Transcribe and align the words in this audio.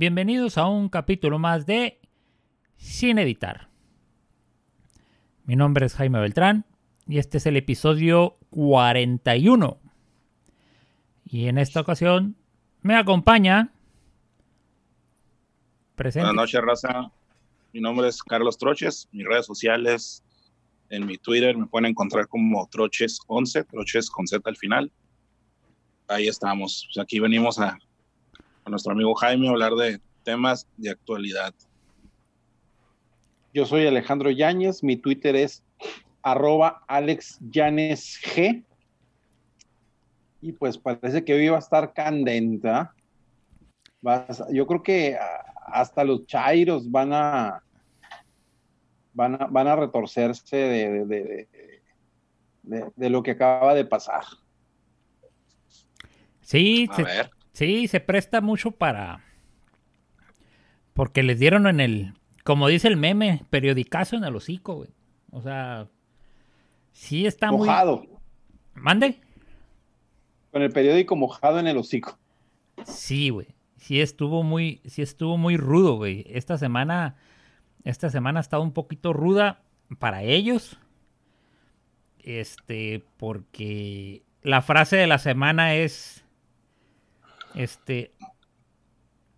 Bienvenidos 0.00 0.56
a 0.56 0.66
un 0.66 0.88
capítulo 0.88 1.38
más 1.38 1.66
de 1.66 2.00
Sin 2.78 3.18
Editar. 3.18 3.68
Mi 5.44 5.56
nombre 5.56 5.84
es 5.84 5.94
Jaime 5.94 6.18
Beltrán 6.18 6.64
y 7.06 7.18
este 7.18 7.36
es 7.36 7.44
el 7.44 7.58
episodio 7.58 8.38
41. 8.48 9.78
Y 11.26 11.48
en 11.48 11.58
esta 11.58 11.82
ocasión 11.82 12.34
me 12.80 12.96
acompaña. 12.96 13.74
Presente. 15.96 16.28
Buenas 16.28 16.44
noches, 16.44 16.62
raza. 16.62 17.12
Mi 17.74 17.82
nombre 17.82 18.08
es 18.08 18.22
Carlos 18.22 18.56
Troches. 18.56 19.06
Mis 19.12 19.26
redes 19.26 19.44
sociales 19.44 20.24
en 20.88 21.04
mi 21.04 21.18
Twitter 21.18 21.58
me 21.58 21.66
pueden 21.66 21.90
encontrar 21.90 22.26
como 22.26 22.66
Troches11, 22.70 23.66
Troches 23.66 24.08
con 24.08 24.26
Z 24.26 24.48
al 24.48 24.56
final. 24.56 24.90
Ahí 26.08 26.26
estamos. 26.26 26.88
Pues 26.88 27.04
aquí 27.04 27.20
venimos 27.20 27.58
a, 27.58 27.78
a 28.70 28.74
nuestro 28.74 28.92
amigo 28.92 29.14
Jaime 29.16 29.48
a 29.48 29.50
hablar 29.50 29.74
de 29.74 30.00
temas 30.22 30.66
de 30.76 30.90
actualidad. 30.90 31.52
Yo 33.52 33.66
soy 33.66 33.86
Alejandro 33.86 34.30
Yáñez, 34.30 34.84
mi 34.84 34.96
Twitter 34.96 35.34
es 35.34 35.64
arroba 36.22 36.84
G. 36.88 38.64
Y 40.40 40.52
pues 40.52 40.78
parece 40.78 41.24
que 41.24 41.34
hoy 41.34 41.48
va 41.48 41.56
a 41.56 41.58
estar 41.58 41.92
candente. 41.92 42.68
¿ah? 42.68 42.94
Yo 44.52 44.66
creo 44.66 44.82
que 44.84 45.18
hasta 45.66 46.04
los 46.04 46.24
chairos 46.26 46.88
van 46.90 47.12
a 47.12 47.62
van 49.12 49.42
a, 49.42 49.46
van 49.46 49.66
a 49.66 49.76
retorcerse 49.76 50.56
de, 50.56 51.48
de, 52.62 53.10
lo 53.10 53.22
que 53.22 53.32
acaba 53.32 53.74
de 53.74 53.84
pasar. 53.84 54.22
Sí, 56.40 56.88
se, 56.94 57.04
sí, 57.66 57.88
se 57.88 58.00
presta 58.00 58.40
mucho 58.40 58.72
para... 58.72 59.24
Porque 60.92 61.22
les 61.22 61.38
dieron 61.38 61.66
en 61.66 61.80
el, 61.80 62.14
como 62.44 62.68
dice 62.68 62.88
el 62.88 62.96
meme, 62.96 63.44
periodicazo 63.50 64.16
en 64.16 64.24
el 64.24 64.34
hocico, 64.34 64.74
güey. 64.74 64.90
O 65.30 65.40
sea, 65.40 65.88
sí 66.92 67.26
está 67.26 67.50
mojado. 67.52 68.04
¿Mande? 68.74 69.20
Con 70.50 70.62
el 70.62 70.70
periódico 70.70 71.16
mojado 71.16 71.60
en 71.60 71.68
el 71.68 71.76
hocico. 71.76 72.18
Sí, 72.84 73.30
güey. 73.30 73.46
Sí 73.76 74.00
estuvo 74.00 74.42
muy, 74.42 74.82
sí 74.84 75.00
estuvo 75.00 75.36
muy 75.38 75.56
rudo, 75.56 75.96
güey. 75.96 76.24
Esta 76.28 76.58
semana 76.58 77.16
esta 77.84 78.10
semana 78.10 78.40
ha 78.40 78.42
estado 78.42 78.62
un 78.62 78.72
poquito 78.72 79.12
ruda 79.12 79.62
para 79.98 80.22
ellos. 80.22 80.78
Este, 82.18 83.04
porque 83.16 84.22
la 84.42 84.62
frase 84.62 84.96
de 84.96 85.06
la 85.06 85.18
semana 85.18 85.74
es. 85.74 86.24
Este. 87.54 88.12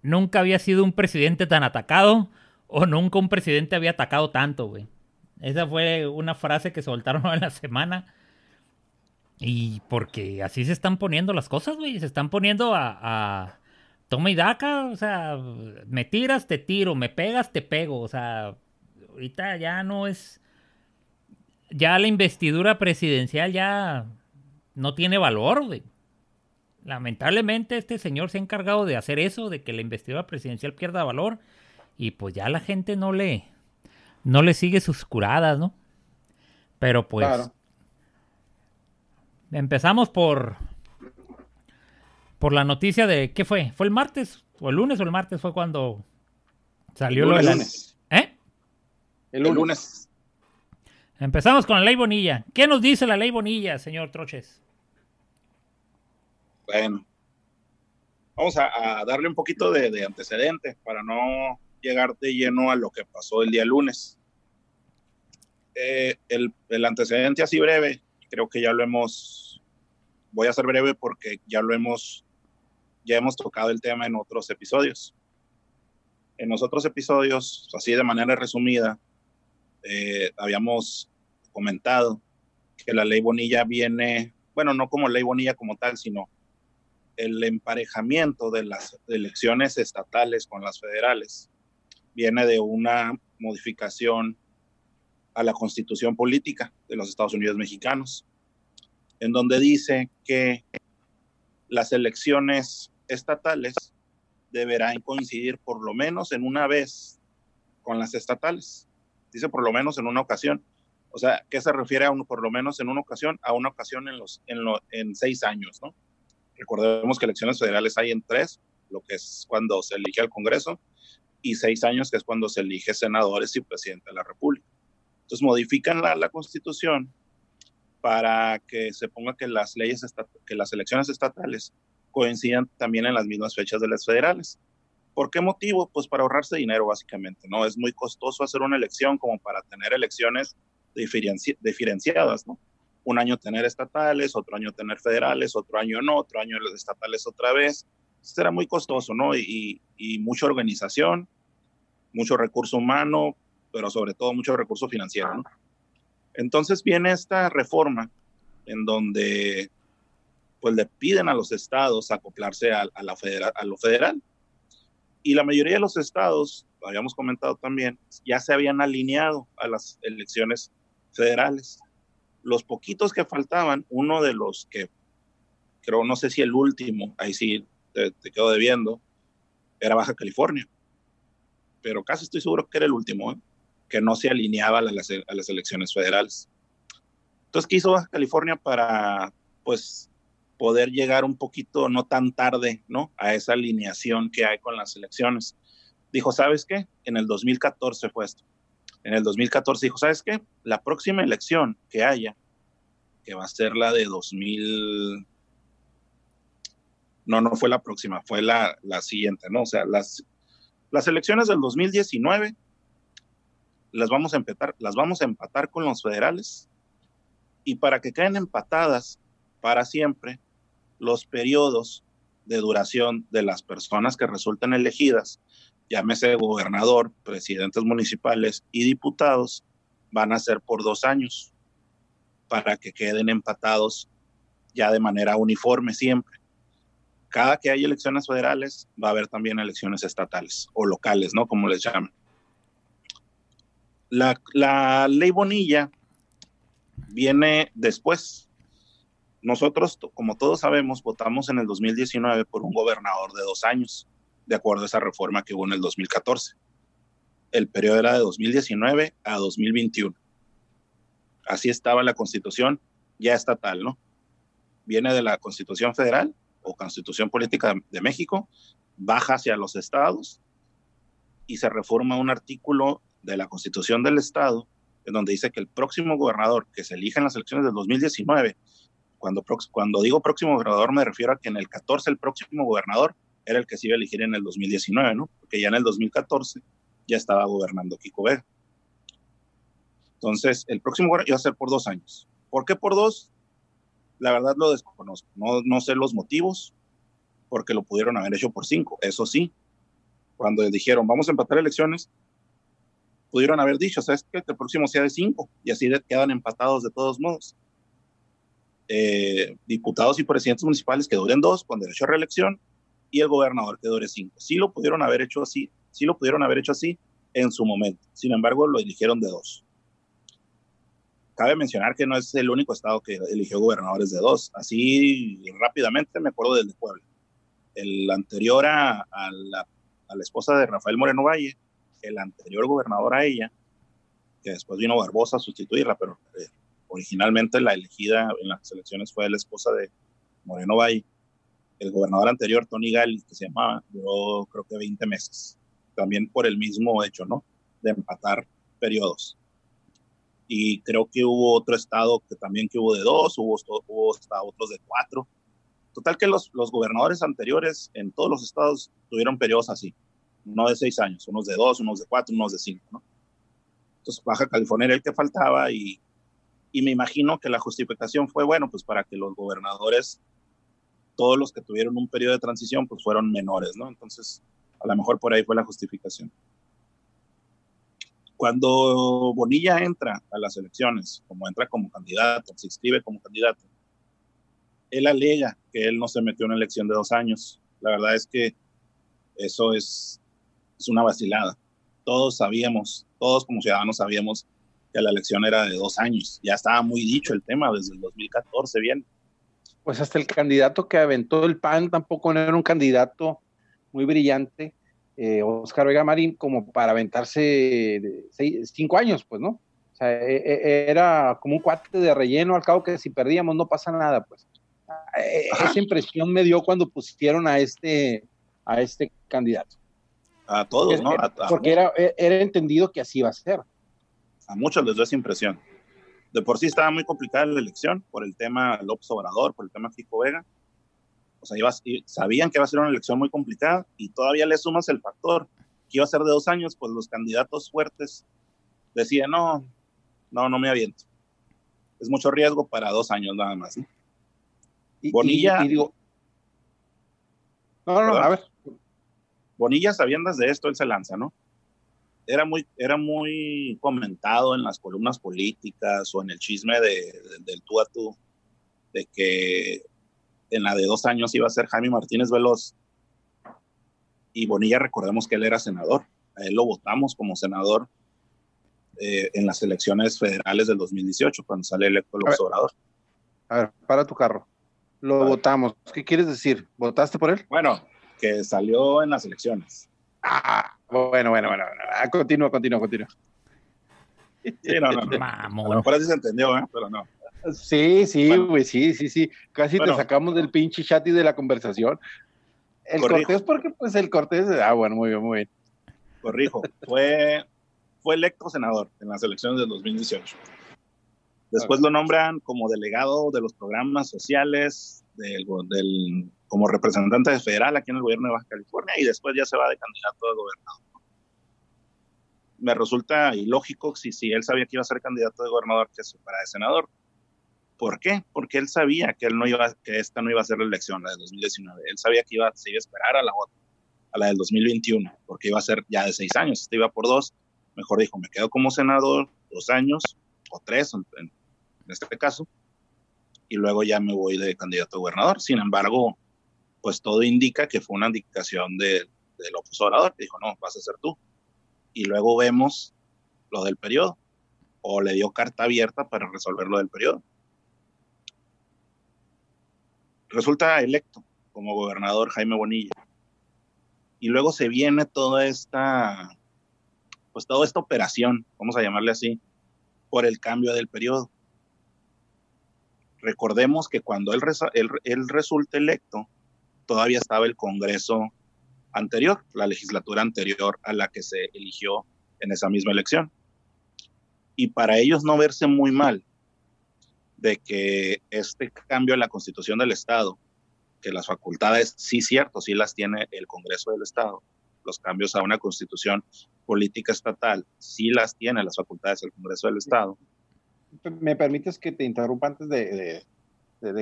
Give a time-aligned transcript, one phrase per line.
[0.02, 2.30] Nunca había sido un presidente tan atacado.
[2.66, 4.88] O nunca un presidente había atacado tanto, güey.
[5.40, 8.14] Esa fue una frase que soltaron en la semana.
[9.38, 11.98] Y porque así se están poniendo las cosas, güey.
[12.00, 13.58] Se están poniendo a
[14.12, 15.38] toma y daca, o sea,
[15.86, 18.58] me tiras, te tiro, me pegas, te pego, o sea,
[19.08, 20.42] ahorita ya no es,
[21.70, 24.04] ya la investidura presidencial ya
[24.74, 25.82] no tiene valor, güey.
[26.84, 31.04] Lamentablemente este señor se ha encargado de hacer eso, de que la investidura presidencial pierda
[31.04, 31.38] valor
[31.96, 33.44] y pues ya la gente no le,
[34.24, 35.74] no le sigue sus curadas, ¿no?
[36.78, 37.50] Pero pues...
[39.52, 40.56] Empezamos por
[42.42, 45.40] por la noticia de qué fue, fue el martes o el lunes o el martes
[45.40, 46.04] fue cuando
[46.94, 47.96] salió lo de lunes.
[48.10, 48.34] ¿Eh?
[49.30, 50.08] El lunes.
[51.20, 52.44] Empezamos con la ley Bonilla.
[52.52, 54.61] ¿Qué nos dice la ley Bonilla, señor Troches?
[56.66, 57.04] Bueno,
[58.34, 63.04] vamos a, darle un poquito de, antecedentes para no llegar de lleno a lo que
[63.04, 64.18] pasó el día lunes.
[65.74, 69.62] Eh, el, el, antecedente así breve, creo que ya lo hemos,
[70.30, 72.24] voy a ser breve porque ya lo hemos
[73.04, 75.14] ya hemos tocado el tema en otros episodios.
[76.38, 78.98] En los otros episodios, así de manera resumida,
[79.82, 81.10] eh, habíamos
[81.52, 82.20] comentado
[82.76, 86.28] que la ley Bonilla viene, bueno, no como ley Bonilla como tal, sino
[87.16, 91.50] el emparejamiento de las elecciones estatales con las federales
[92.14, 94.36] viene de una modificación
[95.34, 98.26] a la constitución política de los Estados Unidos mexicanos,
[99.20, 100.64] en donde dice que
[101.68, 103.74] las elecciones estatales
[104.50, 107.18] deberán coincidir por lo menos en una vez
[107.82, 108.88] con las estatales.
[109.32, 110.62] Dice por lo menos en una ocasión.
[111.10, 113.38] O sea, ¿qué se refiere a uno por lo menos en una ocasión?
[113.42, 114.58] A una ocasión en, los, en,
[114.90, 115.94] en seis años, ¿no?
[116.62, 120.78] Recordemos que elecciones federales hay en tres, lo que es cuando se elige al Congreso,
[121.42, 124.64] y seis años, que es cuando se elige senadores y presidente de la República.
[125.22, 127.12] Entonces modifican la, la Constitución
[128.00, 130.06] para que se ponga que las leyes,
[130.46, 131.72] que las elecciones estatales
[132.12, 134.60] coincidan también en las mismas fechas de las federales.
[135.14, 135.90] ¿Por qué motivo?
[135.92, 137.66] Pues para ahorrarse dinero básicamente, ¿no?
[137.66, 140.54] Es muy costoso hacer una elección como para tener elecciones
[140.94, 142.56] diferenciadas, ¿no?
[143.04, 147.52] Un año tener estatales, otro año tener federales, otro año no, otro año estatales otra
[147.52, 147.86] vez.
[148.20, 149.34] Será muy costoso, ¿no?
[149.34, 151.28] Y, y mucha organización,
[152.12, 153.36] mucho recurso humano,
[153.72, 155.44] pero sobre todo mucho recurso financiero, ¿no?
[156.34, 158.10] Entonces viene esta reforma
[158.66, 159.70] en donde
[160.60, 163.16] pues le piden a los estados acoplarse a, la
[163.54, 164.22] a lo federal.
[165.24, 169.66] Y la mayoría de los estados, lo habíamos comentado también, ya se habían alineado a
[169.66, 170.72] las elecciones
[171.12, 171.80] federales.
[172.42, 174.90] Los poquitos que faltaban, uno de los que
[175.82, 179.00] creo, no sé si el último, ahí sí te, quedo debiendo,
[179.80, 180.68] era Baja California.
[181.82, 183.36] Pero casi estoy seguro que era el último, ¿eh?
[183.88, 186.48] que no se alineaba a las, a las elecciones federales.
[187.46, 189.32] Entonces, ¿qué hizo Baja California para,
[189.64, 190.08] pues,
[190.62, 193.12] poder llegar un poquito, no tan tarde, ¿no?
[193.16, 195.56] A esa alineación que hay con las elecciones.
[196.12, 196.86] Dijo, ¿sabes qué?
[197.02, 198.44] En el 2014 fue esto.
[199.04, 200.40] En el 2014 dijo, ¿sabes qué?
[200.62, 202.36] La próxima elección que haya,
[203.24, 205.26] que va a ser la de 2000,
[207.24, 209.62] No, no fue la próxima, fue la, la siguiente, ¿no?
[209.62, 210.24] O sea, las,
[210.90, 212.54] las elecciones del 2019
[213.92, 216.68] las vamos a empatar, las vamos a empatar con los federales
[217.64, 219.18] y para que queden empatadas
[219.60, 220.40] para siempre
[220.98, 222.04] los periodos
[222.46, 225.40] de duración de las personas que resulten elegidas,
[225.92, 229.62] llámese gobernador, presidentes municipales y diputados,
[230.10, 231.52] van a ser por dos años
[232.48, 234.08] para que queden empatados
[234.72, 236.38] ya de manera uniforme siempre.
[237.28, 241.46] Cada que hay elecciones federales, va a haber también elecciones estatales o locales, ¿no?
[241.46, 242.10] Como les llaman.
[244.08, 245.90] La, la ley Bonilla
[247.08, 248.48] viene después.
[249.42, 254.08] Nosotros, como todos sabemos, votamos en el 2019 por un gobernador de dos años,
[254.46, 256.54] de acuerdo a esa reforma que hubo en el 2014.
[257.52, 260.14] El periodo era de 2019 a 2021.
[261.46, 262.80] Así estaba la constitución
[263.18, 263.98] ya estatal, ¿no?
[264.84, 268.48] Viene de la constitución federal o constitución política de México,
[268.96, 270.40] baja hacia los estados
[271.46, 274.68] y se reforma un artículo de la constitución del estado
[275.04, 278.56] en donde dice que el próximo gobernador que se elija en las elecciones del 2019,
[279.18, 283.16] cuando, cuando digo próximo gobernador me refiero a que en el 14 el próximo gobernador
[283.44, 285.28] era el que se iba a elegir en el 2019, ¿no?
[285.40, 286.60] Porque ya en el 2014
[287.06, 288.44] ya estaba gobernando Kiko Vega.
[290.14, 292.28] Entonces, el próximo gobernador iba a ser por dos años.
[292.50, 293.30] ¿Por qué por dos?
[294.18, 295.28] La verdad lo desconozco.
[295.34, 296.72] No, no sé los motivos,
[297.48, 298.98] porque lo pudieron haber hecho por cinco.
[299.02, 299.52] Eso sí,
[300.36, 302.08] cuando dijeron, vamos a empatar elecciones,
[303.30, 306.90] pudieron haber dicho, ¿sabes que El próximo sea de cinco y así quedan empatados de
[306.90, 307.56] todos modos.
[308.88, 312.60] Eh, diputados y presidentes municipales que duren dos con derecho a reelección
[313.12, 314.34] y el gobernador que dure cinco.
[314.38, 316.98] Sí lo pudieron haber hecho así, sí lo pudieron haber hecho así
[317.34, 318.04] en su momento.
[318.14, 319.64] Sin embargo, lo eligieron de dos.
[321.36, 324.50] Cabe mencionar que no es el único estado que eligió gobernadores de dos.
[324.54, 327.02] Así rápidamente me acuerdo del de Puebla.
[327.74, 331.56] El anterior a, la esposa de Rafael Moreno Valle,
[332.00, 333.52] el anterior gobernador a ella,
[334.42, 336.48] que después vino Barbosa a sustituirla, pero eh,
[336.88, 339.90] originalmente la elegida en las elecciones fue la esposa de
[340.44, 341.04] Moreno Valle.
[341.82, 345.58] El gobernador anterior, Tony Gali, que se llamaba, duró creo que 20 meses,
[345.94, 347.44] también por el mismo hecho, ¿no?
[347.80, 348.46] De empatar
[348.78, 349.36] periodos.
[350.46, 353.56] Y creo que hubo otro estado que también que hubo de dos, hubo,
[353.86, 355.26] hubo hasta otros de cuatro.
[355.92, 359.94] Total que los, los gobernadores anteriores en todos los estados tuvieron periodos así
[360.44, 363.02] no de seis años, unos de dos, unos de cuatro, unos de cinco, ¿no?
[363.98, 366.00] Entonces Baja California era el que faltaba y,
[366.72, 370.20] y me imagino que la justificación fue, bueno, pues para que los gobernadores,
[371.16, 373.88] todos los que tuvieron un periodo de transición, pues fueron menores, ¿no?
[373.88, 374.42] Entonces,
[374.80, 376.30] a lo mejor por ahí fue la justificación.
[378.36, 383.62] Cuando Bonilla entra a las elecciones, como entra como candidato, se inscribe como candidato,
[384.90, 387.60] él alega que él no se metió en una elección de dos años.
[387.80, 388.54] La verdad es que
[389.36, 390.22] eso es
[390.82, 391.56] es una vacilada.
[392.04, 394.46] Todos sabíamos, todos como ciudadanos sabíamos
[394.92, 396.40] que la elección era de dos años.
[396.42, 399.06] Ya estaba muy dicho el tema desde el 2014, bien.
[399.84, 403.40] Pues hasta el candidato que aventó el PAN tampoco no era un candidato
[403.92, 404.74] muy brillante,
[405.16, 408.00] eh, Oscar Vega Marín, como para aventarse
[408.64, 409.48] cinco años, pues, ¿no?
[409.48, 413.54] O sea, e, e, era como un cuate de relleno, al cabo que si perdíamos
[413.54, 414.46] no pasa nada, pues.
[415.18, 418.24] E, esa impresión me dio cuando pusieron a este,
[418.64, 419.76] a este candidato.
[420.46, 421.14] A todos, ¿no?
[421.48, 423.60] porque era, era entendido que así iba a ser.
[424.48, 425.58] A muchos les dio esa impresión.
[426.32, 429.70] De por sí estaba muy complicada la elección por el tema López Obrador, por el
[429.70, 430.44] tema Fico Vega.
[431.40, 431.56] O sea,
[432.06, 435.48] sabían que iba a ser una elección muy complicada y todavía le sumas el factor
[435.88, 438.24] que iba a ser de dos años, pues los candidatos fuertes
[438.94, 439.66] decían, no,
[440.30, 441.04] no, no me aviento.
[442.00, 443.78] Es mucho riesgo para dos años nada más.
[445.10, 445.60] Bonilla.
[445.62, 445.92] digo,
[447.86, 448.40] no, no, no, a ver.
[449.56, 451.32] Bonilla, sabiendo de esto, él se lanza, ¿no?
[452.26, 457.62] Era muy, era muy comentado en las columnas políticas o en el chisme de, del
[457.62, 458.16] tú a tú,
[458.92, 459.82] de que
[460.50, 462.74] en la de dos años iba a ser Jaime Martínez Veloz.
[464.32, 466.06] Y Bonilla, recordemos que él era senador.
[466.36, 467.88] A él lo votamos como senador
[468.98, 472.70] eh, en las elecciones federales del 2018, cuando sale electo el observador.
[473.48, 474.46] A ver, para tu carro.
[475.00, 475.74] Lo votamos.
[475.92, 476.68] ¿Qué quieres decir?
[476.76, 477.44] ¿Votaste por él?
[477.48, 477.84] Bueno,
[478.20, 479.88] que salió en las elecciones.
[480.22, 481.64] Ah, bueno, bueno, bueno.
[481.92, 483.08] Ah, continúa, continúa, continúa.
[484.44, 485.24] Sí, no, no, no.
[485.24, 486.64] A lo mejor así se entendió, ¿eh?
[486.72, 487.06] pero no.
[487.52, 489.30] Sí, sí, güey, sí, sí, sí.
[489.52, 491.98] Casi te sacamos del pinche chat y de la conversación.
[492.84, 495.48] El Cortés, porque pues el Cortés, ah, bueno, muy bien, muy bien.
[496.20, 497.44] Corrijo, fue,
[498.00, 500.36] fue electo senador en las elecciones del 2018.
[501.50, 507.92] Después lo nombran como delegado de los programas sociales del, del como representante federal aquí
[507.92, 510.82] en el gobierno de Baja California y después ya se va de candidato a gobernador.
[512.58, 516.04] Me resulta ilógico si, si él sabía que iba a ser candidato de gobernador que
[516.04, 516.90] se fuera de senador.
[517.78, 518.22] ¿Por qué?
[518.34, 521.02] Porque él sabía que él no iba, que esta no iba a ser la elección,
[521.02, 521.80] la de 2019.
[521.88, 523.56] Él sabía que iba, se iba a esperar a la otra,
[524.12, 526.60] a la del 2021, porque iba a ser ya de seis años.
[526.60, 527.32] Este iba por dos.
[527.76, 530.18] Mejor dijo, me quedo como senador dos años
[530.50, 531.30] o tres en, en
[531.88, 532.46] este caso,
[533.48, 535.40] y luego ya me voy de candidato a gobernador.
[535.40, 536.18] Sin embargo,
[536.82, 539.08] pues todo indica que fue una indicación de,
[539.38, 541.16] de López Obrador, que dijo, no, vas a ser tú.
[541.94, 542.92] Y luego vemos
[543.50, 544.18] lo del periodo,
[544.80, 547.22] o le dio carta abierta para resolver lo del periodo.
[550.28, 553.06] Resulta electo como gobernador Jaime Bonilla.
[554.18, 556.36] Y luego se viene toda esta,
[557.32, 559.40] pues toda esta operación, vamos a llamarle así,
[560.10, 561.30] por el cambio del periodo.
[563.18, 564.40] Recordemos que cuando él,
[564.74, 566.28] él, él resulta electo,
[566.86, 568.32] todavía estaba el Congreso
[568.92, 572.04] anterior, la legislatura anterior a la que se eligió
[572.40, 573.30] en esa misma elección.
[574.56, 576.24] Y para ellos no verse muy mal
[577.36, 580.38] de que este cambio en la constitución del Estado,
[581.00, 584.42] que las facultades, sí cierto, sí las tiene el Congreso del Estado,
[584.84, 586.24] los cambios a una constitución
[586.64, 590.16] política estatal, sí las tiene las facultades del Congreso del Estado.
[591.20, 593.24] ¿Me permites que te interrumpa antes de,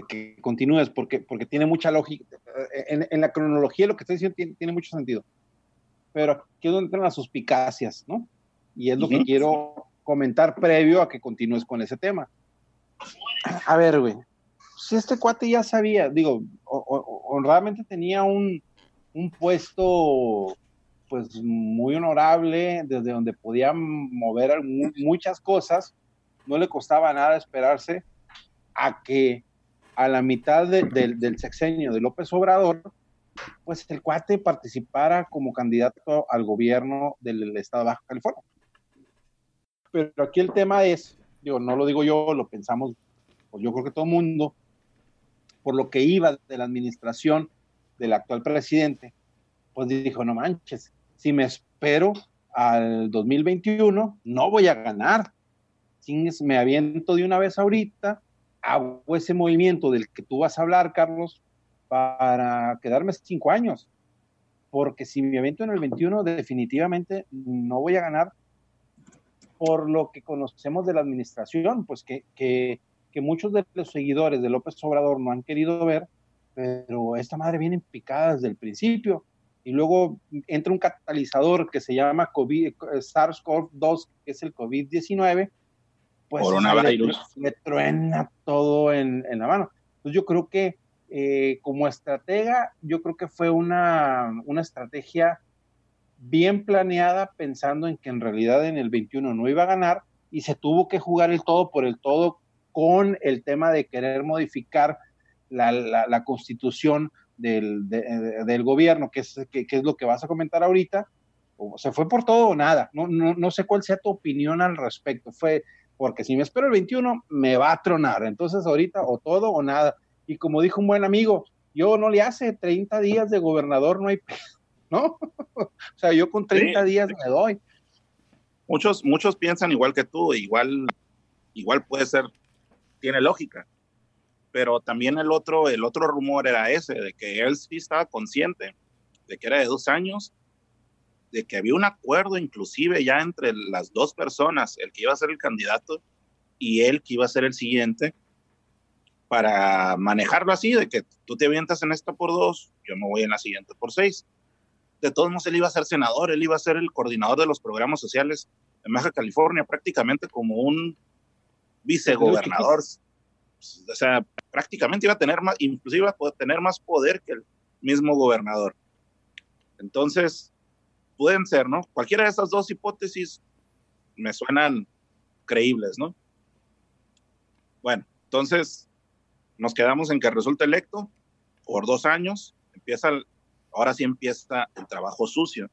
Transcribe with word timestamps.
que 0.08 0.37
continúes, 0.40 0.90
porque, 0.90 1.20
porque 1.20 1.46
tiene 1.46 1.66
mucha 1.66 1.90
lógica. 1.90 2.25
En, 2.88 3.06
en, 3.10 3.20
la 3.20 3.32
cronología 3.32 3.87
lo 3.87 3.96
que 3.96 4.04
está 4.04 4.12
diciendo 4.12 4.34
tiene, 4.34 4.54
tiene, 4.54 4.72
mucho 4.72 4.96
sentido. 4.96 5.25
Pero 6.12 6.32
aquí 6.32 6.68
es 6.68 6.72
donde 6.72 6.87
entran 6.87 7.02
las 7.02 7.14
suspicacias, 7.14 8.04
¿no? 8.06 8.26
Y 8.76 8.90
es 8.90 8.99
lo 8.99 9.06
uh 9.06 9.10
-huh. 9.10 9.18
que 9.18 9.25
quiero 9.25 9.87
comentar 10.02 10.54
previo 10.54 11.00
a 11.00 11.08
que 11.08 11.20
continúes 11.20 11.64
con 11.64 11.80
ese 11.80 11.96
tema. 11.96 12.28
A 13.66 13.76
ver, 13.76 14.00
güey, 14.00 14.16
si 14.76 14.96
este 14.96 15.18
cuate 15.18 15.49
ya 15.49 15.62
sabía, 15.62 16.08
digo, 16.08 16.42
honradamente 16.64 17.84
tenía 17.84 18.22
un, 18.22 18.62
un 19.14 19.30
puesto 19.30 20.56
pues 21.08 21.42
muy 21.42 21.96
honorable, 21.96 22.82
desde 22.84 23.12
donde 23.12 23.32
podía 23.32 23.72
mover 23.75 24.62
muchas 24.96 25.40
cosas, 25.40 25.94
no 26.46 26.56
le 26.56 26.68
costaba 26.68 27.12
nada 27.12 27.37
esperarse 27.37 28.04
a 28.75 29.02
que 29.02 29.42
a 30.00 30.09
la 30.09 30.23
mitad 30.23 30.66
de, 30.66 30.85
de, 30.85 31.14
del 31.14 31.38
sexenio 31.38 31.92
de 31.92 32.00
López 32.00 32.33
Obrador, 32.33 32.80
pues 33.64 33.85
el 33.90 34.00
cuate 34.00 34.38
participara 34.38 35.26
como 35.26 35.52
candidato 35.52 36.25
al 36.30 36.42
gobierno 36.42 37.16
del 37.21 37.54
estado 37.59 37.85
de 37.85 37.90
Baja 37.90 38.02
California. 38.07 38.42
Pero 39.92 40.25
aquí 40.25 40.40
el 40.40 40.54
tema 40.54 40.85
es, 40.85 41.19
digo, 41.42 41.61
no 41.61 41.76
lo 41.76 41.85
digo 41.85 42.02
yo, 42.02 42.33
lo 42.33 42.49
pensamos, 42.49 42.95
pues 43.50 43.62
yo 43.62 43.75
creo 43.75 43.85
que 43.85 43.90
todo 43.90 44.07
el 44.07 44.11
mundo, 44.11 44.54
por 45.62 45.75
lo 45.75 45.90
que 45.90 46.00
iba 46.00 46.38
de 46.49 46.57
la 46.57 46.64
administración 46.64 47.50
del 47.99 48.14
actual 48.14 48.42
presidente, 48.42 49.12
pues 49.75 49.88
dijo, 49.88 50.25
no 50.25 50.35
manches, 50.35 50.95
si 51.16 51.35
me 51.35 51.45
espero 51.45 52.14
al 52.54 53.11
2021, 53.11 54.19
no 54.25 54.50
voy 54.50 54.66
a 54.66 54.75
ganar. 54.76 55.35
me 56.40 56.57
aviento 56.57 57.16
de 57.16 57.25
una 57.25 57.38
vez 57.38 57.59
ahorita, 57.59 58.23
hago 58.62 59.02
ese 59.17 59.35
movimiento 59.35 59.90
del 59.90 60.09
que 60.09 60.23
tú 60.23 60.38
vas 60.38 60.59
a 60.59 60.62
hablar, 60.62 60.93
Carlos, 60.93 61.43
para 61.88 62.79
quedarme 62.83 63.12
cinco 63.12 63.50
años. 63.50 63.88
Porque 64.71 65.05
si 65.05 65.23
me 65.23 65.38
aviento 65.38 65.64
en 65.64 65.71
el 65.71 65.81
21, 65.81 66.23
definitivamente 66.23 67.26
no 67.31 67.81
voy 67.81 67.97
a 67.97 68.02
ganar 68.02 68.33
por 69.59 69.90
lo 69.90 70.11
que 70.12 70.23
conocemos 70.23 70.87
de 70.87 70.95
la 70.95 71.00
administración, 71.00 71.85
pues 71.85 72.02
que, 72.02 72.25
que, 72.35 72.81
que 73.11 73.21
muchos 73.21 73.52
de 73.52 73.67
los 73.75 73.90
seguidores 73.90 74.40
de 74.40 74.49
López 74.49 74.76
Obrador 74.83 75.21
no 75.21 75.33
han 75.33 75.43
querido 75.43 75.85
ver, 75.85 76.09
pero 76.55 77.17
esta 77.17 77.37
madre 77.37 77.59
viene 77.59 77.76
en 77.76 77.81
picada 77.83 78.35
desde 78.35 78.49
el 78.49 78.57
principio. 78.57 79.25
Y 79.62 79.73
luego 79.73 80.19
entra 80.47 80.73
un 80.73 80.79
catalizador 80.79 81.71
que 81.71 81.81
se 81.81 81.95
llama 81.95 82.31
COVID, 82.33 82.73
SARS-CoV-2, 82.75 84.09
que 84.25 84.31
es 84.31 84.43
el 84.43 84.55
COVID-19, 84.55 85.50
pues 86.30 86.44
Coronavirus. 86.44 87.18
Le, 87.37 87.42
le, 87.42 87.56
truena 87.62 88.30
todo 88.44 88.94
en, 88.94 89.26
en, 89.28 89.40
la 89.40 89.46
mano. 89.46 89.70
Entonces 89.96 90.14
yo 90.14 90.25
creo 90.25 90.49
que 90.49 90.78
eh, 91.10 91.58
como 91.60 91.88
estratega, 91.88 92.72
yo 92.80 93.02
creo 93.02 93.16
que 93.16 93.26
fue 93.26 93.50
una, 93.50 94.32
una 94.46 94.60
estrategia 94.60 95.40
bien 96.18 96.64
planeada 96.64 97.32
pensando 97.37 97.88
en 97.88 97.96
que 97.96 98.10
en 98.10 98.20
realidad 98.20 98.64
en 98.64 98.78
el 98.78 98.90
21 98.90 99.34
no 99.34 99.49
iba 99.49 99.64
a 99.64 99.66
ganar 99.66 100.02
y 100.30 100.42
se 100.42 100.54
tuvo 100.54 100.87
que 100.87 101.00
jugar 101.00 101.32
el 101.32 101.42
todo 101.42 101.70
por 101.70 101.84
el 101.84 101.99
todo 101.99 102.38
con 102.70 103.18
el 103.22 103.42
tema 103.42 103.72
de 103.72 103.87
querer 103.87 104.22
modificar 104.22 104.99
la, 105.49 105.72
la, 105.72 106.06
la 106.06 106.22
constitución 106.22 107.10
del, 107.37 107.88
de, 107.88 108.44
del, 108.46 108.62
gobierno, 108.62 109.10
que 109.10 109.20
es, 109.20 109.40
que, 109.50 109.66
que, 109.66 109.76
es 109.76 109.82
lo 109.82 109.96
que 109.96 110.04
vas 110.04 110.22
a 110.22 110.28
comentar 110.28 110.62
ahorita. 110.62 111.08
O 111.56 111.76
se 111.76 111.90
fue 111.90 112.08
por 112.08 112.25
todo 112.25 112.49
o 112.49 112.54
nada. 112.54 112.88
No, 112.92 113.08
no, 113.08 113.34
no 113.34 113.50
sé 113.50 113.64
cuál 113.64 113.82
sea 113.82 113.96
tu 113.96 114.10
opinión 114.10 114.62
al 114.62 114.76
respecto. 114.76 115.32
Fue, 115.32 115.64
porque 116.00 116.25
si 116.25 116.35
me 116.35 116.45
espero 116.45 116.64
el 116.64 116.73
21, 116.73 117.26
me 117.28 117.59
va 117.59 117.73
a 117.73 117.83
tronar. 117.83 118.25
Entonces, 118.25 118.64
ahorita 118.64 119.02
o 119.02 119.19
todo 119.19 119.50
o 119.50 119.62
nada. 119.62 119.97
Y 120.26 120.38
como 120.38 120.62
dijo 120.62 120.80
un 120.80 120.87
buen 120.87 121.04
amigo, 121.04 121.45
yo 121.75 121.99
no 121.99 122.09
le 122.09 122.23
hace 122.23 122.54
30 122.54 123.00
días 123.00 123.28
de 123.28 123.38
gobernador, 123.38 124.00
no 124.00 124.09
hay 124.09 124.19
¿no? 124.90 125.19
o 125.52 125.71
sea, 125.97 126.14
yo 126.14 126.30
con 126.30 126.47
30 126.47 126.80
sí. 126.80 126.90
días 126.90 127.11
me 127.11 127.30
doy. 127.30 127.61
Muchos, 128.66 129.04
muchos 129.04 129.37
piensan 129.37 129.73
igual 129.73 129.92
que 129.92 130.04
tú, 130.04 130.33
igual, 130.33 130.87
igual 131.52 131.85
puede 131.85 132.07
ser, 132.07 132.25
tiene 132.99 133.21
lógica. 133.21 133.66
Pero 134.52 134.80
también 134.80 135.19
el 135.19 135.30
otro, 135.30 135.69
el 135.69 135.85
otro 135.85 136.07
rumor 136.07 136.49
era 136.49 136.71
ese, 136.71 136.95
de 136.95 137.12
que 137.12 137.40
él 137.40 137.57
sí 137.57 137.76
estaba 137.76 138.07
consciente 138.07 138.75
de 139.28 139.37
que 139.37 139.49
era 139.49 139.59
de 139.59 139.66
dos 139.66 139.87
años 139.87 140.33
de 141.32 141.44
que 141.44 141.56
había 141.56 141.75
un 141.75 141.84
acuerdo 141.84 142.37
inclusive 142.37 143.04
ya 143.04 143.20
entre 143.20 143.52
las 143.52 143.92
dos 143.92 144.14
personas, 144.14 144.76
el 144.78 144.92
que 144.92 145.02
iba 145.02 145.12
a 145.12 145.16
ser 145.16 145.30
el 145.30 145.38
candidato 145.38 146.02
y 146.58 146.82
él 146.82 147.02
que 147.02 147.14
iba 147.14 147.25
a 147.25 147.28
ser 147.28 147.44
el 147.44 147.54
siguiente, 147.54 148.14
para 149.28 149.96
manejarlo 149.96 150.52
así, 150.52 150.72
de 150.72 150.88
que 150.88 151.04
tú 151.25 151.37
te 151.37 151.46
avientas 151.46 151.82
en 151.84 151.92
esta 151.92 152.12
por 152.12 152.30
dos, 152.30 152.72
yo 152.84 152.96
me 152.96 153.06
voy 153.08 153.22
en 153.22 153.30
la 153.30 153.38
siguiente 153.38 153.75
por 153.78 153.92
seis. 153.92 154.26
De 155.00 155.12
todos 155.12 155.30
modos, 155.30 155.46
él 155.46 155.54
iba 155.54 155.68
a 155.68 155.70
ser 155.70 155.84
senador, 155.84 156.32
él 156.32 156.42
iba 156.42 156.56
a 156.56 156.58
ser 156.58 156.76
el 156.76 156.90
coordinador 156.90 157.38
de 157.38 157.46
los 157.46 157.60
programas 157.60 158.00
sociales 158.00 158.49
en 158.84 158.92
Baja 158.92 159.12
California, 159.12 159.64
prácticamente 159.64 160.26
como 160.26 160.56
un 160.56 160.96
vicegobernador. 161.84 162.80
O 162.80 163.94
sea, 163.94 164.26
prácticamente 164.50 165.06
iba 165.06 165.12
a 165.12 165.18
tener 165.18 165.40
más, 165.40 165.54
inclusive 165.60 166.08
iba 166.08 166.10
a 166.10 166.32
tener 166.32 166.60
más 166.60 166.80
poder 166.80 167.22
que 167.22 167.34
el 167.34 167.44
mismo 167.80 168.16
gobernador. 168.16 168.75
Entonces, 169.78 170.52
pueden 171.21 171.45
ser, 171.45 171.69
¿no? 171.69 171.83
Cualquiera 171.93 172.25
de 172.25 172.31
esas 172.31 172.49
dos 172.49 172.71
hipótesis 172.71 173.43
me 174.17 174.33
suenan 174.33 174.89
creíbles, 175.45 175.99
¿no? 175.99 176.15
Bueno, 177.83 178.07
entonces 178.25 178.89
nos 179.59 179.75
quedamos 179.75 180.11
en 180.11 180.19
que 180.19 180.31
resulta 180.31 180.65
electo 180.65 181.11
por 181.67 181.85
dos 181.85 182.07
años, 182.07 182.55
empieza, 182.73 183.11
ahora 183.71 183.93
sí 183.93 184.03
empieza 184.03 184.67
el 184.75 184.87
trabajo 184.87 185.27
sucio. 185.27 185.71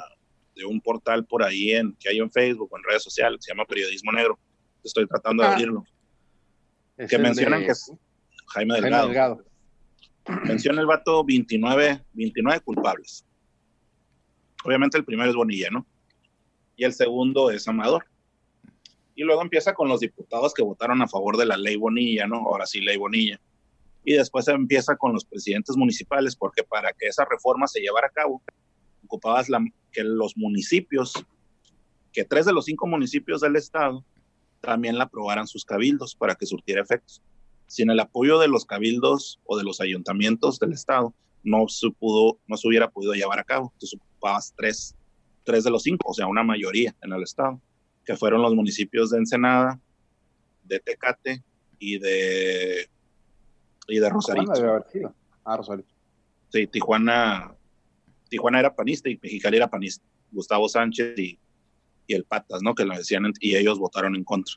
de 0.54 0.64
un 0.64 0.80
portal 0.80 1.26
por 1.26 1.42
ahí 1.42 1.72
en, 1.72 1.94
que 1.98 2.08
hay 2.08 2.18
en 2.18 2.30
Facebook 2.30 2.72
o 2.72 2.78
en 2.78 2.84
redes 2.84 3.02
sociales, 3.02 3.44
se 3.44 3.52
llama 3.52 3.64
Periodismo 3.66 4.12
Negro. 4.12 4.38
Estoy 4.82 5.06
tratando 5.06 5.42
de 5.42 5.48
ah. 5.48 5.52
abrirlo. 5.52 5.84
que 7.08 7.18
mencionan 7.18 7.64
que 7.64 7.72
es 7.72 7.92
Jaime 8.48 8.80
Delgado. 8.80 9.44
Menciona 10.44 10.80
el 10.80 10.86
vato 10.86 11.24
29, 11.24 12.04
29 12.12 12.60
culpables. 12.60 13.24
Obviamente 14.64 14.96
el 14.96 15.04
primero 15.04 15.28
es 15.28 15.36
Bonilla, 15.36 15.68
¿no? 15.70 15.86
Y 16.76 16.84
el 16.84 16.92
segundo 16.92 17.50
es 17.50 17.66
Amador. 17.68 18.06
Y 19.16 19.24
luego 19.24 19.42
empieza 19.42 19.74
con 19.74 19.88
los 19.88 20.00
diputados 20.00 20.54
que 20.54 20.62
votaron 20.62 21.02
a 21.02 21.08
favor 21.08 21.36
de 21.36 21.46
la 21.46 21.56
ley 21.56 21.76
Bonilla, 21.76 22.28
¿no? 22.28 22.36
Ahora 22.36 22.66
sí, 22.66 22.80
ley 22.80 22.96
Bonilla 22.96 23.40
y 24.06 24.12
después 24.12 24.46
empieza 24.46 24.96
con 24.96 25.12
los 25.12 25.24
presidentes 25.24 25.76
municipales, 25.76 26.36
porque 26.36 26.62
para 26.62 26.92
que 26.92 27.08
esa 27.08 27.26
reforma 27.28 27.66
se 27.66 27.80
llevara 27.80 28.06
a 28.06 28.10
cabo, 28.10 28.40
ocupabas 29.04 29.48
la, 29.48 29.58
que 29.90 30.04
los 30.04 30.36
municipios, 30.36 31.12
que 32.12 32.24
tres 32.24 32.46
de 32.46 32.52
los 32.52 32.66
cinco 32.66 32.86
municipios 32.86 33.40
del 33.40 33.56
estado 33.56 34.04
también 34.60 34.96
la 34.96 35.04
aprobaran 35.04 35.48
sus 35.48 35.64
cabildos 35.64 36.14
para 36.14 36.36
que 36.36 36.46
surtiera 36.46 36.82
efectos. 36.82 37.20
Sin 37.66 37.90
el 37.90 37.98
apoyo 37.98 38.38
de 38.38 38.46
los 38.46 38.64
cabildos 38.64 39.40
o 39.44 39.58
de 39.58 39.64
los 39.64 39.80
ayuntamientos 39.80 40.60
del 40.60 40.72
estado, 40.72 41.12
no 41.42 41.66
se 41.66 41.90
pudo, 41.90 42.38
no 42.46 42.56
se 42.56 42.68
hubiera 42.68 42.88
podido 42.88 43.12
llevar 43.14 43.40
a 43.40 43.44
cabo. 43.44 43.72
Entonces 43.74 43.98
ocupabas 44.00 44.54
tres, 44.56 44.94
tres 45.42 45.64
de 45.64 45.70
los 45.70 45.82
cinco, 45.82 46.10
o 46.10 46.14
sea, 46.14 46.28
una 46.28 46.44
mayoría 46.44 46.94
en 47.02 47.12
el 47.12 47.24
estado, 47.24 47.60
que 48.06 48.16
fueron 48.16 48.40
los 48.40 48.54
municipios 48.54 49.10
de 49.10 49.18
Ensenada, 49.18 49.80
de 50.64 50.78
Tecate 50.78 51.42
y 51.78 51.98
de 51.98 52.88
y 53.88 53.98
de 53.98 54.08
Rosarito. 54.08 54.52
Ah, 55.44 55.56
Rosarito. 55.56 55.92
Sí, 56.50 56.66
Tijuana, 56.68 57.54
Tijuana 58.28 58.60
era 58.60 58.74
panista 58.74 59.10
y 59.10 59.18
Mexicali 59.20 59.56
era 59.56 59.68
panista. 59.68 60.04
Gustavo 60.30 60.68
Sánchez 60.68 61.18
y, 61.18 61.38
y 62.06 62.14
el 62.14 62.24
Patas, 62.24 62.62
¿no? 62.62 62.74
Que 62.74 62.84
lo 62.84 62.96
decían 62.96 63.32
y 63.40 63.56
ellos 63.56 63.78
votaron 63.78 64.16
en 64.16 64.24
contra. 64.24 64.54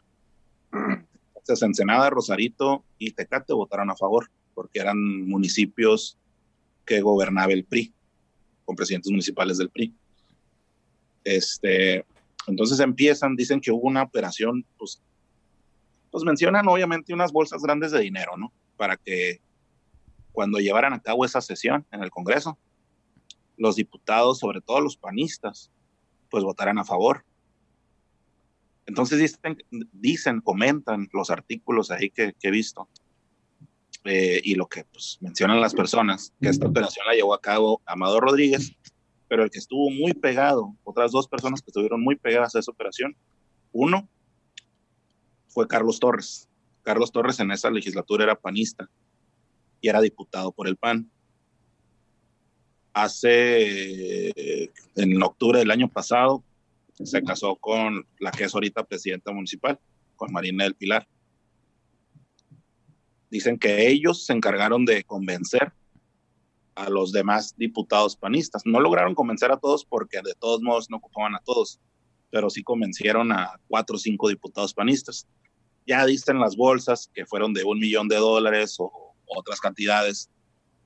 Entonces, 1.36 1.62
Ensenada, 1.64 2.10
Rosarito 2.10 2.84
y 2.98 3.12
Tecate 3.12 3.54
votaron 3.54 3.90
a 3.90 3.96
favor 3.96 4.30
porque 4.54 4.80
eran 4.80 5.28
municipios 5.28 6.18
que 6.86 7.02
gobernaba 7.02 7.54
el 7.54 7.66
PRI, 7.66 7.94
con 8.66 8.76
presidentes 8.76 9.12
municipales 9.12 9.58
del 9.58 9.70
PRI. 9.70 9.94
Este, 11.24 12.06
entonces 12.48 12.80
empiezan, 12.80 13.36
dicen 13.36 13.62
que 13.62 13.72
hubo 13.72 13.88
una 13.88 14.04
operación, 14.04 14.66
pues, 14.78 15.02
pues 16.12 16.24
mencionan 16.24 16.68
obviamente 16.68 17.14
unas 17.14 17.32
bolsas 17.32 17.62
grandes 17.62 17.92
de 17.92 18.00
dinero, 18.00 18.38
¿no? 18.38 18.52
para 18.80 18.96
que 18.96 19.42
cuando 20.32 20.60
llevaran 20.60 20.94
a 20.94 21.02
cabo 21.02 21.26
esa 21.26 21.42
sesión 21.42 21.86
en 21.92 22.02
el 22.02 22.10
Congreso, 22.10 22.58
los 23.58 23.76
diputados, 23.76 24.40
sobre 24.40 24.62
todo 24.62 24.80
los 24.80 24.96
panistas, 24.96 25.70
pues 26.30 26.46
votaran 26.46 26.78
a 26.80 26.86
favor. 26.86 27.26
Entonces 28.86 29.20
dicen, 29.20 29.58
dicen 29.92 30.40
comentan 30.40 31.10
los 31.12 31.30
artículos 31.30 31.92
ahí 31.92 32.10
que, 32.10 32.34
he 32.42 32.52
visto 32.52 32.88
eh, 34.06 34.40
y 34.42 34.56
lo 34.56 34.68
que 34.68 34.86
pues, 34.86 35.18
mencionan 35.20 35.60
las 35.60 35.76
personas, 35.76 36.34
que 36.42 36.48
esta 36.48 36.68
operación 36.68 37.06
la 37.06 37.16
llevó 37.16 37.34
a 37.34 37.42
cabo 37.42 37.82
Amado 37.86 38.22
Rodríguez, 38.22 38.72
pero 39.30 39.44
el 39.44 39.52
que 39.52 39.60
estuvo 39.60 39.90
muy 39.92 40.14
pegado, 40.14 40.76
otras 40.84 41.12
dos 41.12 41.28
personas 41.28 41.62
que 41.62 41.70
estuvieron 41.70 42.02
muy 42.02 42.16
pegadas 42.16 42.56
a 42.56 42.60
esa 42.60 42.72
operación, 42.72 43.16
uno 43.72 44.10
fue 45.48 45.68
Carlos 45.68 46.00
Torres, 46.00 46.50
Carlos 46.82 47.12
Torres 47.12 47.40
en 47.40 47.52
esa 47.52 47.70
legislatura 47.70 48.24
era 48.24 48.36
panista 48.36 48.90
y 49.80 49.88
era 49.88 50.02
diputado 50.02 50.52
por 50.52 50.68
el 50.68 50.76
PAN. 50.76 51.10
Hace, 52.92 54.32
en 54.96 55.24
octubre 55.24 55.60
del 55.60 55.72
año 55.72 55.88
pasado, 55.88 56.44
se 56.92 57.24
casó 57.24 57.56
con 57.56 58.06
la 58.20 58.32
que 58.32 58.46
es 58.46 58.54
ahorita 58.54 58.84
presidenta 58.84 59.32
municipal, 59.32 59.80
con 60.16 60.34
Marina 60.34 60.64
del 60.64 60.74
Pilar. 60.74 61.08
Dicen 63.30 63.60
que 63.60 63.88
ellos 63.88 64.26
se 64.26 64.34
encargaron 64.34 64.86
de 64.86 65.04
convencer 65.04 65.72
a 66.80 66.90
los 66.90 67.12
demás 67.12 67.56
diputados 67.58 68.16
panistas. 68.16 68.64
No 68.66 68.80
lograron 68.80 69.16
convencer 69.16 69.52
a 69.52 69.58
todos 69.58 69.86
porque 69.86 70.22
de 70.24 70.34
todos 70.40 70.62
modos 70.62 70.90
no 70.90 70.98
ocupaban 70.98 71.36
a 71.36 71.40
todos, 71.40 71.80
pero 72.30 72.50
sí 72.50 72.64
convencieron 72.64 73.32
a 73.32 73.60
cuatro 73.68 73.96
o 73.96 74.00
cinco 74.00 74.30
diputados 74.30 74.74
panistas 74.74 75.28
ya 75.90 76.06
dicen 76.06 76.40
las 76.40 76.56
bolsas 76.56 77.10
que 77.16 77.26
fueron 77.26 77.52
de 77.52 77.64
un 77.64 77.80
millón 77.80 78.08
de 78.08 78.18
dólares 78.18 78.76
o 78.78 79.16
otras 79.26 79.60
cantidades 79.60 80.30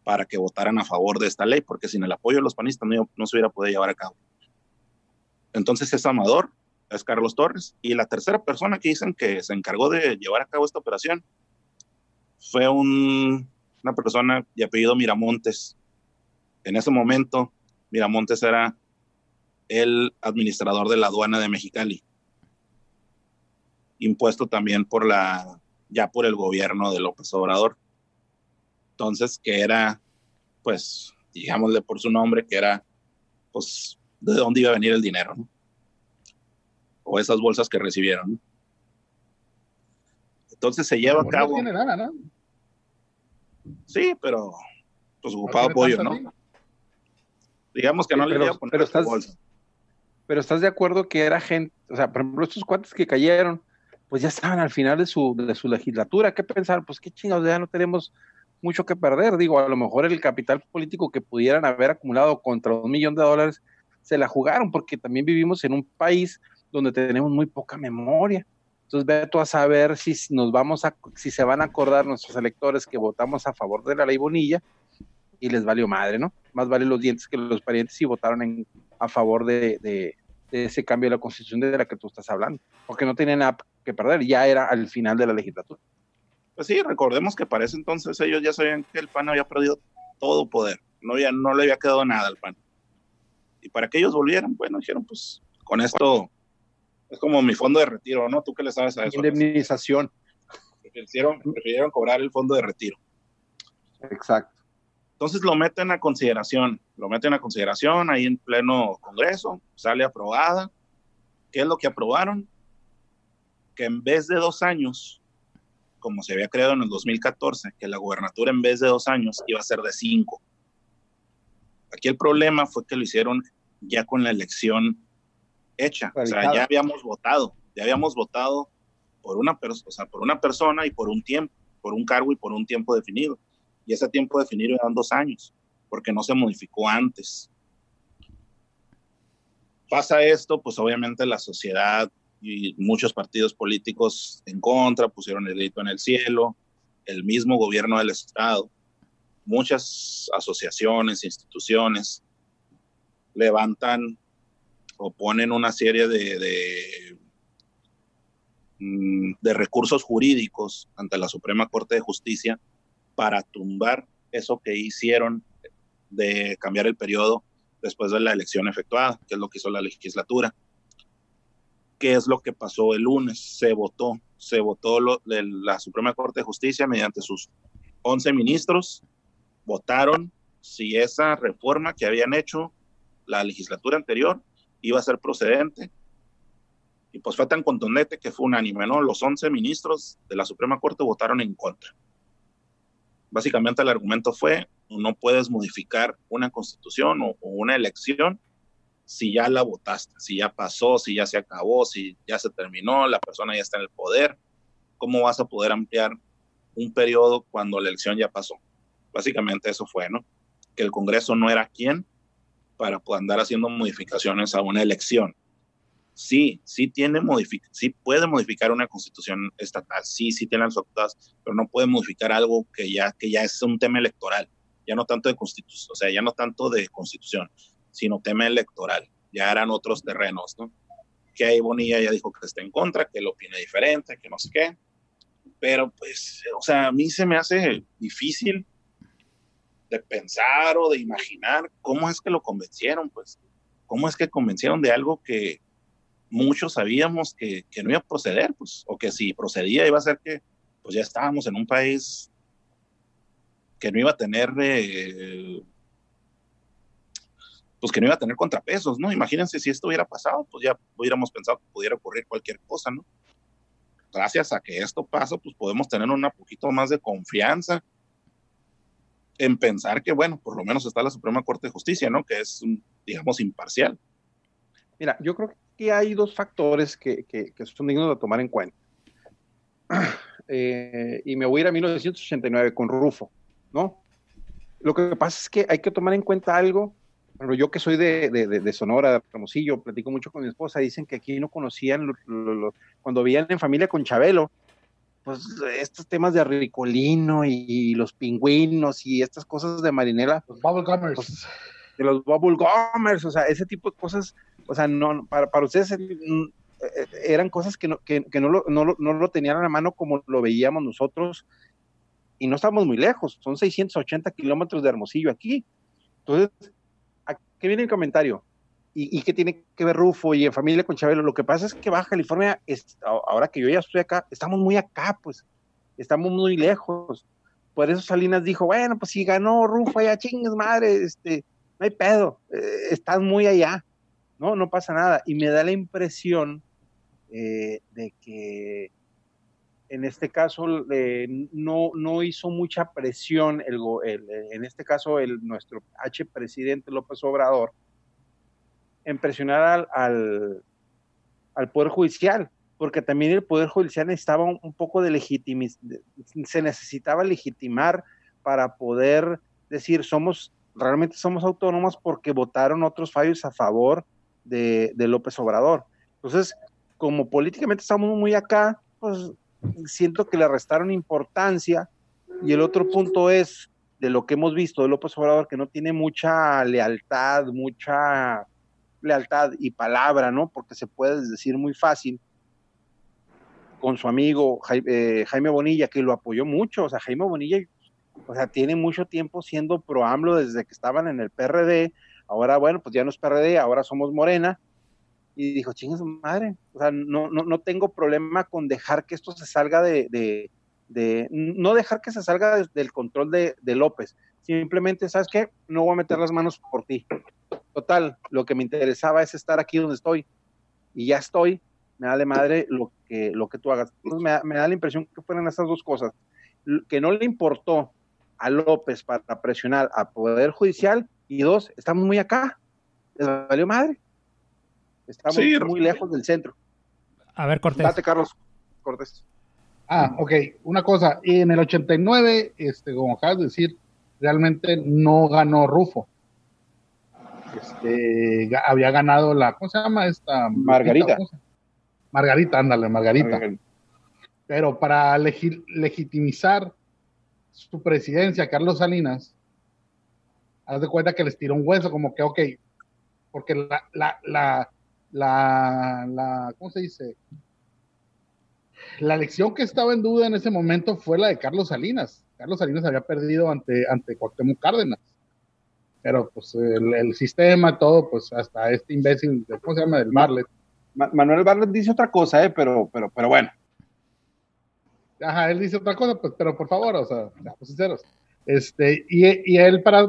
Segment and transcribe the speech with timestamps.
[0.05, 2.87] para que votaran a favor de esta ley, porque sin el apoyo de los panistas
[2.87, 4.15] no, se hubiera podido llevar a cabo.
[5.51, 6.51] Entonces es Amador,
[6.89, 10.45] es Carlos Torres, y la tercera persona que dicen que se encargó de llevar a
[10.45, 11.21] cabo esta operación
[12.39, 15.75] fue una persona de apellido Miramontes.
[16.63, 17.51] En ese momento,
[17.91, 18.75] Miramontes era
[19.67, 22.03] el administrador de la aduana de Mexicali
[24.05, 27.77] impuesto también por la, ya por el gobierno de López Obrador.
[28.91, 30.01] Entonces, que era,
[30.61, 32.83] pues, digámosle por su nombre, que era,
[33.51, 35.47] pues, de dónde iba a venir el dinero, ¿no?
[37.03, 38.39] O esas bolsas que recibieron,
[40.51, 41.49] Entonces se lleva a cabo.
[41.49, 42.13] No tiene nada, ¿no?
[43.85, 44.53] Sí, pero
[45.21, 46.33] pues ocupado apoyo, ¿no?
[47.73, 49.37] Digamos que no le iba a poner pero estás,
[50.27, 53.61] Pero estás de acuerdo que era gente, o sea, por ejemplo, estos cuates que cayeron,
[54.09, 56.33] pues ya estaban al final de su, de su legislatura.
[56.33, 56.85] ¿Qué pensar?
[56.85, 58.13] Pues qué chingados, ya no tenemos
[58.61, 59.37] mucho que perder.
[59.37, 63.23] Digo, a lo mejor el capital político que pudieran haber acumulado contra un millón de
[63.23, 63.61] dólares
[64.01, 66.39] se la jugaron, porque también vivimos en un país
[66.71, 68.45] donde tenemos muy poca memoria.
[68.83, 72.35] Entonces, ve tú a saber si nos vamos a, si se van a acordar nuestros
[72.35, 74.61] electores que votamos a favor de la ley Bonilla
[75.43, 76.33] y les valió madre, ¿no?
[76.53, 78.65] Más vale los dientes que los parientes si votaron en,
[78.97, 80.15] a favor de, de,
[80.51, 83.57] ese cambio de la constitución de la que tú estás hablando, porque no tienen nada
[83.83, 85.81] que perder, ya era al final de la legislatura.
[86.55, 89.79] Pues sí, recordemos que para ese entonces ellos ya sabían que el PAN había perdido
[90.17, 92.55] todo poder, no, había, no le había quedado nada al PAN.
[93.59, 96.31] Y para que ellos volvieran, bueno, dijeron, pues con esto
[97.09, 98.41] es como mi fondo de retiro, ¿no?
[98.43, 99.17] ¿Tú qué le sabes a eso?
[99.17, 100.09] Indemnización.
[100.93, 102.97] Prefirieron, prefirieron cobrar el fondo de retiro.
[104.09, 104.52] Exacto.
[105.13, 110.71] Entonces lo meten a consideración, lo meten a consideración ahí en pleno Congreso, sale aprobada.
[111.51, 112.47] ¿Qué es lo que aprobaron?
[113.75, 115.21] Que en vez de dos años,
[115.99, 119.41] como se había creado en el 2014, que la gubernatura en vez de dos años
[119.47, 120.41] iba a ser de cinco.
[121.91, 123.43] Aquí el problema fue que lo hicieron
[123.81, 124.97] ya con la elección
[125.77, 126.11] hecha.
[126.15, 128.69] O sea, ya habíamos votado, ya habíamos votado
[129.21, 132.35] por una, o sea, por una persona y por un tiempo, por un cargo y
[132.35, 133.37] por un tiempo definido
[133.85, 135.53] y ese tiempo definido eran dos años,
[135.89, 137.49] porque no se modificó antes.
[139.89, 145.81] Pasa esto, pues obviamente la sociedad y muchos partidos políticos en contra pusieron el grito
[145.81, 146.55] en el cielo,
[147.05, 148.69] el mismo gobierno del Estado,
[149.45, 152.23] muchas asociaciones, instituciones
[153.33, 154.17] levantan
[154.97, 157.17] o ponen una serie de, de,
[158.79, 162.59] mm, de recursos jurídicos ante la Suprema Corte de Justicia
[163.15, 165.43] para tumbar eso que hicieron
[166.09, 167.43] de cambiar el periodo
[167.81, 170.55] después de la elección efectuada, que es lo que hizo la legislatura.
[171.99, 173.39] ¿Qué es lo que pasó el lunes?
[173.39, 177.49] Se votó, se votó la Suprema Corte de Justicia mediante sus
[178.01, 179.03] 11 ministros,
[179.65, 182.73] votaron si esa reforma que habían hecho
[183.25, 184.41] la legislatura anterior
[184.81, 185.91] iba a ser procedente.
[187.11, 189.01] Y pues fue tan contundente que fue unánime, ¿no?
[189.01, 191.95] Los 11 ministros de la Suprema Corte votaron en contra.
[193.33, 198.39] Básicamente el argumento fue, no puedes modificar una constitución o, una elección
[199.05, 203.07] si ya la votaste, si ya pasó, si ya se acabó, si ya se terminó,
[203.07, 204.37] la persona ya está en el poder.
[204.99, 206.11] ¿Cómo vas a poder ampliar
[206.75, 208.59] un periodo cuando la elección ya pasó?
[209.11, 210.23] Básicamente eso fue, ¿no?
[210.75, 212.05] Que el Congreso no era quien
[212.77, 215.35] para andar haciendo modificaciones a una elección
[216.13, 217.19] sí, sí tiene
[217.71, 222.31] sí puede modificar una constitución estatal, sí, sí tiene las facultades, pero no puede modificar
[222.31, 224.47] algo que ya, que ya es un tema electoral,
[224.87, 227.49] ya no tanto de constitución, o sea, ya no tanto de constitución,
[227.91, 230.71] sino tema electoral, ya eran otros terrenos, ¿no?
[231.35, 234.37] Que ahí Bonilla ya dijo que está en contra, que lo opina diferente, que no
[234.37, 234.77] sé qué,
[235.59, 238.65] pero pues, o sea, a mí se me hace difícil
[239.89, 243.39] de pensar o de imaginar cómo es que lo convencieron, pues,
[243.85, 245.61] cómo es que convencieron de algo que,
[246.33, 250.19] muchos sabíamos que, no iba a proceder, pues, o que si procedía iba a ser
[250.23, 250.41] que
[250.81, 252.31] pues ya estábamos en un país
[253.79, 255.61] que no iba a tener, eh,
[257.79, 259.11] pues que no iba a tener contrapesos, ¿no?
[259.11, 263.05] Imagínense si esto hubiera pasado, pues ya hubiéramos pensado que pudiera ocurrir cualquier cosa, ¿no?
[264.11, 267.83] Gracias a que esto pasa, pues podemos tener un poquito más de confianza
[269.37, 272.23] en pensar que, bueno, por lo menos está la Suprema Corte de Justicia, ¿no?
[272.23, 272.63] Que es,
[273.05, 273.99] digamos, imparcial.
[274.99, 277.25] Mira, yo creo que que hay dos factores que,
[277.65, 278.75] son dignos de tomar en cuenta.
[280.49, 283.31] Eh, y me voy a ir a 1989 con Rufo,
[283.71, 284.03] ¿no?
[284.81, 286.93] Lo que pasa es que hay que tomar en cuenta algo.
[287.35, 291.05] Bueno, yo que soy de, de, Sonora, de Ramosillo, platico mucho con mi esposa, dicen
[291.05, 292.11] que aquí no conocían,
[293.01, 294.51] cuando veían en familia con Chabelo,
[295.23, 295.47] pues
[295.79, 300.43] estos temas de Ricolino y, los pingüinos y estas cosas de marinela.
[300.47, 301.15] Los bubble gummers.
[301.15, 301.47] Pues,
[301.97, 304.35] de los bubble gummers, o sea, ese tipo de cosas
[304.67, 306.43] o sea, no, para, para ustedes eh, mm,
[306.81, 309.69] eh, eran cosas que, no, que, que no, lo, no, no, lo tenían a la
[309.69, 311.45] mano como lo veíamos nosotros
[312.39, 315.63] y no estamos muy lejos, son 680 kilómetros de Hermosillo aquí.
[316.19, 316.49] Entonces,
[317.59, 318.43] qué viene el comentario?
[318.93, 321.23] ¿Y, ¿Y, qué tiene que ver Rufo y en familia con Chabelo?
[321.23, 324.59] Lo que pasa es que Baja California, es, ahora que yo ya estoy acá, estamos
[324.59, 325.45] muy acá, pues,
[325.97, 327.25] estamos muy lejos.
[327.73, 331.43] Por eso Salinas dijo, bueno, pues si ganó Rufo, ya chingues madre, este,
[331.79, 332.59] no hay pedo, eh,
[332.91, 333.83] estás muy allá.
[334.43, 335.23] No, no pasa nada.
[335.25, 336.61] Y me da la impresión
[337.31, 338.91] eh, de que
[339.87, 343.79] en este caso no, no hizo mucha presión, el,
[344.51, 347.71] en este caso el, nuestro H presidente López Obrador,
[349.05, 350.61] en presionar al,
[351.55, 355.77] al, Poder Judicial, porque también el Poder Judicial necesitaba un, poco de legitimidad,
[356.43, 358.03] se necesitaba legitimar
[358.41, 364.05] para poder decir, somos, realmente somos autónomos porque votaron otros fallos a favor
[364.43, 365.85] de, López Obrador.
[366.15, 366.53] Entonces,
[366.97, 369.31] como políticamente estamos muy acá, pues
[369.85, 371.89] siento que le restaron importancia.
[372.43, 375.67] Y el otro punto es, de lo que hemos visto de López Obrador, que no
[375.67, 378.45] tiene mucha lealtad, mucha
[379.01, 380.49] lealtad y palabra, ¿no?
[380.49, 382.19] Porque se puede decir muy fácil
[383.83, 386.85] con su amigo eh, Jaime Bonilla, que lo apoyó mucho.
[386.85, 387.57] O sea, Jaime Bonilla,
[388.27, 391.91] o sea, tiene mucho tiempo siendo pro AMLO desde que estaban en el PRD.
[392.33, 394.59] Ahora, bueno, pues ya no es PRD, ahora somos Morena
[395.35, 399.13] y dijo, chinga su madre, o sea, no, no, no tengo problema con dejar que
[399.13, 400.49] esto se salga de, de,
[400.87, 405.51] de no dejar que se salga del control de, de, López, simplemente, ¿sabes qué?
[405.67, 407.05] No voy a meter las manos por ti.
[407.71, 410.25] Total, lo que me interesaba es estar aquí donde estoy
[410.95, 411.61] y ya estoy,
[411.99, 413.93] me da de madre lo que, lo que tú hagas.
[414.03, 416.13] Entonces me da, me da la impresión que fueron estas dos cosas,
[416.89, 417.91] que no le importó
[418.39, 422.59] a López para presionar a Poder Judicial y dos, estamos muy acá,
[423.15, 423.99] les valió madre
[425.07, 426.55] Estamos muy lejos del centro.
[427.35, 427.83] A ver, Cortés.
[427.83, 428.35] Date, Carlos
[428.81, 429.23] Cortés.
[429.87, 430.31] Ah, ok.
[430.63, 431.19] Una cosa.
[431.23, 433.77] Y en el 89, este, como acabas de decir,
[434.19, 436.07] realmente no ganó Rufo.
[437.61, 440.49] Este, había ganado la, ¿cómo se llama esta?
[440.49, 441.17] Margarita.
[442.11, 443.39] Margarita, ándale, Margarita.
[444.47, 446.71] Pero para legitimizar
[447.51, 449.35] su presidencia, Carlos Salinas,
[450.65, 452.39] haz de cuenta que les tiró un hueso, como que, ok,
[453.31, 454.69] porque la, la, la,
[455.11, 457.15] la, la, ¿cómo se dice?
[458.99, 462.23] La elección que estaba en duda en ese momento fue la de Carlos Salinas.
[462.37, 464.99] Carlos Salinas había perdido ante, ante Cuauhtémoc Cárdenas.
[466.01, 469.99] Pero pues el, el sistema, todo, pues hasta este imbécil, ¿cómo se llama?
[469.99, 470.45] Del Barlet.
[470.93, 472.49] Manuel Barlet dice otra cosa, ¿eh?
[472.49, 473.49] Pero, pero, pero bueno.
[475.21, 478.03] Ajá, él dice otra cosa, pues, pero por favor, o sea, pues sinceros.
[478.45, 480.05] Este, y, y él para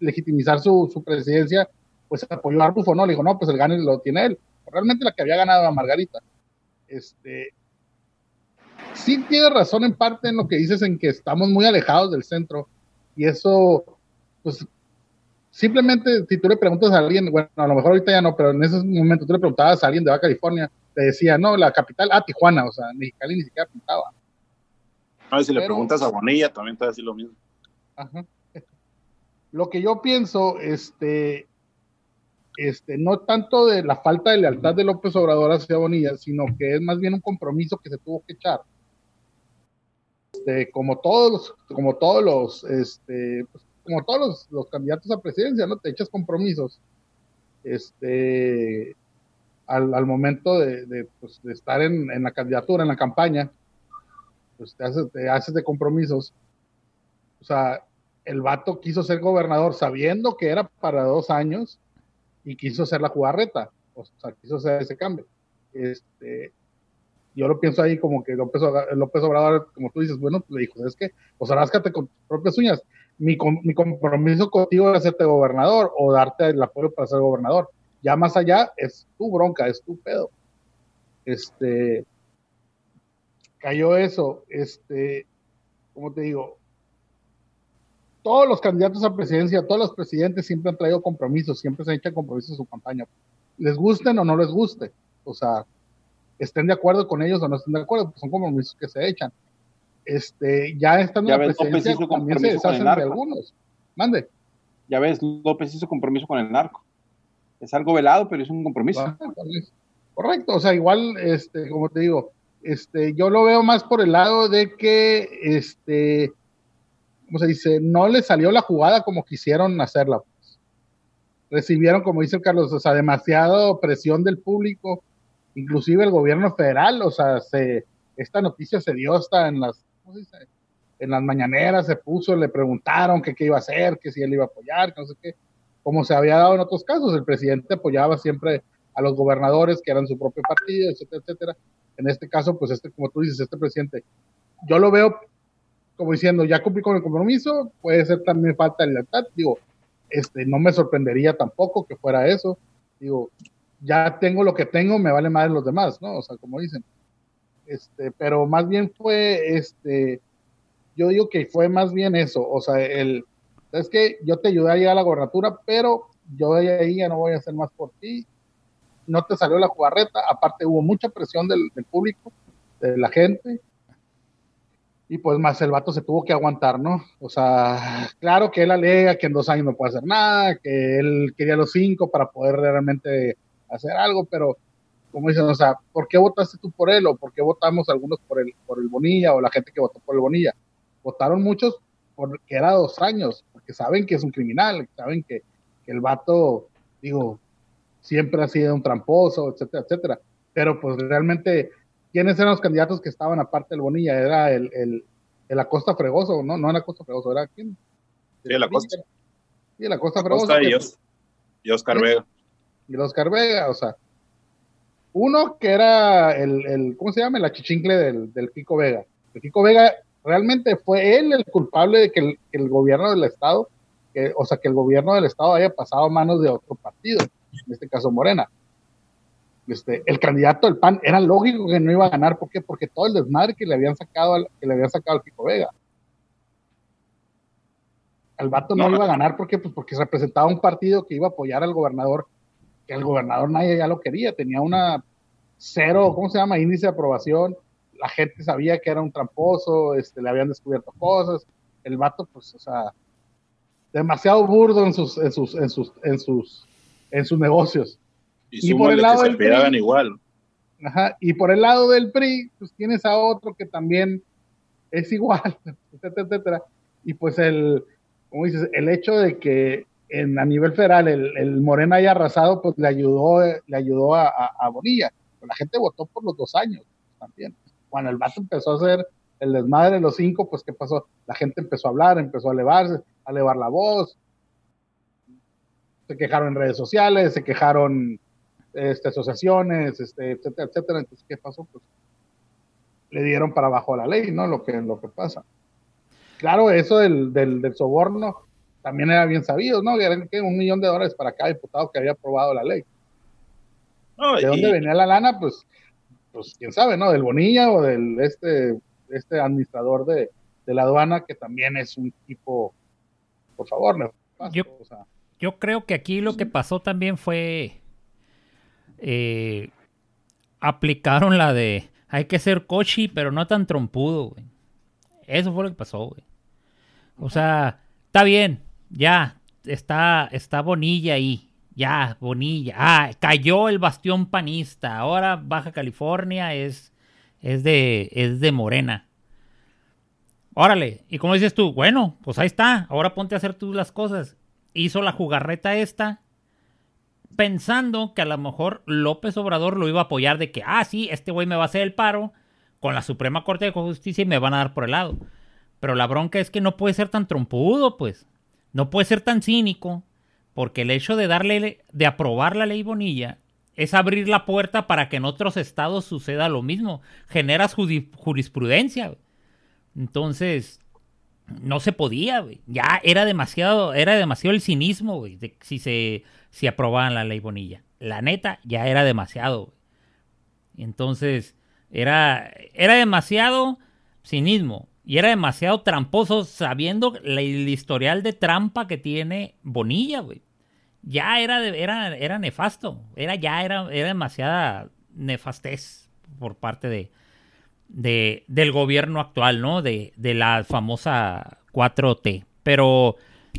[0.00, 1.68] legitimizar su, su presidencia,
[2.08, 3.06] pues apoyó a Rufo, ¿no?
[3.06, 4.38] Le dijo, no, pues el gane lo tiene él
[4.70, 6.20] realmente la que había ganado a Margarita.
[6.86, 7.52] Este,
[8.94, 12.24] sí tiene razón en parte en lo que dices en que estamos muy alejados del
[12.24, 12.68] centro
[13.16, 13.84] y eso,
[14.42, 14.66] pues
[15.50, 18.50] simplemente si tú le preguntas a alguien, bueno, a lo mejor ahorita ya no, pero
[18.50, 21.72] en ese momento tú le preguntabas a alguien de Baja California, te decía, no, la
[21.72, 24.12] capital, ah, Tijuana, o sea, Mexicali ni siquiera pintaba.
[25.30, 27.34] A si le preguntas a Bonilla, también te va a decir lo mismo.
[29.50, 31.48] Lo que yo pienso, este,
[32.56, 36.74] este, no tanto de la falta de lealtad de López Obrador hacia Bonilla, sino que
[36.74, 38.60] es más bien un compromiso que se tuvo que echar.
[40.32, 45.76] Este, como todos, como todos los, este, pues, como todos los, candidatos a presidencia, ¿no?
[45.76, 46.80] Te echas compromisos.
[47.64, 48.96] Este,
[49.66, 53.50] al, momento de, pues, de estar en, en, la candidatura, en la campaña,
[54.56, 56.32] pues te haces, te haces de compromisos.
[57.40, 57.84] O sea,
[58.28, 61.80] el vato quiso ser gobernador sabiendo que era para dos años
[62.44, 65.26] y quiso hacer la jugarreta, o sea, quiso hacer ese cambio.
[65.72, 66.52] Este,
[67.34, 70.94] yo lo pienso ahí como que López, Obrador, como tú dices, bueno, le dijo, es
[70.94, 72.82] que, pues arráscate con tus propias uñas.
[73.16, 77.70] Mi, mi compromiso contigo es hacerte gobernador o darte el apoyo para ser gobernador.
[78.02, 80.30] Ya más allá es tu bronca, es tu pedo.
[81.24, 82.04] Este,
[83.56, 85.26] cayó eso, este,
[85.94, 86.57] como te digo,
[88.28, 92.12] todos los candidatos a presidencia, todos los presidentes siempre han traído compromisos, siempre se echan
[92.12, 93.06] compromisos en su campaña.
[93.56, 94.92] Les gusten o no les guste.
[95.24, 95.64] O sea,
[96.38, 99.08] estén de acuerdo con ellos o no estén de acuerdo, pues son compromisos que se
[99.08, 99.32] echan.
[100.04, 103.54] Este, ya estando en la presidencia también se deshacen de algunos.
[103.96, 104.28] Mande.
[104.88, 106.84] Ya ves, López hizo compromiso con el narco.
[107.60, 109.00] Es algo velado, pero es un compromiso.
[109.00, 109.16] Ah,
[110.12, 114.12] correcto, o sea, igual, este, como te digo, este, yo lo veo más por el
[114.12, 116.34] lado de que, este,
[117.28, 117.78] ¿cómo se dice?
[117.80, 120.18] No le salió la jugada como quisieron hacerla.
[120.18, 120.58] Pues.
[121.50, 125.04] Recibieron, como dice Carlos, o sea, demasiado presión del público,
[125.54, 127.84] inclusive el gobierno federal, o sea, se,
[128.16, 130.36] esta noticia se dio hasta en las, ¿cómo se dice?
[130.98, 134.44] En las mañaneras se puso, le preguntaron qué iba a hacer, que si él iba
[134.44, 135.34] a apoyar, que no sé qué.
[135.82, 138.62] Como se había dado en otros casos, el presidente apoyaba siempre
[138.94, 141.56] a los gobernadores que eran su propio partido, etcétera, etcétera.
[141.98, 144.02] En este caso, pues este, como tú dices, este presidente,
[144.68, 145.20] yo lo veo
[145.98, 149.58] como diciendo, ya cumplí con el compromiso, puede ser también falta de lealtad, digo,
[150.08, 152.56] este, no me sorprendería tampoco que fuera eso,
[153.00, 153.30] digo,
[153.80, 156.18] ya tengo lo que tengo, me vale más los demás, ¿no?
[156.18, 156.84] O sea, como dicen.
[157.66, 160.20] Este, pero más bien fue, este,
[160.96, 163.24] yo digo que fue más bien eso, o sea, el,
[163.72, 166.06] es que yo te ayudé a llegar a la gobernatura, pero
[166.36, 168.24] yo de ahí ya no voy a hacer más por ti,
[169.08, 172.32] no te salió la jugarreta, aparte hubo mucha presión del, del público,
[172.80, 173.60] de la gente,
[175.08, 177.02] y pues más el vato se tuvo que aguantar, ¿no?
[177.18, 180.98] O sea, claro que él alega que en dos años no puede hacer nada, que
[180.98, 183.36] él quería los cinco para poder realmente
[183.68, 184.56] hacer algo, pero
[185.10, 188.18] como dicen, o sea, ¿por qué votaste tú por él o por qué votamos algunos
[188.28, 190.54] por el, por el Bonilla o la gente que votó por el Bonilla?
[191.02, 191.78] Votaron muchos
[192.14, 195.42] porque era dos años, porque saben que es un criminal, saben que,
[195.86, 196.68] el vato,
[197.00, 197.38] digo,
[198.02, 200.20] siempre ha sido un tramposo, etcétera, etcétera.
[200.52, 201.70] Pero pues realmente,
[202.18, 204.18] ¿quiénes eran los candidatos que estaban aparte del Bonilla?
[204.18, 205.04] Era el, el,
[205.48, 206.58] el Acosta Fregoso, ¿no?
[206.58, 207.76] No era Acosta Fregoso, ¿era quién?
[208.42, 208.96] Sí, el Acosta.
[209.78, 210.60] Sí, el Acosta Fregoso.
[210.60, 210.76] y,
[211.62, 212.26] y Oscar Vega.
[212.88, 213.94] Y Oscar Vega, o sea,
[215.12, 217.38] uno que era el, el ¿cómo se llama?
[217.38, 219.04] El achichincle del, del Kiko Vega.
[219.34, 223.68] El Kiko Vega realmente fue él el culpable de que el, gobierno del Estado,
[224.12, 227.20] que, o sea, que el gobierno del Estado haya pasado a manos de otro partido,
[227.22, 228.50] en este caso Morena.
[229.68, 232.62] Este, el candidato del PAN era lógico que no iba a ganar, ¿por qué?
[232.62, 235.44] Porque todo el desmadre que le habían sacado al, que le habían sacado al Kiko
[235.44, 235.68] Vega.
[238.38, 241.30] El vato no, iba a ganar porque pues porque representaba un partido que iba a
[241.30, 242.26] apoyar al gobernador,
[242.86, 245.04] que el gobernador nadie ya lo quería, tenía una
[245.58, 246.58] cero, ¿cómo se llama?
[246.58, 247.54] Índice de aprobación,
[248.00, 251.46] la gente sabía que era un tramposo, este, le habían descubierto cosas,
[251.84, 252.92] el vato, pues, o sea,
[253.92, 256.66] demasiado burdo en sus, en sus, en sus, en sus,
[257.10, 257.98] en sus negocios.
[258.50, 260.18] Y, por el lado del PRI, igual.
[260.84, 264.22] Ajá, y por el lado del PRI, pues tienes a otro que también
[264.90, 265.58] es igual,
[265.92, 266.62] etcétera, etcétera.
[267.04, 267.84] Y pues el,
[268.30, 272.62] como dices, el hecho de que en, a nivel federal el, el Morena haya arrasado,
[272.62, 275.10] pues le ayudó, le ayudó a, a Bonilla.
[275.42, 276.82] La gente votó por los dos años
[277.18, 277.54] también
[277.88, 279.06] cuando el vato empezó a hacer
[279.40, 281.06] el desmadre de los cinco, pues ¿qué pasó?
[281.26, 284.18] La gente empezó a hablar, empezó a elevarse, a elevar la voz.
[286.06, 288.18] Se quejaron en redes sociales, se quejaron
[288.72, 290.98] este, asociaciones, este, etcétera, etcétera.
[291.00, 291.66] Entonces, ¿qué pasó?
[291.70, 291.84] Pues
[293.10, 294.46] le dieron para abajo la ley, ¿no?
[294.46, 295.44] Lo que, lo que pasa.
[296.38, 298.42] Claro, eso del, del, soborno
[298.82, 299.98] también era bien sabido, ¿no?
[299.98, 302.84] Eran un millón de dólares para cada diputado que había aprobado la ley.
[304.40, 305.38] ¿De dónde venía la lana?
[305.38, 305.66] Pues
[306.32, 307.10] pues quién sabe, ¿no?
[307.10, 308.78] Del Bonilla o del este,
[309.08, 310.30] este administrador de,
[310.66, 312.74] la aduana, que también es un tipo,
[313.56, 314.12] por favor, ¿no?
[314.52, 314.64] yo,
[315.40, 317.80] yo, creo que aquí lo que pasó también fue.
[318.98, 319.70] Eh,
[320.60, 324.44] aplicaron la de hay que ser cochi, pero no tan trompudo, güey.
[325.26, 326.22] Eso fue lo que pasó, güey.
[327.18, 331.50] O sea, está bien, ya, está, está Bonilla ahí.
[331.74, 332.74] Ya, Bonilla.
[332.76, 334.98] Ah, cayó el bastión panista.
[334.98, 336.92] Ahora Baja California es,
[337.40, 339.06] es, de, es de Morena.
[340.54, 341.04] Órale.
[341.08, 342.86] Y como dices tú, bueno, pues ahí está.
[342.88, 344.36] Ahora ponte a hacer tú las cosas.
[344.74, 346.22] Hizo la jugarreta esta
[347.38, 351.08] pensando que a lo mejor López Obrador lo iba a apoyar de que, ah, sí,
[351.12, 352.32] este güey me va a hacer el paro
[352.80, 355.16] con la Suprema Corte de Justicia y me van a dar por el lado.
[355.78, 358.26] Pero la bronca es que no puede ser tan trompudo, pues.
[358.72, 360.02] No puede ser tan cínico
[360.52, 363.38] porque el hecho de darle, de aprobar la ley Bonilla
[363.76, 367.02] es abrir la puerta para que en otros estados suceda lo mismo.
[367.28, 367.76] Generas
[368.16, 369.14] jurisprudencia.
[369.96, 370.80] Entonces,
[371.62, 375.24] no se podía, Ya era demasiado, era demasiado el cinismo,
[375.60, 377.82] si se, si aprobaban la ley Bonilla.
[377.98, 379.74] La neta, ya era demasiado,
[380.76, 381.56] Entonces,
[381.90, 383.78] era, era demasiado
[384.22, 384.88] cinismo.
[385.04, 390.42] Y era demasiado tramposo sabiendo el historial de trampa que tiene Bonilla, güey
[391.02, 397.10] ya era, era, era nefasto, era ya era, era demasiada nefastez por parte de,
[397.88, 399.82] de, del gobierno actual, ¿no?
[399.82, 402.44] De, de la famosa 4T.
[402.62, 403.16] Pero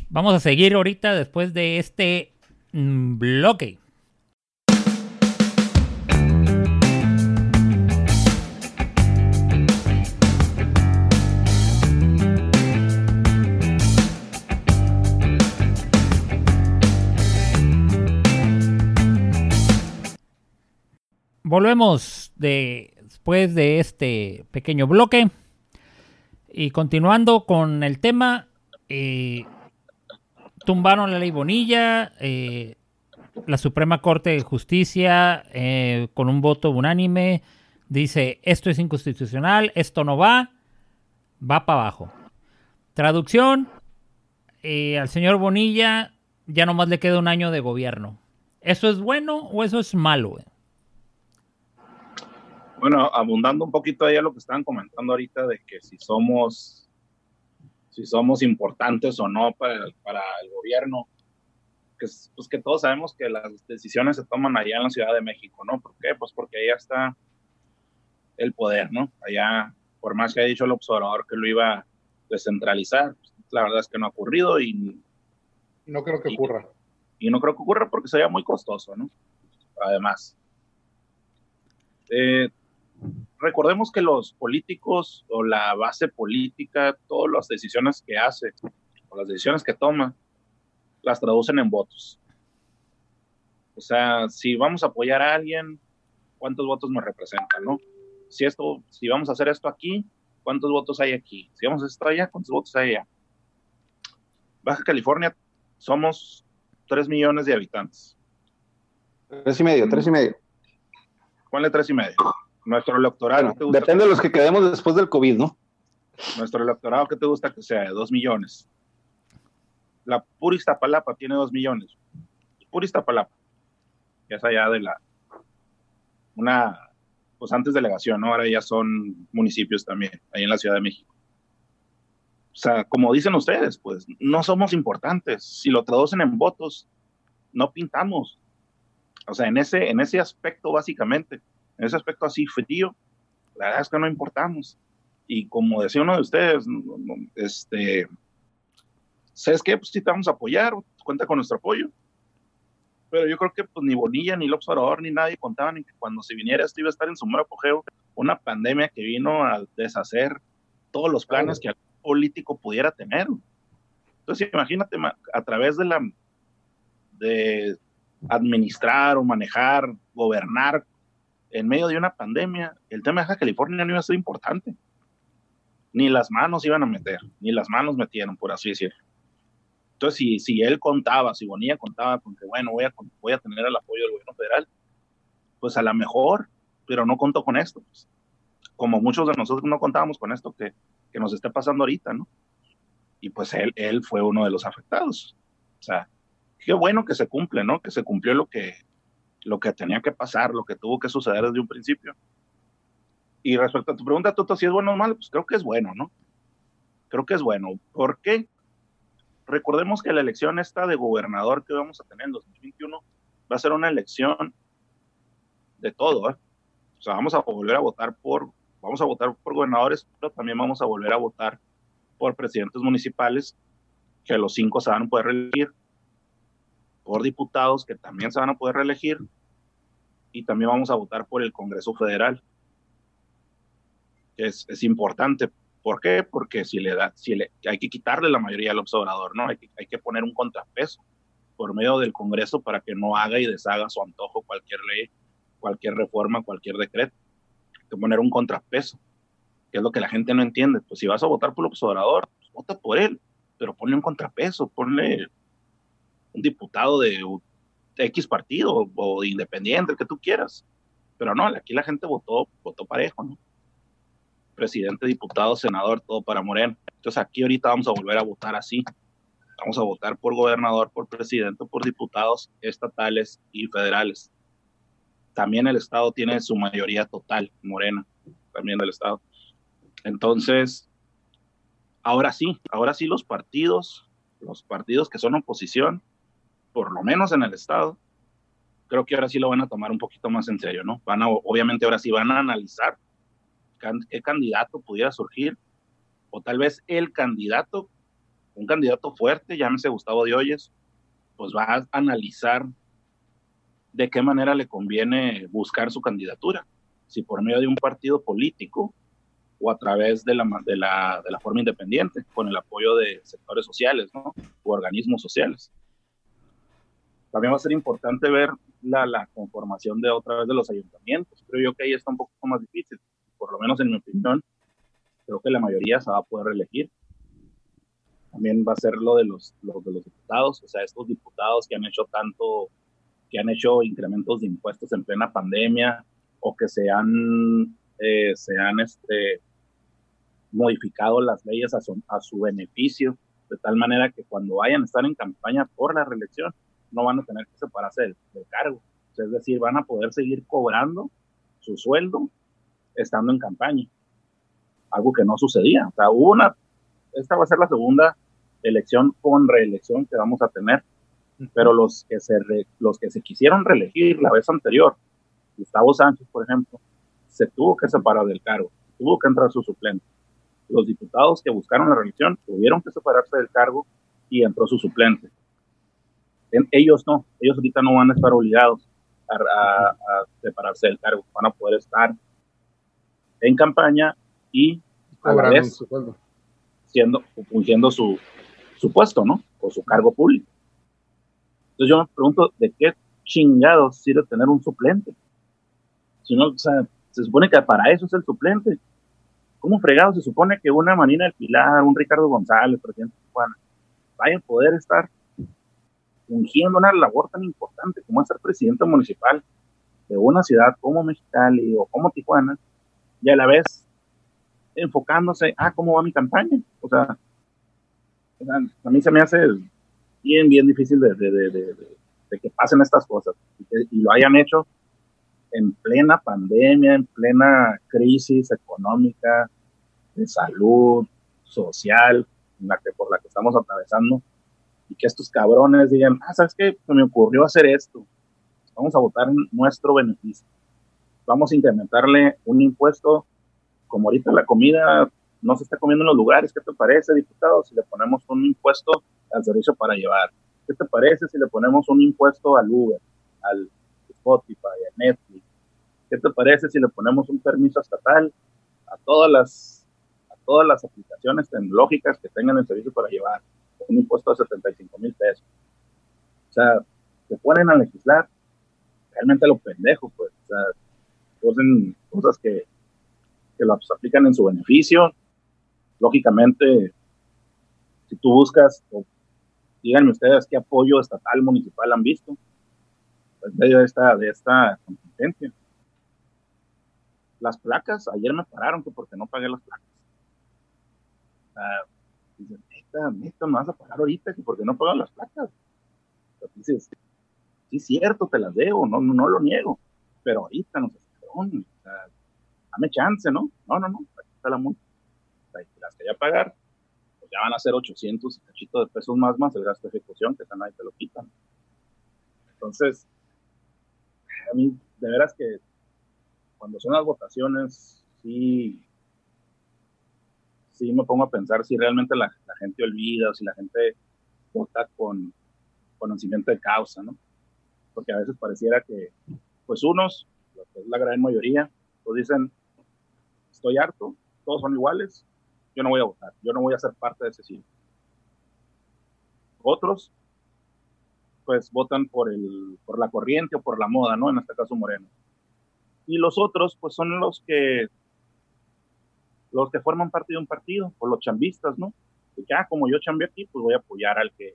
[0.10, 2.32] vamos a seguir ahorita después de este
[2.72, 3.78] mm, bloque.
[21.50, 22.94] volvemos de,
[23.30, 25.30] después de este pequeño bloque.
[26.52, 28.48] Y continuando con el tema,
[28.88, 29.46] eh,
[30.66, 32.76] tumbaron la ley Bonilla, eh,
[33.46, 37.44] la Suprema Corte de Justicia, eh, con un voto unánime,
[37.88, 40.50] dice, esto es inconstitucional, esto no va,
[41.40, 42.12] va para abajo.
[42.96, 43.70] Traducción,
[44.64, 46.14] al señor Bonilla
[46.48, 48.18] ya nomás le queda un año de gobierno.
[48.62, 50.38] ¿Eso es bueno o eso es malo?
[52.80, 56.90] Bueno, abundando un poquito ahí a lo que estaban comentando ahorita de que si somos,
[57.90, 61.08] si somos importantes o no para, para el gobierno,
[62.00, 65.22] que, pues que todos sabemos que las decisiones se toman allá en la Ciudad de
[65.22, 65.80] México, ¿no?
[65.80, 66.16] ¿Por qué?
[66.18, 67.18] Pues porque allá está
[68.38, 69.12] el poder, ¿no?
[69.28, 71.86] Allá, por más que haya dicho el observador que lo iba a
[72.30, 75.02] descentralizar, pues, la verdad es que no ha ocurrido y...
[75.86, 76.68] No creo que ocurra.
[77.20, 79.10] Y no creo que ocurra porque sería muy costoso, ¿no?
[79.82, 80.38] Además.
[82.10, 82.50] Eh,
[83.40, 88.54] recordemos que los políticos o la base política, todas las decisiones que hace
[89.10, 90.16] o las decisiones que toma,
[91.02, 92.20] las traducen en votos.
[93.76, 95.80] O sea, si vamos a apoyar a alguien,
[96.38, 97.78] ¿cuántos votos nos representan, no?
[98.30, 100.06] Si esto, si vamos a hacer esto aquí,
[100.44, 101.50] ¿cuántos votos hay aquí?
[101.56, 103.08] Si vamos a estar allá, ¿cuántos votos hay allá?
[104.62, 105.36] Baja California
[105.78, 106.46] somos
[106.88, 108.18] 3 millones de habitantes.
[109.30, 110.36] Tres y medio, tres y medio.
[111.52, 112.16] Ponle tres y medio.
[112.70, 113.56] Nuestro electorado.
[113.56, 115.58] Bueno, depende de los que quedemos después del COVID, ¿no?
[116.38, 117.82] Nuestro electorado, ¿qué te gusta que sea?
[117.82, 118.70] De 2 millones.
[120.06, 121.98] La pura Iztapalapa tiene 2 millones.
[122.70, 123.32] Pura Iztapalapa.
[124.30, 125.02] Ya es allá de la.
[126.36, 126.78] Una.
[127.40, 128.28] Pues antes delegación, ¿no?
[128.28, 131.12] Ahora ya son municipios también, ahí en la Ciudad de México.
[132.54, 135.44] O sea, como dicen ustedes, pues no somos importantes.
[135.44, 136.88] Si lo traducen en votos,
[137.52, 138.38] no pintamos.
[139.26, 141.42] O sea, en ese, en ese aspecto, básicamente,
[141.80, 142.96] en ese aspecto así frío,
[143.56, 144.78] la verdad es que no importamos.
[145.28, 146.66] Y como decía uno de ustedes,
[147.36, 148.08] este,
[149.34, 149.78] ¿sabes qué?
[149.78, 150.74] Pues sí te vamos a apoyar,
[151.04, 151.90] cuenta con nuestro apoyo.
[153.10, 155.94] Pero yo creo que pues ni Bonilla, ni López Obrador, ni nadie contaban en que
[155.98, 159.44] cuando se viniera esto iba a estar en su mero apogeo, una pandemia que vino
[159.44, 160.42] a deshacer
[160.92, 163.28] todos los planes que el político pudiera tener.
[164.20, 164.98] Entonces imagínate
[165.34, 166.00] a través de la
[167.14, 167.78] de
[168.28, 170.86] administrar o manejar, gobernar
[171.52, 174.76] en medio de una pandemia, el tema de Baja California no iba a ser importante.
[175.92, 178.98] Ni las manos iban a meter, ni las manos metieron, por así decirlo.
[179.94, 183.38] Entonces, si, si él contaba, si Bonilla contaba con que, bueno, voy a, voy a
[183.40, 184.68] tener el apoyo del gobierno federal,
[185.60, 186.48] pues a lo mejor,
[186.86, 187.82] pero no contó con esto.
[187.82, 188.08] Pues.
[188.76, 190.74] Como muchos de nosotros no contábamos con esto que,
[191.12, 192.28] que nos está pasando ahorita, ¿no?
[193.20, 195.36] Y pues él, él fue uno de los afectados.
[195.80, 196.08] O sea,
[196.60, 197.82] qué bueno que se cumple, ¿no?
[197.82, 198.76] Que se cumplió lo que,
[199.44, 202.16] lo que tenía que pasar, lo que tuvo que suceder desde un principio.
[203.42, 205.64] Y respecto a tu pregunta, Toto, si es bueno o malo, pues creo que es
[205.64, 206.12] bueno, ¿no?
[207.08, 207.80] Creo que es bueno.
[207.92, 208.48] ¿Por qué?
[209.48, 213.02] Recordemos que la elección esta de gobernador que vamos a tener en 2021
[213.52, 214.54] va a ser una elección
[215.80, 216.36] de todo, ¿eh?
[217.00, 220.58] O sea, vamos a volver a votar por, vamos a votar por gobernadores, pero también
[220.58, 221.60] vamos a volver a votar
[222.18, 223.58] por presidentes municipales,
[224.26, 225.74] que los cinco se van a poder elegir,
[227.10, 229.18] por diputados que también se van a poder reelegir
[230.32, 232.44] y también vamos a votar por el Congreso Federal.
[234.38, 235.50] Es, es importante.
[235.82, 236.22] ¿Por qué?
[236.22, 239.48] Porque si le da, si le, hay que quitarle la mayoría al observador, ¿no?
[239.48, 241.04] Hay que, hay que poner un contrapeso
[241.58, 245.10] por medio del Congreso para que no haga y deshaga su antojo cualquier ley,
[245.60, 247.16] cualquier reforma, cualquier decreto.
[247.82, 249.00] Hay que poner un contrapeso,
[249.72, 250.82] que es lo que la gente no entiende.
[250.82, 253.20] Pues si vas a votar por el observador, pues vota por él,
[253.58, 255.28] pero ponle un contrapeso, ponle
[256.34, 257.22] un diputado de
[257.98, 260.66] X partido o de independiente, el que tú quieras.
[261.18, 263.38] Pero no, aquí la gente votó, votó parejo, ¿no?
[264.56, 266.78] Presidente, diputado, senador, todo para Moreno.
[266.96, 268.84] Entonces aquí ahorita vamos a volver a votar así.
[269.60, 274.32] Vamos a votar por gobernador, por presidente, por diputados estatales y federales.
[275.34, 278.06] También el Estado tiene su mayoría total, Morena,
[278.54, 279.22] también el Estado.
[280.06, 280.90] Entonces,
[282.04, 284.10] ahora sí, ahora sí los partidos,
[284.40, 286.02] los partidos que son oposición,
[286.74, 287.98] por lo menos en el Estado,
[288.88, 291.02] creo que ahora sí lo van a tomar un poquito más en serio, ¿no?
[291.06, 292.98] Van a, obviamente ahora sí van a analizar
[294.10, 295.58] qué candidato pudiera surgir,
[296.32, 297.90] o tal vez el candidato,
[298.56, 300.72] un candidato fuerte, llámese Gustavo Hoyes,
[301.38, 302.66] pues va a analizar
[303.94, 306.66] de qué manera le conviene buscar su candidatura,
[307.08, 308.94] si por medio de un partido político
[309.60, 313.22] o a través de la, de la, de la forma independiente, con el apoyo de
[313.24, 314.34] sectores sociales, ¿no?
[314.64, 315.72] O organismos sociales.
[317.32, 318.50] También va a ser importante ver
[318.82, 321.44] la, la conformación de otra vez de los ayuntamientos.
[321.48, 323.00] Creo yo que ahí está un poco más difícil,
[323.38, 324.42] por lo menos en mi opinión.
[325.26, 326.90] Creo que la mayoría se va a poder reelegir.
[328.32, 331.68] También va a ser lo de los, lo de los diputados, o sea, estos diputados
[331.68, 332.70] que han hecho tanto,
[333.30, 336.06] que han hecho incrementos de impuestos en plena pandemia
[336.40, 339.42] o que se han, eh, se han este,
[340.52, 343.18] modificado las leyes a su, a su beneficio,
[343.50, 346.54] de tal manera que cuando vayan a estar en campaña por la reelección,
[346.92, 348.16] no van a tener que separarse del,
[348.50, 348.82] cargo.
[349.18, 351.10] es decir, van a poder seguir cobrando
[351.60, 352.30] su sueldo
[352.96, 353.86] estando en campaña.
[354.92, 355.88] Algo que no sucedía.
[355.88, 356.56] O sea, una,
[357.14, 358.18] esta va a ser la segunda
[358.64, 360.84] elección con reelección que vamos a tener,
[361.54, 362.36] pero los que se,
[362.80, 364.96] los que se quisieron reelegir la vez anterior,
[365.58, 366.80] Gustavo Sánchez, por ejemplo,
[367.28, 370.06] se tuvo que separar del cargo, tuvo que entrar su suplente.
[370.68, 373.86] Los diputados que buscaron la reelección tuvieron que separarse del cargo
[374.30, 375.30] y entró su suplente
[376.72, 378.88] ellos no, ellos ahorita no van a estar obligados
[379.30, 382.14] a, a separarse del cargo, van a poder estar
[383.42, 384.16] en campaña
[384.52, 384.82] y
[385.24, 386.16] a la vez su
[386.88, 388.18] siendo, fungiendo su,
[388.78, 389.42] su puesto, ¿no?
[389.60, 390.48] O su cargo público.
[391.72, 392.94] Entonces yo me pregunto, ¿de qué
[393.24, 395.14] chingados sirve tener un suplente?
[396.24, 398.78] Si no, o sea, se supone que para eso es el suplente.
[399.60, 403.58] ¿Cómo fregado se supone que una Marina del Pilar, un Ricardo González, presidente de Tijuana,
[404.18, 405.10] vaya a poder estar
[406.30, 409.44] fungiendo una labor tan importante como es ser presidente municipal
[410.08, 412.58] de una ciudad como Mexicali o como Tijuana
[413.22, 413.86] y a la vez
[414.76, 416.62] enfocándose a cómo va mi campaña?
[416.80, 417.18] O sea,
[418.84, 419.38] a mí se me hace
[420.24, 421.76] bien, bien difícil de, de, de, de,
[422.30, 424.66] de que pasen estas cosas y, que, y lo hayan hecho
[425.52, 429.50] en plena pandemia, en plena crisis económica,
[430.16, 431.06] de salud,
[431.44, 432.26] social,
[432.62, 434.22] en la que, por la que estamos atravesando,
[434.90, 436.78] y que estos cabrones digan, ah, ¿sabes qué?
[436.86, 438.06] Se me ocurrió hacer esto.
[438.76, 440.48] Vamos a votar en nuestro beneficio.
[441.26, 443.26] Vamos a incrementarle un impuesto,
[443.88, 445.10] como ahorita la comida
[445.42, 446.52] no se está comiendo en los lugares.
[446.52, 450.32] ¿Qué te parece, diputado, si le ponemos un impuesto al servicio para llevar?
[450.68, 453.00] ¿Qué te parece si le ponemos un impuesto al Uber,
[453.42, 453.70] al
[454.10, 455.44] Spotify, a Netflix?
[456.10, 458.34] ¿Qué te parece si le ponemos un permiso estatal
[458.88, 459.88] a todas las,
[460.30, 463.42] a todas las aplicaciones tecnológicas que tengan el servicio para llevar?
[463.90, 465.44] Un impuesto de 75 mil pesos.
[466.50, 466.80] O sea,
[467.28, 468.30] se ponen a legislar
[469.20, 470.32] realmente lo pendejo, pues.
[470.32, 470.58] O sea,
[471.42, 472.64] ponen cosas que,
[473.58, 475.14] que las aplican en su beneficio.
[476.00, 476.94] Lógicamente,
[478.08, 479.06] si tú buscas, o
[479.84, 482.38] díganme ustedes qué apoyo estatal, municipal han visto
[483.44, 484.80] en medio de esta, de esta.
[487.40, 489.86] Las placas, ayer me pararon que porque no pagué las placas.
[492.38, 492.64] Dicen,
[493.14, 495.50] neta, me vas a pagar ahorita que porque no pagan las placas.
[496.56, 496.90] Dices,
[497.70, 499.80] sí es cierto, te las debo, no, no, no lo niego,
[500.24, 501.00] pero ahorita no se
[501.84, 501.94] sea,
[502.72, 503.50] dame chance, ¿no?
[503.68, 504.82] No, no, no, aquí está la multa.
[505.54, 506.56] O las quería pagar,
[507.20, 509.98] pues ya van a ser 800 y cachito de pesos más más el gasto de
[509.98, 511.30] ejecución, que esa nadie te lo quitan.
[512.54, 513.08] Entonces,
[514.52, 515.60] a mí, de veras que
[516.58, 518.82] cuando son las votaciones, sí,
[520.80, 523.96] sí me pongo a pensar si realmente la, la gente olvida o si la gente
[524.54, 525.34] vota con
[525.98, 527.16] conocimiento de causa, ¿no?
[527.94, 529.10] Porque a veces pareciera que,
[529.66, 530.26] pues unos,
[530.56, 531.70] lo que es la gran mayoría,
[532.04, 532.50] pues dicen,
[533.52, 534.16] estoy harto,
[534.46, 535.26] todos son iguales,
[535.76, 537.66] yo no voy a votar, yo no voy a ser parte de ese ciclo.
[539.62, 540.14] Otros,
[541.44, 544.30] pues votan por, el, por la corriente o por la moda, ¿no?
[544.30, 545.08] En este caso Moreno.
[546.08, 547.88] Y los otros, pues son los que
[549.52, 551.94] los que forman parte de un partido, o los chambistas, ¿no?
[552.36, 554.54] Que ya, como yo chambé aquí, pues voy a apoyar al que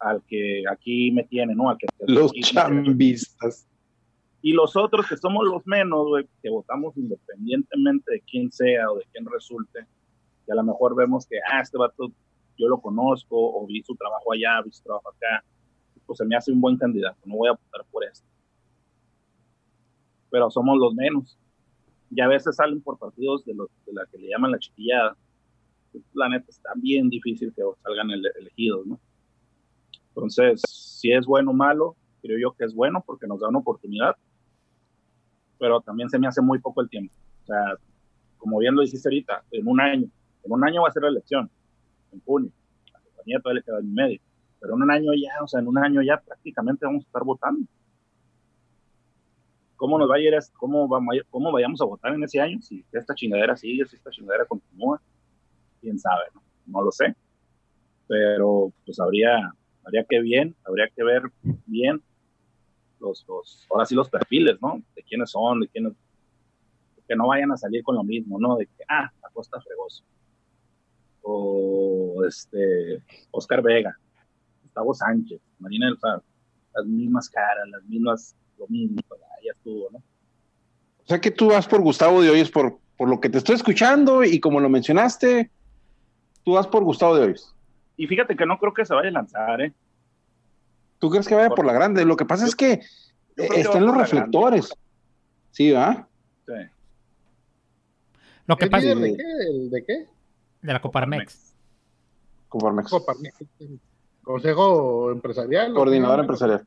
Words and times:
al 0.00 0.22
que 0.26 0.64
aquí 0.70 1.10
me 1.12 1.24
tiene, 1.24 1.54
¿no? 1.54 1.70
Al 1.70 1.78
que, 1.78 1.86
Los 2.06 2.30
aquí- 2.32 2.42
chambistas. 2.42 3.66
Y 4.42 4.52
los 4.52 4.76
otros 4.76 5.06
que 5.08 5.16
somos 5.16 5.44
los 5.46 5.66
menos, 5.66 6.06
güey, 6.08 6.28
que 6.42 6.50
votamos 6.50 6.94
independientemente 6.98 8.12
de 8.12 8.20
quién 8.20 8.52
sea 8.52 8.90
o 8.90 8.96
de 8.98 9.04
quién 9.12 9.24
resulte, 9.24 9.86
y 10.46 10.52
a 10.52 10.54
lo 10.56 10.62
mejor 10.62 10.94
vemos 10.94 11.26
que, 11.26 11.38
ah, 11.50 11.60
este 11.62 11.78
vato 11.78 12.12
yo 12.58 12.68
lo 12.68 12.78
conozco, 12.82 13.36
o 13.36 13.66
vi 13.66 13.82
su 13.82 13.94
trabajo 13.96 14.32
allá, 14.34 14.60
vi 14.62 14.70
su 14.72 14.82
trabajo 14.82 15.08
acá, 15.08 15.42
pues 16.04 16.18
se 16.18 16.26
me 16.26 16.36
hace 16.36 16.52
un 16.52 16.60
buen 16.60 16.76
candidato, 16.76 17.16
no 17.24 17.36
voy 17.36 17.48
a 17.48 17.52
votar 17.52 17.86
por 17.90 18.04
esto. 18.04 18.26
Pero 20.30 20.50
somos 20.50 20.76
los 20.78 20.94
menos. 20.94 21.38
Y 22.14 22.20
a 22.20 22.28
veces 22.28 22.56
salen 22.56 22.80
por 22.80 22.96
partidos 22.98 23.44
de, 23.44 23.54
los, 23.54 23.68
de 23.86 23.92
la 23.92 24.06
que 24.06 24.18
le 24.18 24.28
llaman 24.28 24.52
la 24.52 24.58
chiquillada. 24.58 25.16
La 26.12 26.28
neta 26.28 26.46
está 26.48 26.70
bien 26.76 27.08
difícil 27.08 27.52
que 27.54 27.62
salgan 27.82 28.10
ele- 28.10 28.30
elegidos, 28.38 28.86
¿no? 28.86 29.00
Entonces, 30.08 30.62
si 31.00 31.10
es 31.12 31.26
bueno 31.26 31.50
o 31.50 31.54
malo, 31.54 31.96
creo 32.22 32.38
yo 32.38 32.52
que 32.52 32.64
es 32.64 32.74
bueno 32.74 33.02
porque 33.04 33.26
nos 33.26 33.40
da 33.40 33.48
una 33.48 33.58
oportunidad, 33.58 34.16
pero 35.58 35.80
también 35.80 36.08
se 36.08 36.18
me 36.18 36.28
hace 36.28 36.40
muy 36.40 36.60
poco 36.60 36.80
el 36.82 36.88
tiempo. 36.88 37.12
O 37.42 37.46
sea, 37.46 37.76
como 38.38 38.58
bien 38.58 38.76
lo 38.76 38.82
dijiste 38.82 39.08
ahorita, 39.08 39.44
en 39.50 39.66
un 39.66 39.80
año, 39.80 40.06
en 40.44 40.52
un 40.52 40.64
año 40.64 40.82
va 40.82 40.88
a 40.88 40.92
ser 40.92 41.02
la 41.02 41.08
elección, 41.08 41.50
en 42.12 42.20
junio, 42.20 42.52
la 42.92 43.00
compañía 43.00 43.40
todavía 43.40 43.60
le 43.60 43.64
queda 43.64 43.80
y 43.80 43.86
medio, 43.92 44.20
pero 44.60 44.76
en 44.76 44.82
un 44.82 44.90
año 44.90 45.12
ya, 45.14 45.42
o 45.42 45.48
sea, 45.48 45.60
en 45.60 45.66
un 45.66 45.78
año 45.78 46.00
ya 46.00 46.20
prácticamente 46.20 46.86
vamos 46.86 47.04
a 47.04 47.06
estar 47.06 47.24
votando. 47.24 47.66
¿Cómo 49.76 49.98
nos 49.98 50.08
va 50.08 50.16
cómo, 50.54 50.88
vamos 50.88 51.16
cómo 51.30 51.52
vayamos 51.52 51.80
a 51.80 51.84
votar 51.84 52.14
en 52.14 52.22
ese 52.24 52.40
año? 52.40 52.60
Si 52.60 52.84
esta 52.92 53.14
chingadera 53.14 53.56
sigue, 53.56 53.84
si 53.86 53.96
esta 53.96 54.10
chingadera 54.10 54.44
continúa, 54.46 55.00
quién 55.80 55.98
sabe, 55.98 56.24
¿no? 56.34 56.42
No 56.66 56.82
lo 56.82 56.90
sé. 56.90 57.14
Pero 58.06 58.72
pues 58.84 59.00
habría, 59.00 59.52
habría 59.84 60.04
que 60.08 60.20
bien, 60.20 60.54
habría 60.64 60.88
que 60.94 61.02
ver 61.02 61.22
bien 61.66 62.02
los, 63.00 63.24
los, 63.28 63.66
ahora 63.70 63.84
sí 63.84 63.94
los 63.94 64.08
perfiles, 64.08 64.60
¿no? 64.60 64.82
De 64.94 65.02
quiénes 65.02 65.30
son, 65.30 65.60
de 65.60 65.68
quiénes, 65.68 65.92
que 67.06 67.16
no 67.16 67.28
vayan 67.28 67.52
a 67.52 67.56
salir 67.56 67.82
con 67.82 67.96
lo 67.96 68.04
mismo, 68.04 68.38
¿no? 68.38 68.56
De 68.56 68.66
que, 68.66 68.84
ah, 68.88 69.10
Acosta 69.22 69.60
Fregoso. 69.60 70.04
O 71.22 72.24
este, 72.26 73.02
Oscar 73.30 73.62
Vega, 73.62 73.96
Gustavo 74.62 74.94
Sánchez, 74.94 75.40
Marina 75.58 75.86
del 75.86 75.98
Faro, 75.98 76.22
las 76.74 76.86
mismas 76.86 77.28
caras, 77.28 77.68
las 77.68 77.84
mismas, 77.84 78.36
lo 78.58 78.66
mismo, 78.68 79.00
pues, 79.08 79.20
ya 79.44 79.52
estuvo, 79.52 79.90
¿no? 79.90 79.98
O 79.98 81.06
sea 81.06 81.20
que 81.20 81.30
tú 81.30 81.48
vas 81.48 81.66
por 81.68 81.82
Gustavo 81.82 82.22
de 82.22 82.30
Hoyos 82.30 82.50
por, 82.50 82.78
por 82.96 83.08
lo 83.08 83.20
que 83.20 83.28
te 83.28 83.38
estoy 83.38 83.56
escuchando 83.56 84.24
y 84.24 84.40
como 84.40 84.60
lo 84.60 84.68
mencionaste, 84.70 85.50
tú 86.44 86.52
vas 86.52 86.66
por 86.66 86.82
Gustavo 86.84 87.16
de 87.16 87.24
Hoyos. 87.26 87.54
Y 87.96 88.06
fíjate 88.06 88.36
que 88.36 88.46
no 88.46 88.58
creo 88.58 88.72
que 88.72 88.84
se 88.86 88.94
vaya 88.94 89.08
a 89.10 89.12
lanzar, 89.12 89.60
¿eh? 89.60 89.72
¿Tú 90.98 91.10
crees 91.10 91.28
que 91.28 91.34
vaya 91.34 91.50
por 91.50 91.66
la 91.66 91.72
grande? 91.74 92.04
Lo 92.04 92.16
que 92.16 92.24
pasa 92.24 92.44
Yo- 92.44 92.48
es 92.48 92.56
que 92.56 92.80
están 93.36 93.82
va 93.82 93.86
los 93.86 93.96
reflectores. 93.98 94.74
Sí, 95.50 95.70
¿va? 95.72 96.08
Sí. 96.46 96.52
Lo 98.46 98.56
que 98.56 98.64
¿El 98.64 98.70
pasa 98.70 98.82
líder 98.94 98.98
de 98.98 99.10
de 99.10 99.16
qué? 99.16 99.22
¿El 99.50 99.70
de 99.70 99.84
qué? 99.84 100.06
la 100.62 100.80
Coparmex. 100.80 101.54
Coparmex. 102.48 102.90
Coparmex. 102.90 103.36
Consejo 104.22 105.10
empresarial. 105.12 105.72
¿o 105.72 105.74
Coordinador 105.74 106.20
empresarial. 106.20 106.66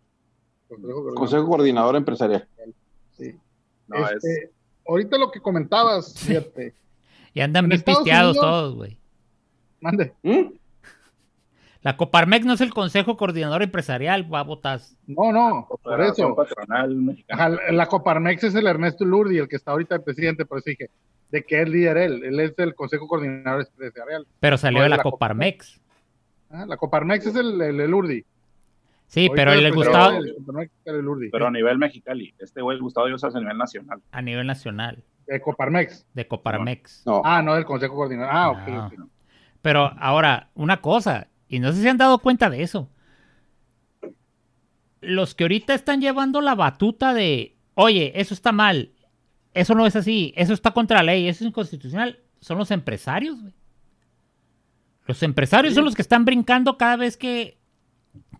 Consejo 0.68 0.93
coordinador. 0.93 1.15
Consejo 1.15 1.47
Coordinador 1.47 1.95
Empresarial. 1.95 2.47
Sí. 3.18 3.34
No, 3.88 4.05
es, 4.07 4.11
Este, 4.24 4.51
Ahorita 4.88 5.18
lo 5.18 5.32
que 5.32 5.41
comentabas, 5.41 6.13
fíjate. 6.18 6.74
Y 7.34 7.41
andan 7.41 7.65
En 7.65 7.70
bien 7.70 7.80
Estados 7.80 7.99
pisteados 7.99 8.38
Unidos- 8.38 8.45
todos, 8.45 8.76
güey. 8.76 8.97
Mande. 9.82 10.13
¿Mm? 10.24 10.53
La 11.82 11.95
Coparmex 11.95 12.45
no 12.45 12.53
es 12.53 12.61
el 12.61 12.74
Consejo 12.74 13.15
Coordinador 13.15 13.61
Empresarial, 13.63 14.34
va 14.34 14.39
a 14.39 14.43
votar. 14.43 14.80
No, 15.05 15.32
no, 15.32 15.68
por 15.84 16.01
eso. 16.01 16.36
Patronal. 16.36 17.24
Ajá, 17.30 17.49
la 17.72 17.86
Coparmex 17.88 18.43
es 18.45 18.55
el 18.55 18.68
Ernesto 18.68 19.05
Lurdi, 19.05 19.38
el 19.38 19.47
que 19.47 19.55
está 19.57 19.72
ahorita 19.72 19.97
de 19.97 20.03
presidente, 20.03 20.45
por 20.45 20.57
eso 20.57 20.70
dije, 20.70 20.89
de 21.32 21.43
que 21.43 21.61
es 21.61 21.70
líder 21.70 21.97
él, 21.97 22.24
él 22.24 22.39
es 22.39 22.55
del 22.55 22.74
Consejo 22.76 23.07
Coordinador 23.07 23.68
Empresarial. 23.70 24.26
Pero 24.39 24.57
salió 24.57 24.80
No, 24.80 24.84
de 24.84 24.89
la 24.89 24.97
la 24.97 25.03
Coparmex. 25.03 25.80
Ajá, 26.49 26.65
la 26.65 26.78
Coparmex 26.78 27.26
es 27.28 27.36
el, 27.36 27.61
el, 27.61 27.80
el 27.80 27.93
Urdi. 27.93 28.26
Sí, 29.08 29.30
pero 29.34 29.53
el, 29.53 29.74
Gustavo 29.74 30.18
el 30.18 30.36
el 30.86 31.08
Urdi. 31.08 31.30
Pero 31.32 31.47
a 31.47 31.51
nivel 31.51 31.78
Mexicali. 31.78 32.36
Este 32.39 32.62
güey, 32.62 32.78
Gustavo 32.78 33.08
Dios, 33.08 33.24
a 33.24 33.30
nivel 33.39 33.58
nacional. 33.58 34.01
a 34.12 34.22
nivel 34.22 34.45
nacional, 34.45 35.03
De 35.26 35.39
Coparmex. 35.41 36.05
de 36.14 36.28
Coparmex. 36.28 37.03
No, 37.05 37.22
Ah, 37.24 37.41
no, 37.41 37.55
del 37.55 37.66
Consejo 37.66 37.95
Coordinador. 37.95 38.32
Ah, 38.34 38.49
ok, 38.51 38.68
No. 38.68 38.86
ok. 38.88 38.93
Pero 39.62 39.91
ahora, 39.99 40.49
una 40.55 40.82
cosa, 40.82 41.28
y 41.47 41.60
no 41.60 41.72
sé 41.72 41.82
si 41.82 41.88
han 41.88 41.97
dado 41.97 42.20
cuenta 42.20 42.49
de 42.49 42.62
eso. 42.64 42.89
Los 45.01 45.36
que 45.36 45.43
ahorita 45.45 45.74
están 45.74 46.01
llevando 46.01 46.41
la 46.41 46.55
batuta 46.55 47.14
de, 47.14 47.55
oye, 47.76 48.12
eso 48.20 48.34
está 48.34 48.51
mal, 48.51 48.91
eso 49.53 49.76
no 49.76 49.86
es 49.86 49.95
así, 49.95 50.34
eso 50.36 50.53
está 50.53 50.72
contra 50.72 50.97
la 50.97 51.03
ley, 51.14 51.28
eso 51.28 51.43
es 51.43 51.47
inconstitucional, 51.49 52.20
son 52.41 52.58
los 52.58 52.72
empresarios, 52.72 53.39
güey. 53.41 53.53
Los 55.05 55.24
empresarios 55.24 55.74
son 55.74 55.86
los 55.86 55.95
que 55.95 56.01
están 56.01 56.26
brincando 56.26 56.78
cada 56.78 56.97
vez 56.97 57.16
que, 57.16 57.57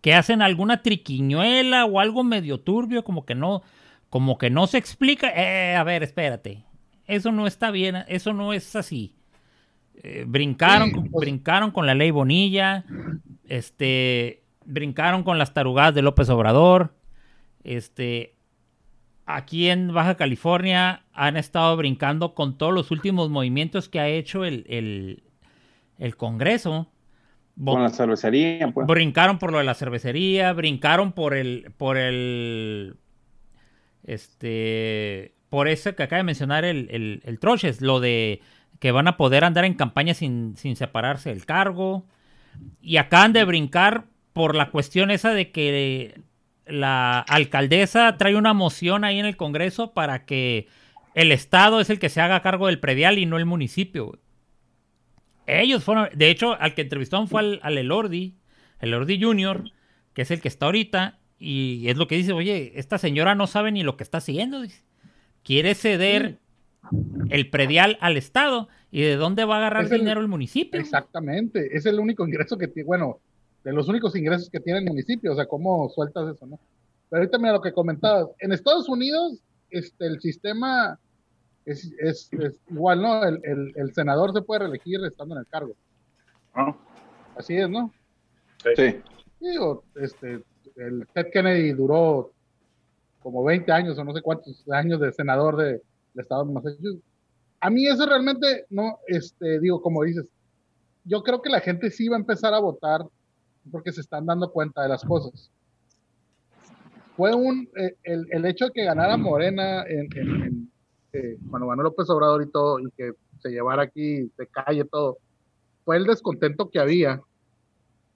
que 0.02 0.14
hacen 0.14 0.42
alguna 0.42 0.82
triquiñuela 0.84 1.86
o 1.86 2.00
algo 2.00 2.24
medio 2.24 2.60
turbio, 2.60 3.04
como 3.04 3.26
que 3.26 3.36
no, 3.36 3.64
como 4.10 4.38
que 4.38 4.50
no 4.50 4.68
se 4.68 4.78
explica. 4.78 5.30
Eh, 5.36 5.76
a 5.76 5.84
ver, 5.84 6.04
espérate. 6.04 6.64
Eso 7.08 7.32
no 7.32 7.48
está 7.48 7.72
bien, 7.72 7.98
eso 8.08 8.34
no 8.34 8.54
es 8.54 8.76
así. 8.76 9.16
Eh, 10.04 10.26
brincaron, 10.28 10.90
Sí, 10.90 10.96
pues- 10.96 11.12
brincaron 11.22 11.72
con 11.72 11.86
la 11.88 11.96
ley 11.96 12.12
Bonilla, 12.12 12.86
este, 13.48 14.44
brincaron 14.66 15.24
con 15.24 15.38
las 15.38 15.54
tarugadas 15.54 15.96
de 15.96 16.02
López 16.02 16.30
Obrador, 16.30 16.94
este, 17.64 18.36
aquí 19.26 19.70
en 19.70 19.94
Baja 19.94 20.16
California 20.16 21.04
han 21.14 21.38
estado 21.38 21.76
brincando 21.78 22.34
con 22.34 22.58
todos 22.58 22.74
los 22.74 22.92
últimos 22.92 23.30
movimientos 23.30 23.90
que 23.90 24.00
ha 24.00 24.08
hecho 24.08 24.46
el, 24.46 24.66
el- 24.70 25.24
el 25.98 26.16
Congreso. 26.16 26.88
Con 27.64 27.82
la 27.82 27.90
cervecería, 27.90 28.70
pues. 28.72 28.86
Brincaron 28.88 29.40
por 29.40 29.52
lo 29.52 29.58
de 29.58 29.64
la 29.64 29.74
cervecería, 29.74 30.54
brincaron 30.54 31.12
por 31.12 31.34
el, 31.34 31.72
por 31.78 31.98
el, 31.98 32.98
este, 34.04 35.34
por 35.50 35.68
eso 35.68 35.96
que 35.96 36.04
acaba 36.04 36.18
de 36.18 36.24
mencionar 36.24 36.66
el, 36.66 36.88
el, 36.92 37.22
el 37.26 37.40
Troches, 37.40 37.82
lo 37.82 38.00
de 38.00 38.42
que 38.80 38.92
van 38.92 39.08
a 39.08 39.18
poder 39.18 39.44
andar 39.44 39.66
en 39.66 39.74
campaña 39.74 40.14
sin, 40.14 40.56
sin 40.56 40.76
separarse 40.76 41.30
del 41.30 41.46
cargo. 41.46 42.06
Y 42.82 42.98
acaban 42.98 43.34
de 43.34 43.44
brincar 43.44 44.06
por 44.34 44.56
la 44.56 44.70
cuestión 44.70 45.12
esa 45.12 45.34
de 45.34 45.52
que 45.52 46.22
la 46.66 47.20
alcaldesa 47.20 48.18
trae 48.18 48.36
una 48.36 48.54
moción 48.54 49.04
ahí 49.04 49.20
en 49.20 49.26
el 49.26 49.38
Congreso 49.38 49.94
para 49.94 50.26
que 50.26 50.68
el 51.16 51.32
Estado 51.32 51.80
es 51.80 51.90
el 51.90 52.00
que 52.00 52.10
se 52.10 52.22
haga 52.22 52.42
cargo 52.42 52.68
del 52.68 52.80
predial 52.80 53.18
y 53.18 53.26
no 53.26 53.38
el 53.38 53.46
municipio. 53.46 54.20
Ellos 55.48 55.84
fueron, 55.84 56.10
de 56.14 56.30
hecho, 56.30 56.54
al 56.60 56.76
que 56.76 56.82
entrevistaron 56.82 57.28
fue 57.28 57.40
al, 57.42 57.60
al 57.64 57.78
Elordi, 57.78 58.36
el 58.80 58.90
Elordi 58.90 59.22
Junior, 59.22 59.64
que 60.14 60.22
es 60.24 60.32
el 60.32 60.42
que 60.42 60.48
está 60.50 60.66
ahorita, 60.68 61.20
y 61.40 61.88
es 61.90 61.98
lo 61.98 62.08
que 62.08 62.16
dice, 62.18 62.34
oye, 62.34 62.74
esta 62.76 62.98
señora 62.98 63.34
no 63.36 63.48
sabe 63.48 63.72
ni 63.72 63.84
lo 63.84 63.96
que 63.98 64.04
está 64.04 64.18
haciendo. 64.20 64.62
dice. 64.62 64.84
Quiere 65.44 65.74
ceder 65.76 66.40
el 67.30 67.50
predial 67.50 67.98
al 68.02 68.18
Estado, 68.18 68.68
y 68.92 69.02
de 69.02 69.16
dónde 69.16 69.46
va 69.46 69.56
a 69.56 69.58
agarrar 69.60 69.86
el- 69.92 70.00
dinero 70.00 70.22
el 70.22 70.28
municipio. 70.28 70.80
Exactamente, 70.80 71.76
es 71.76 71.86
el 71.86 72.00
único 72.00 72.26
ingreso 72.26 72.58
que 72.58 72.68
tiene, 72.68 72.86
bueno, 72.88 73.20
de 73.64 73.74
los 73.74 73.88
únicos 73.90 74.16
ingresos 74.16 74.50
que 74.50 74.60
tiene 74.60 74.80
el 74.80 74.86
municipio, 74.86 75.32
o 75.34 75.36
sea, 75.36 75.46
¿cómo 75.46 75.90
sueltas 75.90 76.36
eso, 76.36 76.46
no? 76.46 76.60
Pero 77.10 77.22
ahorita 77.22 77.38
mira 77.38 77.54
lo 77.54 77.62
que 77.62 77.74
comentabas, 77.74 78.28
en 78.40 78.52
Estados 78.54 78.88
Unidos, 78.90 79.40
este, 79.70 80.08
el 80.08 80.20
sistema 80.22 80.98
es, 81.68 81.92
es, 82.00 82.30
es 82.34 82.56
igual, 82.70 83.02
¿no? 83.02 83.24
El, 83.24 83.40
el, 83.44 83.74
el 83.76 83.94
senador 83.94 84.34
se 84.34 84.42
puede 84.42 84.62
reelegir 84.62 85.00
estando 85.06 85.36
en 85.36 85.40
el 85.42 85.48
cargo, 85.48 85.74
¿no? 86.56 86.78
así 87.38 87.56
es, 87.56 87.70
¿no? 87.70 87.94
Sí. 88.76 89.00
Digo, 89.40 89.84
este, 89.96 90.44
el 90.78 91.08
Ted 91.14 91.28
Kennedy 91.32 91.74
duró 91.74 92.32
como 93.22 93.44
20 93.44 93.72
años 93.72 93.98
o 93.98 94.04
no 94.04 94.14
sé 94.14 94.22
cuántos 94.22 94.64
años 94.72 95.00
de 95.00 95.12
senador 95.12 95.56
de, 95.58 95.66
del 95.74 95.82
estado 96.16 96.46
de 96.46 96.54
Massachusetts. 96.54 97.04
A 97.60 97.70
mí 97.70 97.88
eso 97.88 98.06
realmente 98.06 98.66
no, 98.70 98.98
este, 99.08 99.60
digo, 99.60 99.82
como 99.82 100.04
dices, 100.04 100.26
yo 101.04 101.22
creo 101.24 101.42
que 101.42 101.50
la 101.50 101.60
gente 101.60 101.90
sí 101.92 102.08
va 102.08 102.16
a 102.16 102.20
empezar 102.20 102.54
a 102.54 102.60
votar 102.60 103.02
porque 103.72 103.92
se 103.92 104.02
están 104.02 104.26
dando 104.26 104.52
cuenta 104.52 104.82
de 104.84 104.90
las 104.90 105.04
cosas. 105.04 105.52
Fue 107.16 107.34
un, 107.34 107.68
eh, 107.78 107.96
el, 108.04 108.28
el 108.32 108.46
hecho 108.46 108.66
de 108.66 108.72
que 108.72 108.84
ganara 108.86 109.18
Morena 109.18 109.84
en, 109.84 110.08
en- 110.16 110.44
en, 110.44 110.72
eh, 111.14 111.38
cuando 111.50 111.68
ganó 111.68 111.84
López 111.84 112.10
Obrador 112.10 112.44
y 112.44 112.52
todo, 112.52 112.80
y 112.80 112.90
que 112.92 113.14
se 113.40 113.50
llevara 113.50 113.84
aquí 113.84 114.32
de 114.38 114.48
calle 114.48 114.86
todo, 114.86 115.18
fue 115.86 115.98
el 115.98 116.06
descontento 116.06 116.70
que 116.70 116.80
había 116.80 117.22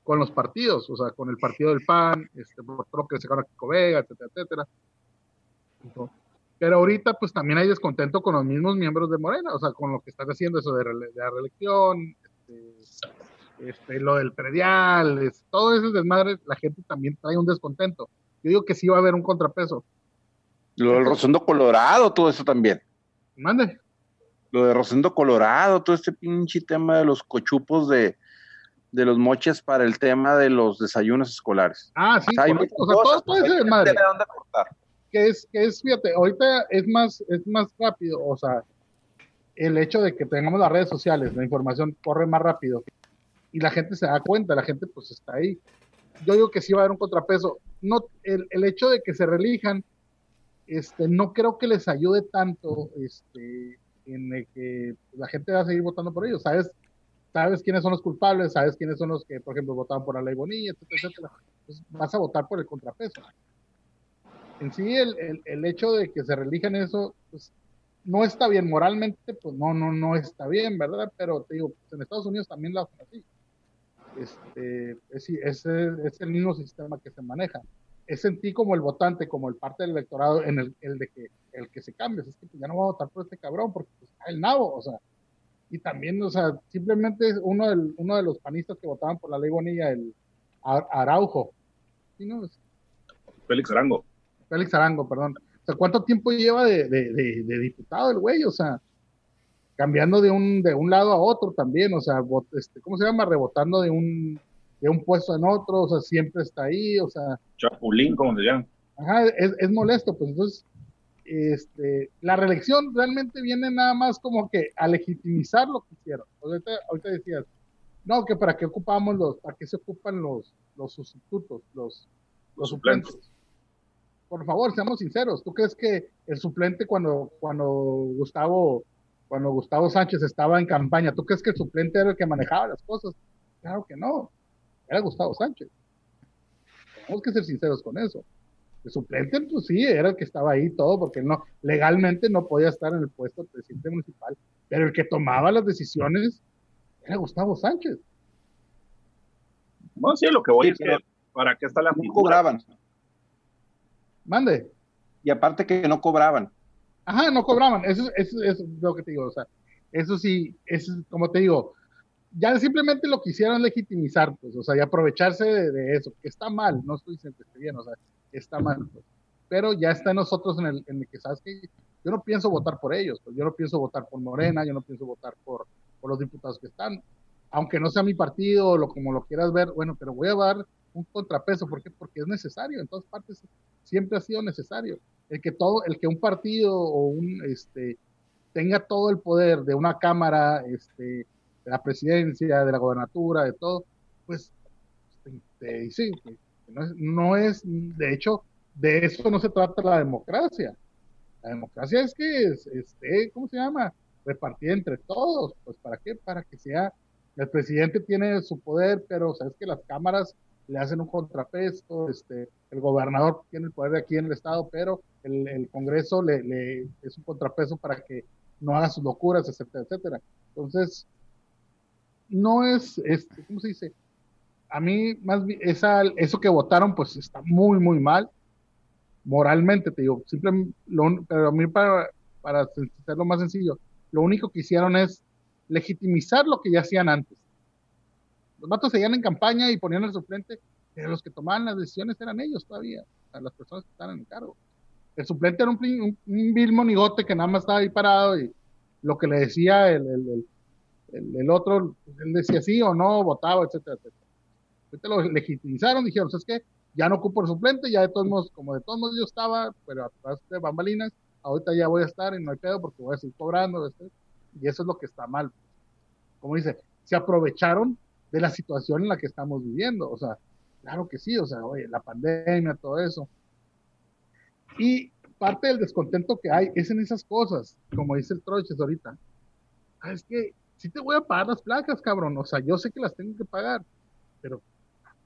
con 0.03 0.19
los 0.19 0.31
partidos, 0.31 0.89
o 0.89 0.95
sea, 0.97 1.11
con 1.11 1.29
el 1.29 1.37
partido 1.37 1.69
del 1.69 1.85
PAN, 1.85 2.29
este, 2.35 2.63
por 2.63 2.85
todo 2.85 3.03
lo 3.03 3.07
que 3.07 3.19
sacaron 3.19 3.43
a 3.43 3.47
Kiko 3.47 3.67
Vega, 3.67 3.99
etcétera, 3.99 4.29
etcétera. 4.33 4.67
Pero 6.57 6.75
ahorita, 6.77 7.13
pues 7.13 7.33
también 7.33 7.57
hay 7.59 7.67
descontento 7.67 8.21
con 8.21 8.35
los 8.35 8.45
mismos 8.45 8.75
miembros 8.75 9.09
de 9.09 9.17
Morena, 9.17 9.53
o 9.53 9.59
sea, 9.59 9.71
con 9.71 9.91
lo 9.91 9.99
que 10.01 10.11
están 10.11 10.27
haciendo 10.27 10.59
eso 10.59 10.73
de, 10.73 10.85
la 11.15 11.29
reelección, 11.29 12.15
este, 12.23 13.69
este, 13.69 13.99
lo 13.99 14.15
del 14.15 14.33
predial, 14.33 15.19
es- 15.19 15.43
todo 15.49 15.75
ese 15.75 15.91
desmadre, 15.91 16.37
la 16.45 16.55
gente 16.55 16.81
también 16.87 17.17
trae 17.21 17.37
un 17.37 17.45
descontento. 17.45 18.09
Yo 18.43 18.49
digo 18.49 18.65
que 18.65 18.75
sí 18.75 18.87
va 18.87 18.97
a 18.97 18.99
haber 18.99 19.15
un 19.15 19.23
contrapeso. 19.23 19.83
Lo 20.81 20.93
del 20.93 21.05
Rosendo 21.05 21.43
Colorado, 21.45 22.11
todo 22.13 22.29
eso 22.29 22.43
también. 22.43 22.81
Mande. 23.35 23.79
Lo 24.51 24.65
de 24.65 24.73
Rosendo 24.73 25.13
Colorado, 25.15 25.81
todo 25.81 25.95
este 25.95 26.11
pinche 26.11 26.61
tema 26.61 26.97
de 26.97 27.05
los 27.05 27.23
cochupos 27.23 27.87
de, 27.87 28.17
de 28.91 29.05
los 29.05 29.17
moches 29.17 29.61
para 29.61 29.83
el 29.85 29.97
tema 29.99 30.35
de 30.35 30.49
los 30.49 30.77
desayunos 30.79 31.29
escolares. 31.29 31.91
Ah, 31.95 32.19
sí, 32.19 32.35
Hay 32.37 32.51
correcto. 32.53 32.75
muchas 32.77 32.97
O 32.97 33.03
sea, 33.13 33.21
todo, 33.21 33.43
tener 33.43 33.63
dónde 33.63 34.25
cortar. 34.27 34.67
que 35.11 35.27
es, 35.27 35.47
que 35.51 35.63
es, 35.65 35.81
fíjate, 35.81 36.13
ahorita 36.13 36.65
es 36.69 36.87
más, 36.87 37.23
es 37.29 37.45
más 37.47 37.67
rápido, 37.79 38.23
o 38.25 38.35
sea, 38.37 38.63
el 39.55 39.77
hecho 39.77 40.01
de 40.01 40.15
que 40.15 40.25
tengamos 40.25 40.59
las 40.59 40.71
redes 40.71 40.89
sociales, 40.89 41.33
la 41.35 41.43
información 41.43 41.95
corre 42.03 42.25
más 42.25 42.41
rápido 42.41 42.83
y 43.51 43.59
la 43.59 43.69
gente 43.69 43.95
se 43.95 44.05
da 44.07 44.19
cuenta, 44.19 44.55
la 44.55 44.63
gente 44.63 44.87
pues 44.87 45.11
está 45.11 45.35
ahí. 45.35 45.59
Yo 46.25 46.33
digo 46.33 46.51
que 46.51 46.61
sí 46.61 46.73
va 46.73 46.79
a 46.79 46.83
haber 46.83 46.91
un 46.91 46.97
contrapeso. 46.97 47.59
No, 47.81 48.05
el, 48.23 48.47
el 48.49 48.63
hecho 48.63 48.89
de 48.89 49.01
que 49.01 49.13
se 49.13 49.25
relijan, 49.25 49.83
este, 50.77 51.07
no 51.07 51.33
creo 51.33 51.57
que 51.57 51.67
les 51.67 51.87
ayude 51.87 52.21
tanto, 52.23 52.89
este, 52.97 53.79
en 54.05 54.47
que 54.53 54.95
la 55.13 55.27
gente 55.27 55.51
va 55.51 55.61
a 55.61 55.65
seguir 55.65 55.81
votando 55.81 56.13
por 56.13 56.25
ellos, 56.25 56.41
¿sabes? 56.41 56.69
Sabes 57.33 57.61
quiénes 57.63 57.81
son 57.83 57.91
los 57.91 58.01
culpables, 58.01 58.53
sabes 58.53 58.75
quiénes 58.75 58.97
son 58.97 59.09
los 59.09 59.23
que, 59.25 59.39
por 59.39 59.55
ejemplo, 59.55 59.75
votaban 59.75 60.03
por 60.03 60.15
la 60.15 60.21
ley 60.21 60.35
Bonilla, 60.35 60.71
etcétera, 60.71 60.99
etcétera. 61.03 61.31
Entonces, 61.61 61.85
vas 61.89 62.13
a 62.13 62.17
votar 62.17 62.47
por 62.47 62.59
el 62.59 62.65
contrapeso 62.65 63.21
en 64.61 64.71
sí 64.71 64.95
el, 64.95 65.17
el, 65.17 65.41
el 65.45 65.65
hecho 65.65 65.91
de 65.93 66.11
que 66.11 66.23
se 66.23 66.35
relijan 66.35 66.75
eso, 66.75 67.15
pues 67.31 67.51
no 68.05 68.23
está 68.23 68.47
bien 68.47 68.69
moralmente, 68.69 69.33
pues 69.33 69.55
no, 69.55 69.73
no, 69.73 69.91
no 69.91 70.15
está 70.15 70.47
bien, 70.47 70.77
¿verdad? 70.77 71.11
Pero 71.17 71.41
te 71.43 71.55
digo, 71.55 71.69
pues, 71.69 71.93
en 71.93 72.01
Estados 72.01 72.27
Unidos 72.27 72.47
también 72.47 72.73
lo 72.73 72.81
hacen 72.81 73.01
así. 73.01 73.23
Este, 74.19 74.91
es, 75.09 75.29
es, 75.29 75.65
es 75.65 76.21
el 76.21 76.29
mismo 76.29 76.53
sistema 76.53 76.99
que 76.99 77.09
se 77.09 77.21
maneja. 77.21 77.59
Es 78.11 78.25
en 78.25 78.41
ti 78.41 78.51
como 78.51 78.75
el 78.75 78.81
votante, 78.81 79.29
como 79.29 79.47
el 79.47 79.55
parte 79.55 79.83
del 79.83 79.91
electorado, 79.91 80.43
en 80.43 80.59
el, 80.59 80.75
el 80.81 80.97
de 80.97 81.07
que 81.07 81.27
el 81.53 81.69
que 81.69 81.81
se 81.81 81.93
cambie, 81.93 82.25
es 82.27 82.35
que 82.35 82.45
pues, 82.47 82.59
ya 82.59 82.67
no 82.67 82.73
voy 82.73 82.83
a 82.83 82.91
votar 82.91 83.07
por 83.07 83.23
este 83.23 83.37
cabrón 83.37 83.71
porque 83.71 83.89
pues, 83.99 84.11
está 84.11 84.25
el 84.25 84.41
nabo, 84.41 84.73
o 84.75 84.81
sea, 84.81 84.97
y 85.69 85.77
también, 85.79 86.21
o 86.21 86.29
sea, 86.29 86.51
simplemente 86.69 87.33
uno, 87.41 87.69
del, 87.69 87.93
uno 87.95 88.17
de 88.17 88.23
los 88.23 88.37
panistas 88.39 88.77
que 88.79 88.87
votaban 88.87 89.17
por 89.17 89.29
la 89.29 89.39
ley 89.39 89.49
Bonilla, 89.49 89.91
el 89.91 90.13
Ar- 90.61 90.87
Araujo, 90.91 91.51
¿sí, 92.17 92.25
no? 92.25 92.41
Félix 93.47 93.71
Arango. 93.71 94.03
Félix 94.49 94.73
Arango, 94.73 95.07
perdón. 95.07 95.35
O 95.37 95.65
sea, 95.65 95.75
¿cuánto 95.75 96.03
tiempo 96.03 96.31
lleva 96.31 96.65
de, 96.65 96.89
de, 96.89 97.13
de, 97.13 97.43
de 97.43 97.59
diputado 97.59 98.11
el 98.11 98.19
güey? 98.19 98.43
O 98.43 98.51
sea, 98.51 98.81
cambiando 99.77 100.19
de 100.19 100.31
un, 100.31 100.61
de 100.61 100.73
un 100.75 100.89
lado 100.89 101.13
a 101.13 101.17
otro 101.17 101.53
también, 101.53 101.93
o 101.93 102.01
sea, 102.01 102.15
este, 102.57 102.81
¿cómo 102.81 102.97
se 102.97 103.05
llama? 103.05 103.23
Rebotando 103.23 103.79
de 103.81 103.89
un, 103.89 104.37
de 104.81 104.89
un 104.89 105.03
puesto 105.03 105.35
en 105.35 105.43
otro, 105.45 105.83
o 105.83 105.87
sea, 105.87 105.99
siempre 106.01 106.43
está 106.43 106.65
ahí, 106.65 106.99
o 106.99 107.07
sea, 107.07 107.39
Chapulín, 107.57 108.15
como 108.15 108.35
se 108.35 108.41
llama. 108.41 108.65
ajá, 108.97 109.27
es, 109.27 109.53
es 109.59 109.71
molesto, 109.71 110.17
pues 110.17 110.31
entonces, 110.31 110.65
este, 111.23 112.09
la 112.21 112.35
reelección 112.35 112.93
realmente 112.93 113.41
viene 113.41 113.71
nada 113.71 113.93
más 113.93 114.19
como 114.19 114.49
que 114.49 114.69
a 114.75 114.87
legitimizar 114.87 115.67
lo 115.67 115.81
que 115.81 115.93
hicieron. 115.93 116.25
O 116.39 116.49
sea, 116.49 116.55
ahorita, 116.55 116.71
ahorita 116.89 117.09
decías, 117.09 117.45
no, 118.03 118.25
que 118.25 118.35
para 118.35 118.57
qué 118.57 118.65
ocupamos 118.65 119.15
los, 119.15 119.37
para 119.37 119.55
qué 119.55 119.67
se 119.67 119.77
ocupan 119.77 120.21
los, 120.21 120.53
los 120.75 120.93
sustitutos, 120.93 121.61
los, 121.73 122.09
los 122.57 122.69
suplentes. 122.69 123.11
suplentes. 123.11 123.31
Por 124.27 124.45
favor, 124.45 124.73
seamos 124.73 124.99
sinceros. 124.99 125.43
¿Tú 125.43 125.53
crees 125.53 125.75
que 125.75 126.09
el 126.27 126.37
suplente 126.37 126.85
cuando, 126.85 127.31
cuando 127.39 127.65
Gustavo, 127.65 128.83
cuando 129.27 129.51
Gustavo 129.51 129.89
Sánchez 129.89 130.23
estaba 130.23 130.59
en 130.59 130.65
campaña, 130.65 131.13
¿tú 131.13 131.25
crees 131.25 131.43
que 131.43 131.51
el 131.51 131.57
suplente 131.57 131.99
era 131.99 132.11
el 132.11 132.15
que 132.15 132.25
manejaba 132.25 132.69
las 132.69 132.81
cosas? 132.83 133.13
Claro 133.61 133.85
que 133.87 133.95
no. 133.95 134.31
Era 134.91 134.99
Gustavo 134.99 135.33
Sánchez. 135.33 135.69
Tenemos 136.95 137.21
que 137.23 137.31
ser 137.31 137.45
sinceros 137.45 137.81
con 137.81 137.97
eso. 137.97 138.23
El 138.83 138.91
suplente, 138.91 139.39
pues 139.41 139.67
sí, 139.67 139.83
era 139.83 140.09
el 140.09 140.15
que 140.17 140.25
estaba 140.25 140.51
ahí 140.51 140.69
todo, 140.71 140.99
porque 140.99 141.21
no, 141.21 141.45
legalmente 141.61 142.29
no 142.29 142.45
podía 142.45 142.69
estar 142.69 142.91
en 142.93 142.99
el 142.99 143.09
puesto 143.09 143.43
de 143.43 143.49
presidente 143.49 143.89
municipal, 143.89 144.37
pero 144.67 144.87
el 144.87 144.93
que 144.93 145.05
tomaba 145.05 145.51
las 145.51 145.65
decisiones 145.65 146.41
era 147.05 147.15
Gustavo 147.15 147.55
Sánchez. 147.55 147.99
Bueno, 149.95 150.17
sí, 150.17 150.27
lo 150.29 150.43
que 150.43 150.51
voy 150.51 150.69
es 150.69 150.77
que, 150.77 150.97
¿para 151.31 151.55
qué 151.55 151.67
está 151.67 151.81
la 151.81 151.91
No 151.91 152.13
cobraban. 152.13 152.61
Mande. 154.25 154.69
Y 155.23 155.29
aparte 155.29 155.65
que 155.65 155.87
no 155.87 156.01
cobraban. 156.01 156.51
Ajá, 157.05 157.31
no 157.31 157.43
cobraban. 157.43 157.85
Eso, 157.85 158.09
eso, 158.17 158.43
eso 158.43 158.63
es 158.63 158.69
lo 158.81 158.93
que 158.95 159.03
te 159.03 159.11
digo. 159.11 159.27
O 159.27 159.31
sea, 159.31 159.45
eso 159.91 160.17
sí, 160.17 160.57
es 160.65 160.91
como 161.09 161.29
te 161.29 161.39
digo, 161.39 161.75
ya 162.31 162.57
simplemente 162.59 163.07
lo 163.07 163.21
quisieron 163.21 163.61
legitimizar, 163.61 164.35
pues, 164.39 164.55
o 164.55 164.63
sea, 164.63 164.75
y 164.75 164.79
aprovecharse 164.79 165.43
de, 165.45 165.95
eso, 165.95 166.13
que 166.21 166.29
está 166.29 166.49
mal, 166.49 166.81
no 166.85 166.95
estoy 166.95 167.15
diciendo 167.15 167.37
que 167.37 167.43
esté 167.43 167.59
bien, 167.59 167.75
o 167.75 167.83
sea, 167.83 167.93
está 168.31 168.59
mal, 168.59 168.77
pues. 168.91 169.05
Pero 169.49 169.73
ya 169.73 169.91
está 169.91 170.11
en 170.11 170.17
nosotros 170.17 170.57
en 170.59 170.67
el, 170.67 170.83
en 170.87 171.05
que, 171.11 171.19
¿sabes 171.19 171.41
que 171.41 171.61
Yo 172.05 172.11
no 172.11 172.23
pienso 172.23 172.49
votar 172.49 172.79
por 172.79 172.93
ellos, 172.93 173.19
pues, 173.23 173.35
yo 173.35 173.43
no 173.43 173.53
pienso 173.53 173.79
votar 173.79 174.07
por 174.09 174.21
Morena, 174.21 174.65
yo 174.65 174.73
no 174.73 174.81
pienso 174.81 175.05
votar 175.05 175.35
por, 175.43 175.67
por 175.99 176.09
los 176.09 176.19
diputados 176.19 176.57
que 176.59 176.67
están, 176.67 177.01
aunque 177.51 177.79
no 177.79 177.89
sea 177.89 178.03
mi 178.03 178.13
partido 178.13 178.69
o 178.69 178.87
como 178.87 179.11
lo 179.11 179.25
quieras 179.25 179.51
ver, 179.51 179.71
bueno, 179.71 179.95
pero 179.99 180.13
voy 180.13 180.29
a 180.29 180.35
dar 180.35 180.65
un 180.93 181.03
contrapeso, 181.11 181.67
¿por 181.67 181.81
qué? 181.81 181.91
Porque 181.91 182.21
es 182.21 182.27
necesario, 182.27 182.79
en 182.79 182.87
todas 182.87 183.05
partes 183.05 183.41
siempre 183.83 184.17
ha 184.17 184.21
sido 184.21 184.41
necesario. 184.41 184.99
El 185.29 185.41
que 185.41 185.51
todo, 185.51 185.83
el 185.85 185.99
que 185.99 186.07
un 186.07 186.19
partido 186.19 186.77
o 186.77 187.07
un, 187.07 187.41
este, 187.45 187.97
tenga 188.53 188.79
todo 188.79 189.09
el 189.09 189.19
poder 189.19 189.63
de 189.63 189.75
una 189.75 189.97
cámara, 189.97 190.63
este, 190.65 191.25
la 191.65 191.81
presidencia, 191.81 192.63
de 192.65 192.71
la 192.71 192.77
gobernatura, 192.77 193.43
de 193.43 193.53
todo, 193.53 193.85
pues 194.25 194.51
te 195.59 195.79
dice 195.79 196.11
que 196.23 196.35
no 196.67 196.83
es, 196.83 196.95
no 196.95 197.37
es, 197.37 197.61
de 197.63 198.13
hecho, 198.13 198.43
de 198.75 199.05
eso 199.05 199.29
no 199.29 199.39
se 199.39 199.49
trata 199.49 199.81
la 199.81 199.99
democracia. 199.99 200.75
La 201.43 201.49
democracia 201.49 202.01
es 202.01 202.13
que 202.13 202.45
esté, 202.45 203.31
¿cómo 203.33 203.47
se 203.47 203.57
llama? 203.57 203.93
Repartida 204.25 204.73
entre 204.73 204.97
todos. 204.97 205.53
Pues 205.63 205.77
¿para 205.81 205.97
qué? 205.97 206.15
Para 206.15 206.43
que 206.43 206.57
sea, 206.57 206.93
el 207.35 207.49
presidente 207.49 207.99
tiene 207.99 208.41
su 208.41 208.59
poder, 208.59 209.03
pero 209.07 209.33
sabes 209.35 209.53
que 209.59 209.65
las 209.65 209.79
cámaras 209.87 210.35
le 210.67 210.79
hacen 210.79 211.01
un 211.01 211.07
contrapeso, 211.07 212.09
este, 212.09 212.47
el 212.69 212.79
gobernador 212.79 213.41
tiene 213.49 213.65
el 213.65 213.71
poder 213.71 213.93
de 213.93 213.99
aquí 213.99 214.15
en 214.15 214.27
el 214.27 214.31
estado, 214.31 214.69
pero 214.71 215.01
el, 215.23 215.47
el 215.47 215.69
Congreso 215.69 216.21
le, 216.21 216.43
le, 216.43 216.87
es 217.01 217.17
un 217.17 217.23
contrapeso 217.23 217.75
para 217.77 217.99
que 218.01 218.25
no 218.59 218.75
haga 218.75 218.89
sus 218.89 219.03
locuras, 219.03 219.49
etcétera, 219.49 219.83
etcétera. 219.83 220.21
Entonces, 220.49 221.07
no 222.31 222.65
es, 222.65 222.97
es 222.99 223.27
¿cómo 223.47 223.59
se 223.59 223.69
dice? 223.69 223.93
A 224.69 224.79
mí, 224.79 225.15
más 225.21 225.43
esa, 225.59 226.03
eso 226.15 226.39
que 226.39 226.49
votaron, 226.49 226.95
pues 226.95 227.17
está 227.17 227.41
muy, 227.45 227.79
muy 227.79 227.99
mal. 227.99 228.29
Moralmente, 229.23 229.91
te 229.91 230.01
digo, 230.01 230.23
simplemente, 230.25 230.73
lo, 230.87 231.23
pero 231.27 231.49
a 231.49 231.51
mí, 231.51 231.67
para, 231.67 232.09
para 232.41 232.61
hacerlo 233.01 233.25
más 233.25 233.39
sencillo, 233.39 233.77
lo 234.11 234.21
único 234.21 234.49
que 234.49 234.61
hicieron 234.61 234.95
es 234.95 235.21
legitimizar 235.67 236.45
lo 236.47 236.61
que 236.61 236.71
ya 236.71 236.81
hacían 236.81 237.09
antes. 237.09 237.37
Los 238.59 238.69
matos 238.69 238.91
seguían 238.91 239.13
en 239.13 239.21
campaña 239.21 239.71
y 239.71 239.77
ponían 239.77 240.03
al 240.03 240.13
suplente, 240.13 240.59
pero 240.93 241.09
los 241.09 241.21
que 241.21 241.29
tomaban 241.29 241.65
las 241.65 241.77
decisiones 241.77 242.19
eran 242.19 242.39
ellos 242.39 242.65
todavía, 242.65 243.03
las 243.33 243.53
personas 243.53 243.85
que 243.85 243.91
estaban 243.91 244.19
en 244.19 244.25
cargo. 244.25 244.55
El 245.15 245.25
suplente 245.25 245.63
era 245.63 245.71
un, 245.71 246.17
vil 246.25 246.71
monigote 246.71 247.25
que 247.25 247.35
nada 247.35 247.47
más 247.47 247.63
estaba 247.63 247.79
ahí 247.79 247.89
parado 247.89 248.39
y 248.39 248.51
lo 249.01 249.17
que 249.17 249.27
le 249.27 249.39
decía 249.39 249.91
el, 249.91 250.05
el, 250.07 250.29
el, 250.29 250.45
el 251.13 251.49
otro, 251.49 251.95
él 252.23 252.33
decía 252.33 252.61
sí 252.61 252.81
o 252.81 252.93
no, 252.93 253.23
votaba, 253.23 253.65
etcétera, 253.65 253.95
etcétera. 253.95 254.25
Ahorita 254.91 255.07
lo 255.07 255.21
legitimizaron, 255.31 256.05
dijeron, 256.05 256.29
¿sabes 256.29 256.45
qué? 256.45 256.63
Ya 256.93 257.07
no 257.07 257.15
ocupo 257.15 257.41
el 257.41 257.47
suplente, 257.47 257.89
ya 257.89 258.01
de 258.01 258.09
todos 258.09 258.27
modos, 258.27 258.51
como 258.51 258.73
de 258.73 258.81
todos 258.81 258.99
modos 258.99 259.15
yo 259.17 259.23
estaba, 259.23 259.73
pero 259.85 260.05
atrás 260.05 260.39
de 260.49 260.59
bambalinas, 260.59 261.11
ahorita 261.41 261.73
ya 261.75 261.87
voy 261.87 262.03
a 262.03 262.05
estar 262.05 262.33
y 262.33 262.43
no 262.43 262.51
hay 262.51 262.57
pedo 262.57 262.81
porque 262.81 263.01
voy 263.01 263.15
a 263.15 263.17
seguir 263.17 263.35
cobrando, 263.37 263.89
¿sí? 263.91 264.11
y 264.59 264.67
eso 264.67 264.83
es 264.83 264.87
lo 264.87 264.97
que 264.97 265.05
está 265.05 265.27
mal. 265.27 265.51
Como 266.39 266.55
dice, 266.55 266.77
se 267.03 267.15
aprovecharon 267.15 267.97
de 268.31 268.41
la 268.41 268.49
situación 268.49 269.03
en 269.03 269.09
la 269.09 269.17
que 269.17 269.27
estamos 269.27 269.63
viviendo, 269.63 270.09
o 270.09 270.17
sea, 270.17 270.37
claro 270.81 271.07
que 271.07 271.17
sí, 271.17 271.37
o 271.37 271.45
sea, 271.45 271.63
oye, 271.63 271.87
la 271.87 272.01
pandemia, 272.01 272.75
todo 272.75 272.99
eso. 272.99 273.27
Y 274.77 275.11
parte 275.37 275.67
del 275.67 275.79
descontento 275.79 276.39
que 276.41 276.51
hay 276.51 276.69
es 276.75 276.91
en 276.91 276.99
esas 276.99 277.23
cosas, 277.23 277.77
como 277.95 278.15
dice 278.15 278.33
el 278.33 278.41
Troches 278.41 278.79
ahorita. 278.79 279.17
Ah, 280.01 280.13
es 280.13 280.23
que 280.23 280.53
sí 280.81 280.89
te 280.89 280.99
voy 280.99 281.15
a 281.15 281.21
pagar 281.21 281.47
las 281.47 281.61
placas, 281.61 282.01
cabrón, 282.01 282.35
o 282.39 282.43
sea, 282.43 282.59
yo 282.59 282.75
sé 282.75 282.89
que 282.91 282.99
las 282.99 283.15
tengo 283.15 283.37
que 283.37 283.45
pagar, 283.45 283.85
pero 284.41 284.63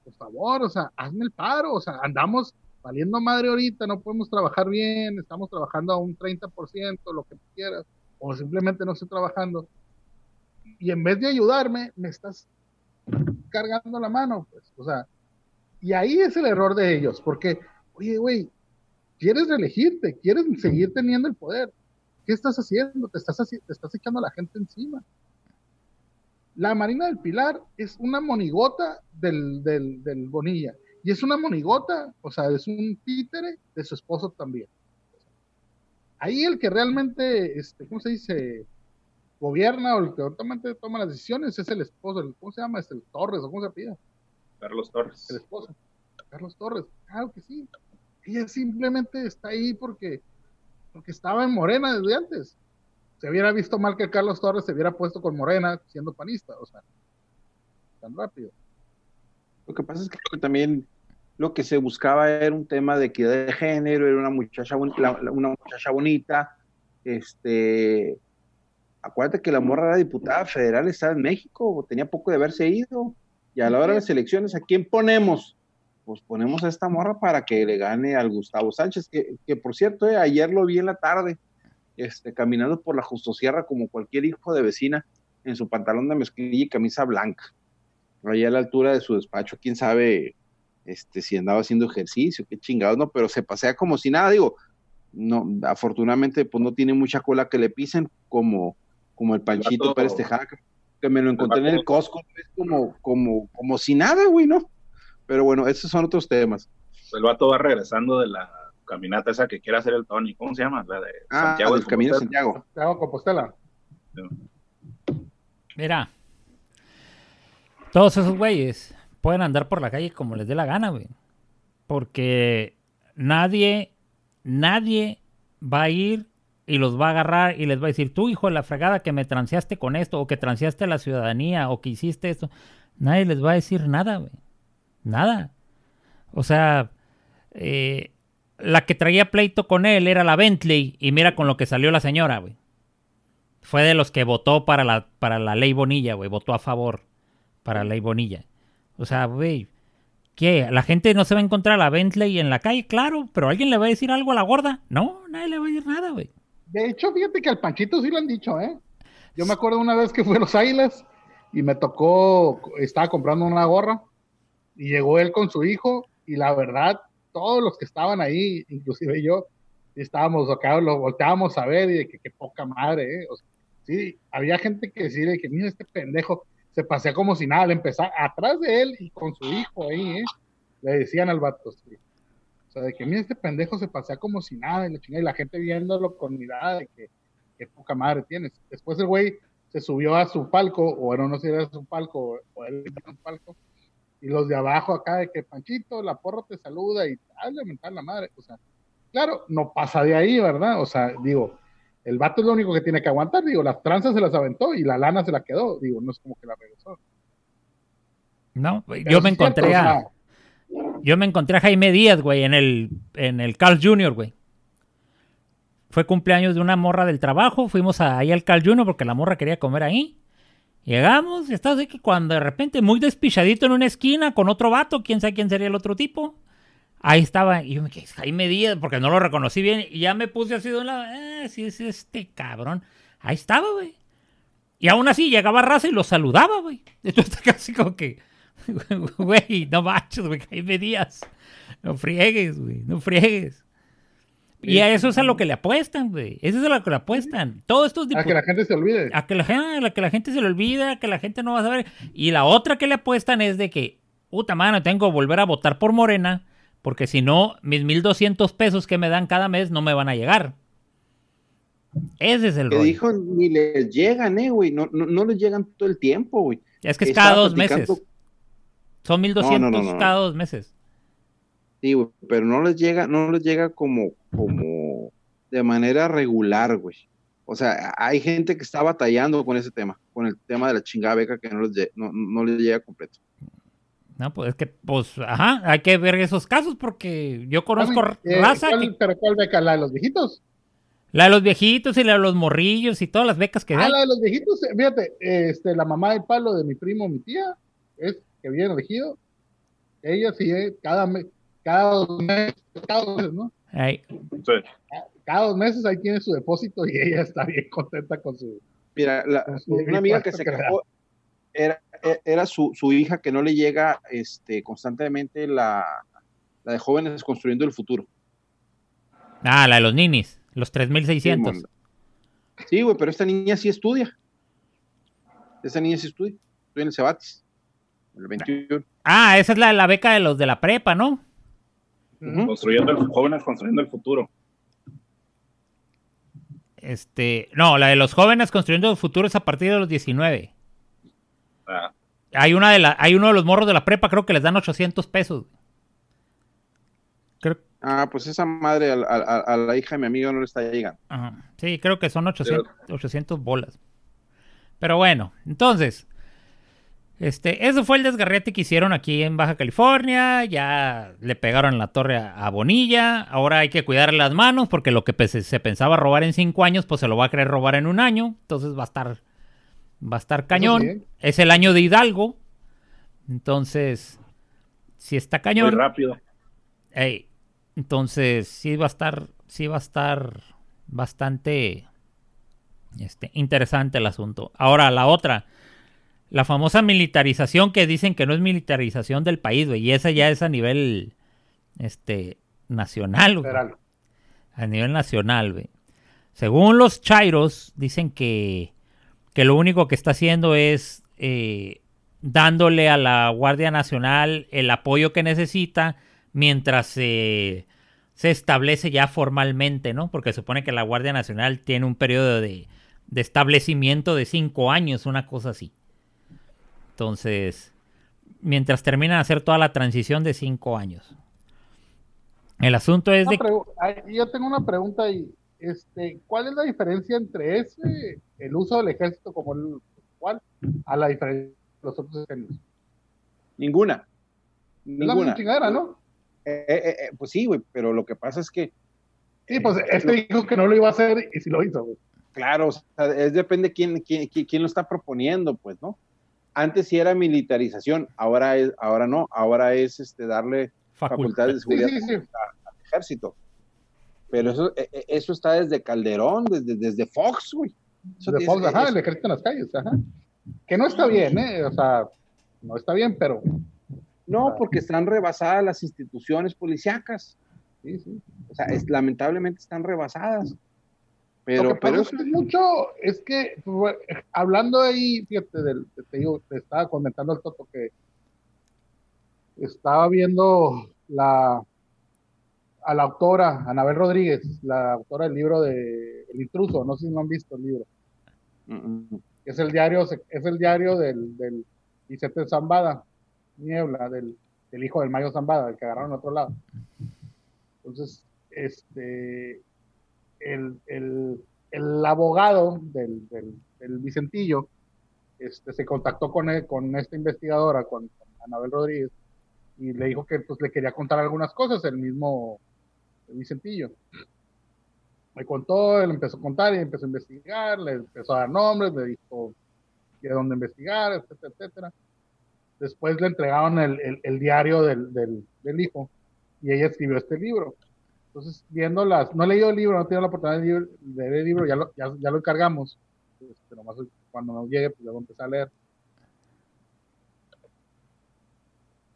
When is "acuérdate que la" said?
69.01-69.59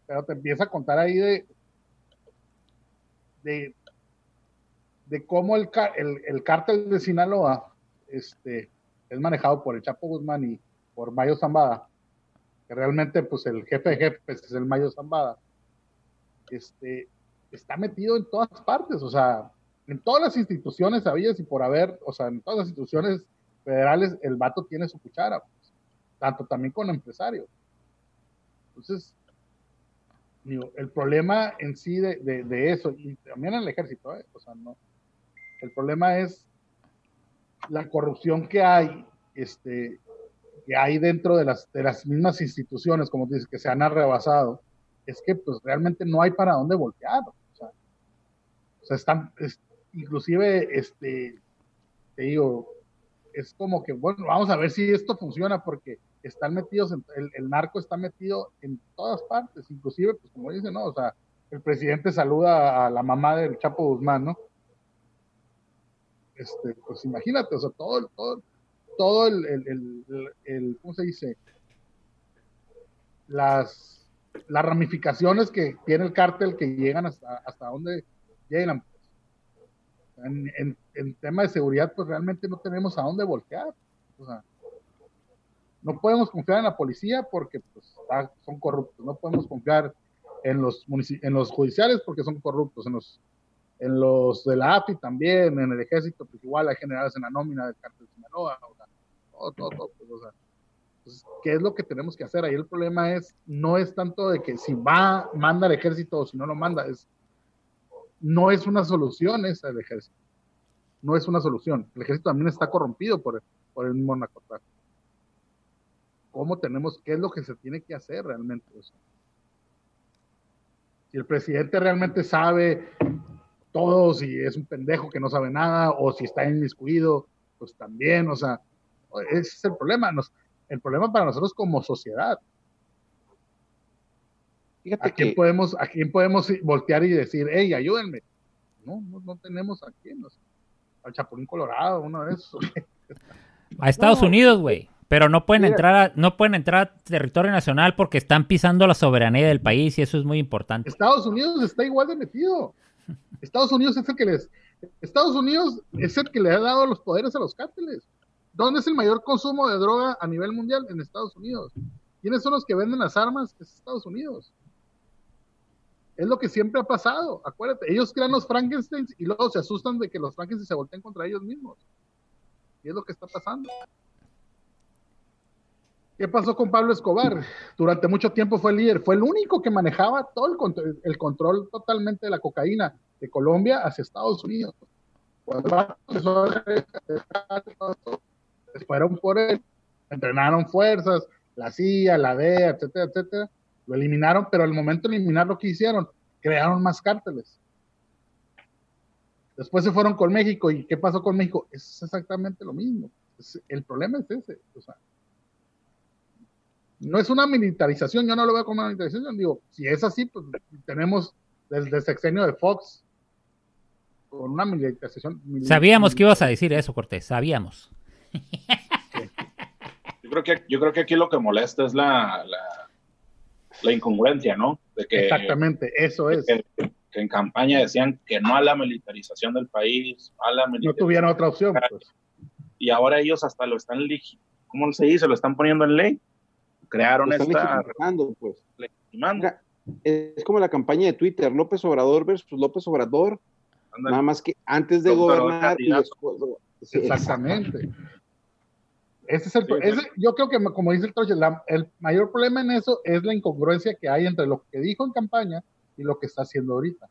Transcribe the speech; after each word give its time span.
Pero 0.08 0.24
te 0.24 0.32
empieza 0.32 0.64
a 0.64 0.70
contar 0.70 1.00
ahí 1.00 1.16
de, 1.16 1.46
de, 3.44 3.76
de 5.08 5.26
cómo 5.26 5.58
el, 5.58 5.70
el, 5.98 6.22
el 6.26 6.42
cártel 6.42 6.90
de 6.90 7.02
Sinaloa 7.02 7.76
este, 8.08 8.70
es 9.10 9.20
manejado 9.20 9.62
por 9.62 9.76
el 9.76 9.82
Chapo 9.82 10.08
Guzmán 10.08 10.46
y 10.46 10.62
por 10.96 11.12
Mayo 11.12 11.36
Zambada, 11.36 11.90
que 12.70 12.74
realmente 12.74 13.22
pues 13.24 13.46
el 13.48 13.66
jefe 13.66 13.90
de 13.90 13.98
jefes 13.98 14.44
es 14.44 14.54
el 14.54 14.66
Mayo 14.66 14.90
Zambada. 14.90 15.38
Este, 16.50 17.10
está 17.52 17.78
metido 17.78 18.18
en 18.18 18.30
todas 18.30 18.50
partes, 18.66 19.02
o 19.02 19.10
sea, 19.10 19.52
en 19.88 20.00
todas 20.00 20.22
las 20.22 20.38
instituciones 20.38 21.04
sabías 21.04 21.40
y 21.40 21.44
por 21.44 21.64
haber, 21.64 22.00
o 22.06 22.14
sea, 22.14 22.28
en 22.28 22.42
todas 22.42 22.60
las 22.60 22.68
instituciones 22.68 23.24
federales 23.64 24.16
el 24.22 24.36
vato 24.36 24.66
tiene 24.66 24.88
su 24.88 25.00
cuchara, 25.00 25.40
pues, 25.40 25.74
tanto 26.20 26.46
también 26.46 26.72
con 26.72 26.90
empresarios. 26.90 27.48
Entonces, 28.70 29.14
el 30.46 30.90
problema 30.90 31.54
en 31.60 31.76
sí 31.76 31.98
de, 31.98 32.72
eso, 32.72 32.92
y 32.98 33.16
también 33.16 33.56
en 33.56 33.62
el 33.62 33.68
ejército, 33.68 34.16
¿eh? 34.16 34.26
o 34.34 34.40
sea, 34.40 34.54
no, 34.56 34.78
el 35.62 35.72
problema 35.74 36.18
es 36.20 36.46
la 37.70 37.90
corrupción 37.90 38.48
que 38.48 38.64
hay, 38.64 39.06
este, 39.36 40.00
que 40.66 40.76
hay 40.76 40.98
dentro 40.98 41.36
de 41.36 41.46
las, 41.46 41.72
de 41.72 41.84
las 41.84 42.06
mismas 42.06 42.42
instituciones, 42.42 43.10
como 43.10 43.26
dices, 43.26 43.48
que 43.48 43.60
se 43.60 43.70
han 43.70 43.80
rebasado, 43.80 44.62
es 45.06 45.22
que 45.26 45.36
pues 45.36 45.60
realmente 45.64 46.06
no 46.06 46.22
hay 46.22 46.32
para 46.32 46.54
dónde 46.54 46.76
voltear 46.76 47.22
sea, 48.90 48.98
están, 48.98 49.32
inclusive, 49.94 50.68
este, 50.72 51.40
te 52.16 52.24
digo, 52.24 52.68
es 53.34 53.54
como 53.54 53.84
que, 53.84 53.94
bueno, 53.94 54.26
vamos 54.26 54.50
a 54.50 54.56
ver 54.56 54.72
si 54.72 54.90
esto 54.90 55.16
funciona 55.18 55.64
porque 55.64 56.00
están 56.24 56.54
metidos, 56.54 56.92
en, 56.92 57.04
el, 57.34 57.50
narco 57.50 57.80
está 57.80 57.96
metido 57.98 58.52
en 58.62 58.80
todas 58.96 59.22
partes, 59.24 59.70
inclusive, 59.70 60.16
pues 60.16 60.32
como 60.34 60.52
dice, 60.52 60.72
¿no? 60.72 60.86
O 60.86 60.94
sea, 60.94 61.14
el 61.52 61.62
presidente 61.62 62.12
saluda 62.12 62.86
a 62.86 62.90
la 62.90 63.04
mamá 63.04 63.36
del 63.36 63.58
Chapo 63.58 63.86
Guzmán, 63.86 64.26
¿no? 64.26 64.38
Este, 66.36 66.74
pues 66.88 67.06
imagínate, 67.06 67.56
o 67.56 67.60
sea, 67.60 67.70
todo, 67.72 68.08
todo, 68.16 68.42
todo 68.98 69.28
el, 69.28 69.46
el, 69.46 70.34
el 70.46 70.78
¿cómo 70.82 70.94
se 70.94 71.04
dice? 71.04 71.38
Las, 73.28 74.10
las 74.48 74.66
ramificaciones 74.66 75.52
que 75.52 75.78
tiene 75.86 76.06
el 76.06 76.14
cártel 76.14 76.56
que 76.56 76.76
llegan 76.76 77.06
hasta, 77.06 77.36
hasta 77.46 77.68
donde 77.68 78.04
llegan. 78.50 78.84
En, 80.18 80.78
en, 80.96 81.14
tema 81.16 81.44
de 81.44 81.50
seguridad, 81.50 81.94
pues 81.96 82.08
realmente 82.08 82.48
no 82.48 82.58
tenemos 82.58 82.98
a 82.98 83.04
dónde 83.04 83.24
voltear. 83.24 83.74
No 85.82 86.00
podemos 86.00 86.30
confiar 86.30 86.60
en 86.60 86.66
la 86.66 86.76
policía 86.76 87.24
porque 87.24 87.62
pues, 87.74 87.96
son 88.46 88.60
corruptos. 88.60 89.06
No 89.06 89.16
podemos 89.16 89.48
confiar 89.48 89.94
en 90.44 90.62
los, 90.62 90.86
en 91.22 91.34
los 91.34 91.52
judiciales 91.52 92.02
porque 92.06 92.24
son 92.24 92.42
corruptos. 92.42 92.86
En 92.86 92.94
los, 92.94 93.22
en 93.80 94.00
los 94.00 94.44
de 94.44 94.58
la 94.58 94.76
AFI 94.76 94.96
también, 94.96 95.58
en 95.58 95.72
el 95.72 95.80
ejército, 95.80 96.26
pues 96.26 96.44
igual 96.44 96.68
hay 96.68 96.76
generales 96.76 97.16
en 97.16 97.22
la 97.22 97.30
nómina 97.30 97.68
del 97.68 97.76
cártel 97.78 98.08
de 98.08 98.14
Sinaloa. 98.14 98.60
O 98.70 98.76
sea, 98.76 98.86
todo, 99.32 99.52
todo, 99.54 99.70
todo. 99.70 99.92
Pues, 99.98 100.12
o 100.12 100.20
sea, 100.20 100.32
pues, 101.04 101.26
¿qué 101.44 101.54
es 101.54 101.62
lo 101.62 101.74
que 101.74 101.84
tenemos 101.84 102.16
que 102.18 102.26
hacer? 102.26 102.44
Ahí 102.44 102.56
el 102.56 102.68
problema 102.68 103.14
es, 103.14 103.34
no 103.46 103.78
es 103.78 103.96
tanto 103.96 104.30
de 104.30 104.42
que 104.42 104.58
si 104.58 104.74
va, 104.74 105.30
manda 105.34 105.68
el 105.68 105.74
ejército 105.74 106.20
o 106.20 106.26
si 106.26 106.38
no 106.38 106.46
lo 106.46 106.56
manda, 106.56 106.86
es 106.86 107.08
no 108.22 108.52
es 108.52 108.68
una 108.68 108.84
solución 108.84 109.46
esa 109.46 109.68
del 109.68 109.80
ejército. 109.80 110.16
No 111.02 111.16
es 111.16 111.28
una 111.28 111.40
solución. 111.40 111.90
El 111.96 112.02
ejército 112.02 112.30
también 112.30 112.48
está 112.50 112.70
corrompido 112.70 113.22
por, 113.22 113.42
el 113.78 113.94
mismo 113.94 114.16
narcotráfico. 114.16 114.70
¿Cómo 116.32 116.58
tenemos, 116.58 117.00
qué 117.04 117.14
es 117.14 117.20
lo 117.20 117.30
que 117.32 117.44
se 117.44 117.56
tiene 117.56 117.82
que 117.82 117.96
hacer 117.96 118.26
realmente? 118.26 118.66
si 121.12 121.18
el 121.18 121.26
presidente 121.26 121.80
realmente 121.80 122.24
sabe 122.24 122.90
todo, 123.72 124.14
si 124.14 124.40
es 124.40 124.56
un 124.56 124.66
pendejo 124.66 125.10
que 125.10 125.20
no 125.20 125.30
sabe 125.30 125.50
nada, 125.50 125.92
o 125.92 126.12
si 126.12 126.26
está 126.26 126.48
inmiscuido, 126.48 127.28
pues 127.58 127.74
también, 127.76 128.30
o 128.30 128.36
sea, 128.36 128.62
ese 129.32 129.40
es 129.40 129.66
el 129.66 129.76
problema. 129.76 130.12
el 130.70 130.80
problema 130.80 131.12
para 131.12 131.26
nosotros 131.26 131.54
como 131.54 131.82
sociedad. 131.82 132.38
¿A 135.00 135.10
quién, 135.10 135.36
podemos, 135.36 135.76
¿A 135.80 135.88
quién 135.88 136.12
podemos 136.12 136.52
voltear 136.64 137.04
y 137.04 137.10
decir, 137.10 137.48
hey, 137.52 137.74
ayúdenme? 137.74 138.24
No, 138.86 139.02
no, 139.02 139.36
tenemos 139.38 139.84
a 139.84 139.92
quién. 140.02 140.22
al 141.04 141.14
Chapulín 141.14 141.46
Colorado, 141.46 142.02
uno 142.02 142.26
de 142.26 142.34
esos. 142.34 142.60
a 143.80 143.90
Estados 143.90 144.22
Unidos, 144.22 144.60
güey. 144.60 144.90
Pero 145.08 145.28
no 145.28 145.46
pueden 145.48 145.66
entrar 145.66 145.96
a, 145.96 146.14
no 146.16 146.38
pueden 146.38 146.54
entrar 146.54 146.82
a 146.82 146.94
territorio 147.04 147.52
nacional 147.52 147.96
porque 147.96 148.20
están 148.20 148.48
pisando 148.48 148.86
la 148.86 148.94
soberanía 148.94 149.48
del 149.48 149.60
país 149.60 149.98
y 149.98 150.04
eso 150.04 150.20
es 150.20 150.24
muy 150.24 150.38
importante. 150.38 150.88
Estados 150.88 151.26
Unidos 151.26 151.64
está 151.64 151.84
igual 151.84 152.08
de 152.08 152.16
metido. 152.16 152.76
Estados 153.42 153.72
Unidos 153.72 153.98
es 153.98 154.08
el 154.08 154.16
que 154.16 154.26
les 154.26 154.50
Estados 155.02 155.36
Unidos 155.36 155.82
es 155.94 156.16
el 156.18 156.30
que 156.30 156.40
le 156.40 156.52
ha 156.52 156.60
dado 156.60 156.86
los 156.86 157.00
poderes 157.00 157.36
a 157.36 157.40
los 157.40 157.56
cárteles. 157.56 158.08
¿Dónde 158.54 158.80
es 158.80 158.88
el 158.88 158.94
mayor 158.94 159.24
consumo 159.24 159.68
de 159.68 159.78
droga 159.78 160.18
a 160.22 160.28
nivel 160.28 160.52
mundial? 160.52 160.86
En 160.90 161.02
Estados 161.02 161.36
Unidos. 161.36 161.72
¿Quiénes 162.22 162.44
son 162.44 162.54
los 162.54 162.66
que 162.66 162.76
venden 162.76 163.00
las 163.00 163.18
armas? 163.18 163.56
Es 163.60 163.74
Estados 163.74 164.06
Unidos. 164.06 164.52
Es 166.20 166.28
lo 166.28 166.38
que 166.38 166.50
siempre 166.50 166.82
ha 166.82 166.84
pasado. 166.84 167.42
Acuérdate, 167.46 167.90
ellos 167.90 168.12
crean 168.12 168.34
los 168.34 168.46
Frankensteins 168.46 169.16
y 169.18 169.24
luego 169.24 169.50
se 169.50 169.60
asustan 169.60 169.98
de 169.98 170.10
que 170.10 170.20
los 170.20 170.36
Frankensteins 170.36 170.68
se 170.68 170.76
volteen 170.76 171.02
contra 171.02 171.26
ellos 171.26 171.42
mismos. 171.42 171.78
Y 172.84 172.90
es 172.90 172.94
lo 172.94 173.04
que 173.04 173.14
está 173.14 173.26
pasando. 173.26 173.70
¿Qué 176.18 176.28
pasó 176.28 176.58
con 176.58 176.70
Pablo 176.70 176.92
Escobar? 176.92 177.42
Durante 177.78 178.10
mucho 178.10 178.34
tiempo 178.34 178.60
fue 178.60 178.72
el 178.72 178.78
líder, 178.80 179.00
fue 179.00 179.16
el 179.16 179.24
único 179.24 179.62
que 179.62 179.70
manejaba 179.70 180.28
todo 180.36 180.52
el 180.52 180.58
control, 180.58 181.00
el 181.06 181.18
control 181.18 181.70
totalmente 181.72 182.26
de 182.26 182.32
la 182.32 182.40
cocaína 182.40 182.94
de 183.22 183.30
Colombia 183.30 183.80
hacia 183.86 184.02
Estados 184.02 184.44
Unidos. 184.44 184.76
fueron 188.86 189.18
por 189.20 189.40
él, 189.40 189.64
entrenaron 190.10 190.68
fuerzas, 190.68 191.26
la 191.56 191.72
CIA, 191.72 192.18
la 192.18 192.36
DEA, 192.36 192.72
etcétera, 192.72 193.06
etcétera, 193.06 193.50
lo 193.90 193.96
eliminaron, 193.96 194.48
pero 194.52 194.64
al 194.64 194.72
momento 194.72 195.10
de 195.10 195.16
eliminar 195.16 195.48
lo 195.48 195.58
que 195.58 195.70
hicieron, 195.70 196.08
crearon 196.42 196.82
más 196.84 197.02
cárteles. 197.02 197.60
Después 199.58 199.84
se 199.84 199.92
fueron 199.92 200.14
con 200.14 200.32
México. 200.32 200.70
¿Y 200.70 200.86
qué 200.86 200.96
pasó 200.96 201.24
con 201.24 201.36
México? 201.36 201.68
Es 201.72 202.02
exactamente 202.04 202.64
lo 202.64 202.72
mismo. 202.72 203.10
el 203.68 203.84
problema 203.84 204.20
es 204.20 204.30
ese. 204.30 204.60
no 207.00 207.18
es 207.18 207.30
una 207.32 207.48
militarización, 207.48 208.28
yo 208.28 208.36
no 208.36 208.46
lo 208.46 208.54
veo 208.54 208.64
como 208.64 208.82
una 208.82 208.90
militarización, 208.90 209.38
digo, 209.38 209.62
si 209.72 209.88
es 209.88 210.04
así, 210.04 210.26
pues 210.26 210.46
tenemos 210.86 211.34
desde 211.70 211.98
el 211.98 212.04
sexenio 212.04 212.46
de 212.46 212.54
Fox 212.54 213.04
con 214.30 214.52
una 214.52 214.66
militarización. 214.66 215.42
Sabíamos 215.64 216.14
que 216.14 216.24
ibas 216.24 216.42
a 216.44 216.48
decir 216.48 216.72
eso, 216.74 216.94
Cortés, 216.94 217.26
sabíamos. 217.26 217.92
Yo 220.22 220.30
creo 220.30 220.44
que, 220.44 220.64
yo 220.70 220.80
creo 220.80 220.94
que 220.94 221.00
aquí 221.00 221.16
lo 221.16 221.28
que 221.28 221.40
molesta 221.40 221.84
es 221.88 221.96
la, 221.96 222.46
la, 222.46 222.89
incongruencia, 223.84 224.56
¿no? 224.56 224.80
De 224.96 225.06
que, 225.06 225.24
Exactamente, 225.24 225.92
eso 225.96 226.30
es. 226.30 226.46
Que, 226.46 226.64
en 227.14 227.28
campaña 227.28 227.80
decían 227.80 228.20
que 228.26 228.40
no 228.40 228.56
a 228.56 228.62
la 228.62 228.76
militarización 228.76 229.54
del 229.54 229.68
país, 229.68 230.32
a 230.40 230.52
la 230.52 230.68
No 230.68 230.94
tuvieron 230.94 231.30
otra 231.30 231.50
opción. 231.50 231.76
Pues. 231.90 232.04
Y 232.78 232.92
ahora 232.92 233.20
ellos 233.20 233.44
hasta 233.44 233.66
lo 233.66 233.78
están, 233.78 234.00
¿cómo 234.68 234.94
se 234.94 235.06
dice? 235.06 235.28
Lo 235.28 235.34
están 235.34 235.56
poniendo 235.56 235.86
en 235.86 235.96
ley. 235.96 236.20
Crearon 236.88 237.34
esta... 237.34 237.84
Pues. 238.40 238.64
Es 240.04 240.44
como 240.44 240.60
la 240.60 240.70
campaña 240.70 241.08
de 241.08 241.14
Twitter, 241.14 241.52
López 241.52 241.84
Obrador 241.84 242.26
versus 242.26 242.60
López 242.60 242.88
Obrador. 242.88 243.40
Nada 243.98 244.22
más 244.22 244.42
que 244.42 244.56
antes 244.66 245.04
de 245.04 245.14
gobernar 245.14 245.78
y 245.80 245.92
después... 245.92 246.38
Exactamente. 246.94 247.90
Ese 249.30 249.48
es 249.48 249.56
el, 249.56 249.68
yo 250.18 250.34
creo 250.34 250.50
que, 250.50 250.58
como 250.74 250.92
dice 250.92 251.06
el 251.06 251.14
Troche, 251.14 251.36
el 251.68 251.88
mayor 252.00 252.32
problema 252.32 252.62
en 252.62 252.72
eso 252.72 253.00
es 253.04 253.24
la 253.24 253.36
incongruencia 253.36 253.94
que 253.94 254.10
hay 254.10 254.26
entre 254.26 254.48
lo 254.48 254.66
que 254.72 254.80
dijo 254.80 255.06
en 255.06 255.12
campaña 255.12 255.64
y 255.96 256.02
lo 256.02 256.18
que 256.18 256.26
está 256.26 256.42
haciendo 256.42 256.74
ahorita. 256.74 257.08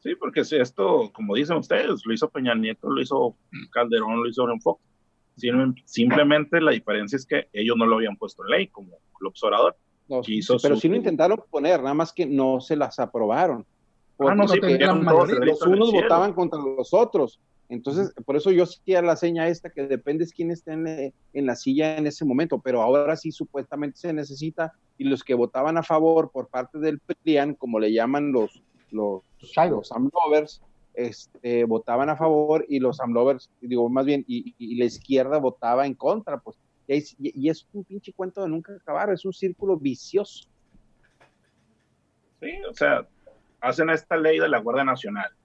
Sí, 0.00 0.16
porque 0.16 0.44
si 0.44 0.56
esto, 0.56 1.12
como 1.12 1.36
dicen 1.36 1.58
ustedes, 1.58 2.04
lo 2.04 2.12
hizo 2.12 2.28
Peña 2.28 2.56
Nieto, 2.56 2.90
lo 2.90 3.00
hizo 3.00 3.36
Calderón, 3.70 4.20
lo 4.20 4.28
hizo 4.28 4.50
Enfoque. 4.50 4.82
Simplemente 5.84 6.60
la 6.60 6.72
diferencia 6.72 7.14
es 7.14 7.24
que 7.24 7.48
ellos 7.52 7.76
no 7.76 7.86
lo 7.86 7.96
habían 7.96 8.16
puesto 8.16 8.44
en 8.44 8.50
ley, 8.50 8.66
como 8.66 8.96
el 9.20 9.26
observador. 9.28 9.76
pero 10.60 10.74
sí 10.74 10.88
lo 10.88 10.96
intentaron 10.96 11.40
poner, 11.48 11.82
nada 11.82 11.94
más 11.94 12.12
que 12.12 12.26
no 12.26 12.60
se 12.60 12.74
las 12.74 12.98
aprobaron. 12.98 13.64
Ah, 14.18 14.34
no, 14.34 14.48
sí, 14.48 14.58
los 14.58 15.62
unos 15.62 15.92
votaban 15.92 16.32
contra 16.32 16.58
los 16.58 16.92
otros. 16.92 17.38
Entonces, 17.68 18.12
por 18.24 18.36
eso 18.36 18.52
yo 18.52 18.62
hacía 18.62 19.02
la 19.02 19.16
seña 19.16 19.48
esta 19.48 19.70
que 19.70 19.82
depende 19.86 20.24
de 20.24 20.30
quién 20.30 20.50
esté 20.50 20.72
en, 20.72 21.46
la 21.46 21.56
silla 21.56 21.96
en 21.96 22.06
ese 22.06 22.24
momento, 22.24 22.60
pero 22.60 22.80
ahora 22.80 23.16
sí 23.16 23.32
supuestamente 23.32 23.98
se 23.98 24.12
necesita 24.12 24.72
y 24.98 25.04
los 25.04 25.24
que 25.24 25.34
votaban 25.34 25.76
a 25.76 25.82
favor 25.82 26.30
por 26.30 26.48
parte 26.48 26.78
del 26.78 27.00
PRIAN, 27.00 27.54
como 27.54 27.80
le 27.80 27.92
llaman 27.92 28.32
los 28.32 28.62
los, 28.92 29.22
los 29.40 29.92
AMLovers, 29.92 30.62
este, 30.94 31.64
votaban 31.64 32.08
a 32.08 32.16
favor 32.16 32.64
y 32.68 32.78
los 32.78 33.00
AMLovers, 33.00 33.50
digo 33.60 33.88
más 33.88 34.06
bien, 34.06 34.24
y, 34.26 34.76
la 34.76 34.84
izquierda 34.84 35.38
votaba 35.38 35.86
en 35.86 35.94
contra, 35.94 36.38
pues, 36.38 36.56
y, 36.88 37.04
y, 37.18 37.50
es 37.50 37.66
un 37.72 37.84
pinche 37.84 38.12
cuento 38.12 38.42
de 38.42 38.48
nunca 38.48 38.72
acabar, 38.72 39.12
es 39.12 39.24
un 39.24 39.32
círculo 39.32 39.76
vicioso. 39.76 40.48
Sí, 42.40 42.50
o 42.70 42.72
sea, 42.74 43.06
hacen 43.60 43.90
esta 43.90 44.16
ley 44.16 44.38
de 44.38 44.48
la 44.48 44.60
Guardia 44.60 44.84
Nacional 44.84 45.35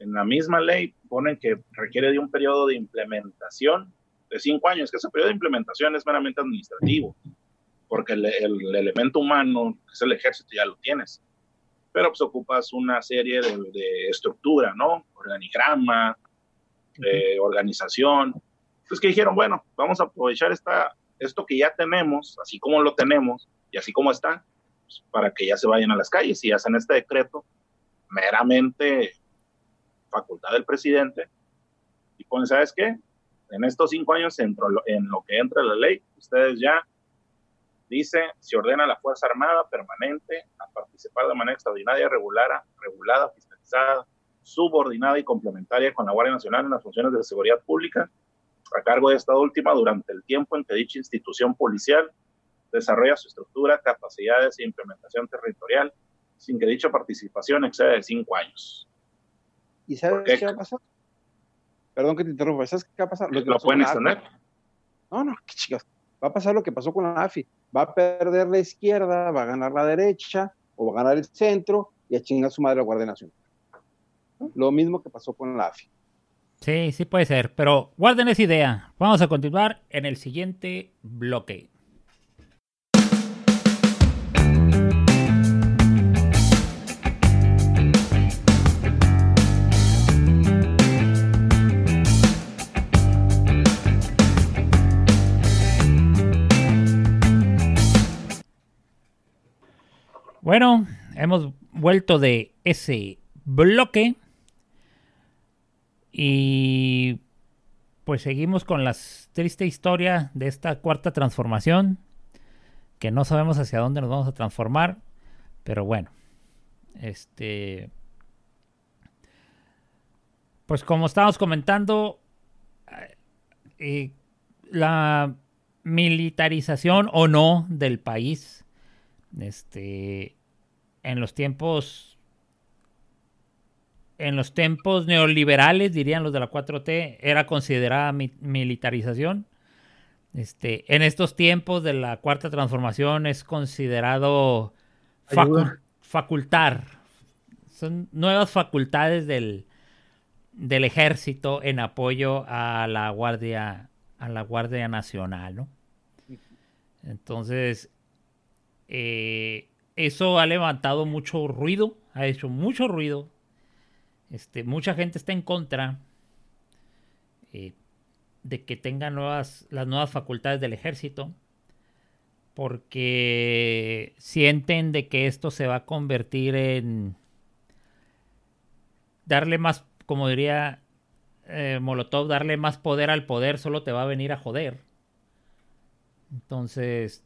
en 0.00 0.12
la 0.12 0.24
misma 0.24 0.60
ley 0.60 0.94
ponen 1.08 1.38
que 1.38 1.58
requiere 1.72 2.10
de 2.10 2.18
un 2.18 2.30
periodo 2.30 2.66
de 2.66 2.74
implementación 2.74 3.92
de 4.30 4.38
cinco 4.38 4.68
años, 4.68 4.90
que 4.90 4.96
ese 4.96 5.10
periodo 5.10 5.28
de 5.28 5.34
implementación 5.34 5.94
es 5.94 6.06
meramente 6.06 6.40
administrativo, 6.40 7.14
porque 7.86 8.14
el, 8.14 8.24
elemento 8.24 9.20
humano, 9.20 9.78
que 9.86 9.92
es 9.92 10.02
el 10.02 10.12
ejército, 10.12 10.50
ya 10.54 10.64
lo 10.64 10.76
tienes. 10.76 11.22
Pero 11.92 12.08
pues 12.08 12.20
ocupas 12.20 12.72
una 12.72 13.02
serie 13.02 13.40
de, 13.40 14.08
estructura, 14.08 14.72
¿no? 14.76 15.04
Organigrama, 15.14 16.16
eh, 17.04 17.38
organización. 17.40 18.34
Entonces 18.82 19.00
que 19.00 19.08
dijeron, 19.08 19.34
bueno, 19.34 19.64
vamos 19.76 20.00
a 20.00 20.04
aprovechar 20.04 20.52
esta, 20.52 20.96
esto 21.18 21.44
que 21.44 21.58
ya 21.58 21.74
tenemos, 21.74 22.38
así 22.42 22.58
como 22.58 22.80
lo 22.80 22.94
tenemos 22.94 23.48
y 23.70 23.78
así 23.78 23.92
como 23.92 24.12
está, 24.12 24.44
pues, 24.84 25.02
para 25.10 25.34
que 25.34 25.46
ya 25.46 25.56
se 25.56 25.66
vayan 25.66 25.90
a 25.90 25.96
las 25.96 26.08
calles 26.08 26.42
y 26.44 26.52
hacen 26.52 26.76
este 26.76 26.94
decreto 26.94 27.44
meramente 28.08 29.19
facultad 30.10 30.52
del 30.52 30.64
presidente 30.64 31.28
y 32.18 32.24
ponen, 32.24 32.46
¿sabes 32.46 32.72
qué? 32.74 32.98
En 33.50 33.64
estos 33.64 33.90
cinco 33.90 34.12
años, 34.12 34.38
en 34.38 34.54
lo 35.08 35.24
que 35.26 35.38
entra 35.38 35.62
la 35.62 35.74
ley, 35.74 36.02
ustedes 36.16 36.60
ya 36.60 36.86
dice, 37.90 38.20
se 38.38 38.56
ordena 38.56 38.84
a 38.84 38.86
la 38.86 38.96
Fuerza 38.96 39.26
Armada 39.26 39.68
permanente 39.68 40.44
a 40.58 40.70
participar 40.72 41.26
de 41.26 41.34
manera 41.34 41.54
extraordinaria, 41.54 42.08
regular, 42.08 42.62
regulada, 42.80 43.30
fiscalizada, 43.30 44.06
subordinada 44.42 45.18
y 45.18 45.24
complementaria 45.24 45.92
con 45.92 46.06
la 46.06 46.12
Guardia 46.12 46.34
Nacional 46.34 46.64
en 46.64 46.70
las 46.70 46.82
funciones 46.82 47.12
de 47.12 47.24
seguridad 47.24 47.60
pública, 47.66 48.08
a 48.78 48.82
cargo 48.82 49.10
de 49.10 49.16
esta 49.16 49.36
última 49.36 49.72
durante 49.72 50.12
el 50.12 50.22
tiempo 50.22 50.56
en 50.56 50.64
que 50.64 50.74
dicha 50.74 50.98
institución 50.98 51.54
policial 51.54 52.10
desarrolla 52.72 53.16
su 53.16 53.26
estructura, 53.26 53.80
capacidades 53.80 54.58
e 54.60 54.64
implementación 54.64 55.26
territorial, 55.26 55.92
sin 56.36 56.58
que 56.58 56.66
dicha 56.66 56.90
participación 56.90 57.64
exceda 57.64 57.90
de 57.90 58.02
cinco 58.04 58.36
años. 58.36 58.88
¿Y 59.90 59.96
sabes 59.96 60.38
qué? 60.38 60.46
va 60.46 60.52
a 60.52 60.56
pasar? 60.56 60.78
Perdón 61.94 62.14
que 62.14 62.22
te 62.22 62.30
interrumpa, 62.30 62.64
¿sabes 62.64 62.84
qué 62.84 63.02
va 63.02 63.06
a 63.06 63.10
pasar? 63.10 63.28
Lo, 63.32 63.42
que 63.42 63.50
¿Lo 63.50 63.58
pueden 63.58 63.80
extender? 63.80 64.22
No, 65.10 65.24
no, 65.24 65.34
qué 65.44 65.54
chicas. 65.56 65.84
Va 66.22 66.28
a 66.28 66.32
pasar 66.32 66.54
lo 66.54 66.62
que 66.62 66.70
pasó 66.70 66.92
con 66.92 67.02
la 67.02 67.24
AFI. 67.24 67.44
Va 67.76 67.82
a 67.82 67.92
perder 67.92 68.46
la 68.46 68.60
izquierda, 68.60 69.32
va 69.32 69.42
a 69.42 69.46
ganar 69.46 69.72
la 69.72 69.84
derecha, 69.84 70.54
o 70.76 70.86
va 70.86 71.00
a 71.00 71.02
ganar 71.02 71.18
el 71.18 71.24
centro, 71.24 71.90
y 72.08 72.14
a 72.14 72.22
chingar 72.22 72.52
su 72.52 72.62
madre 72.62 72.76
la 72.76 72.82
Guardia 72.84 73.06
Nacional. 73.06 73.34
Lo 74.54 74.70
mismo 74.70 75.02
que 75.02 75.10
pasó 75.10 75.32
con 75.32 75.56
la 75.56 75.66
AFI. 75.66 75.88
Sí, 76.60 76.92
sí 76.92 77.04
puede 77.04 77.24
ser, 77.24 77.52
pero 77.56 77.90
guarden 77.96 78.28
esa 78.28 78.42
idea. 78.42 78.92
Vamos 78.96 79.20
a 79.22 79.26
continuar 79.26 79.82
en 79.90 80.06
el 80.06 80.16
siguiente 80.16 80.92
bloque. 81.02 81.68
Bueno, 100.50 100.84
hemos 101.14 101.52
vuelto 101.70 102.18
de 102.18 102.56
ese 102.64 103.20
bloque 103.44 104.16
y 106.10 107.20
pues 108.02 108.22
seguimos 108.22 108.64
con 108.64 108.82
la 108.82 108.96
triste 109.32 109.64
historia 109.64 110.32
de 110.34 110.48
esta 110.48 110.80
cuarta 110.80 111.12
transformación, 111.12 111.98
que 112.98 113.12
no 113.12 113.24
sabemos 113.24 113.60
hacia 113.60 113.78
dónde 113.78 114.00
nos 114.00 114.10
vamos 114.10 114.26
a 114.26 114.34
transformar, 114.34 114.98
pero 115.62 115.84
bueno, 115.84 116.10
este, 117.00 117.92
pues 120.66 120.82
como 120.82 121.06
estábamos 121.06 121.38
comentando, 121.38 122.18
eh, 123.78 124.10
la 124.68 125.32
militarización 125.84 127.08
o 127.12 127.28
no 127.28 127.66
del 127.68 128.00
país 128.00 128.64
este, 129.38 130.39
en 131.02 131.20
los 131.20 131.34
tiempos, 131.34 132.18
en 134.18 134.36
los 134.36 134.54
tiempos 134.54 135.06
neoliberales, 135.06 135.92
dirían 135.92 136.22
los 136.22 136.32
de 136.32 136.40
la 136.40 136.50
4T, 136.50 137.18
era 137.20 137.46
considerada 137.46 138.12
militarización. 138.12 139.46
Este, 140.34 140.84
en 140.94 141.02
estos 141.02 141.34
tiempos 141.34 141.82
de 141.82 141.94
la 141.94 142.18
cuarta 142.18 142.50
transformación 142.50 143.26
es 143.26 143.42
considerado 143.42 144.74
facultar. 146.00 146.84
Son 147.68 148.08
nuevas 148.12 148.50
facultades 148.50 149.26
del, 149.26 149.66
del 150.52 150.84
ejército 150.84 151.62
en 151.62 151.80
apoyo 151.80 152.44
a 152.46 152.86
la 152.86 153.10
Guardia, 153.10 153.88
a 154.18 154.28
la 154.28 154.42
Guardia 154.42 154.88
Nacional, 154.88 155.56
¿no? 155.56 155.68
Entonces, 157.02 157.90
eh, 158.88 159.69
eso 160.06 160.38
ha 160.38 160.46
levantado 160.46 161.06
mucho 161.06 161.48
ruido, 161.48 161.96
ha 162.14 162.26
hecho 162.26 162.48
mucho 162.48 162.88
ruido. 162.88 163.28
Este, 164.30 164.64
mucha 164.64 164.94
gente 164.94 165.18
está 165.18 165.32
en 165.32 165.42
contra 165.42 165.98
eh, 167.52 167.72
de 168.42 168.64
que 168.64 168.76
tenga 168.76 169.10
nuevas, 169.10 169.66
las 169.70 169.86
nuevas 169.86 170.10
facultades 170.10 170.60
del 170.60 170.72
ejército. 170.72 171.32
Porque 172.54 174.14
sienten 174.18 174.92
de 174.92 175.08
que 175.08 175.26
esto 175.26 175.50
se 175.50 175.66
va 175.66 175.76
a 175.76 175.84
convertir 175.86 176.54
en 176.56 177.16
darle 179.24 179.58
más, 179.58 179.84
como 180.06 180.28
diría 180.28 180.80
eh, 181.46 181.78
Molotov, 181.80 182.28
darle 182.28 182.56
más 182.56 182.76
poder 182.76 183.10
al 183.10 183.24
poder 183.26 183.58
solo 183.58 183.82
te 183.82 183.92
va 183.92 184.02
a 184.02 184.06
venir 184.06 184.32
a 184.32 184.36
joder. 184.36 184.80
Entonces, 186.32 187.24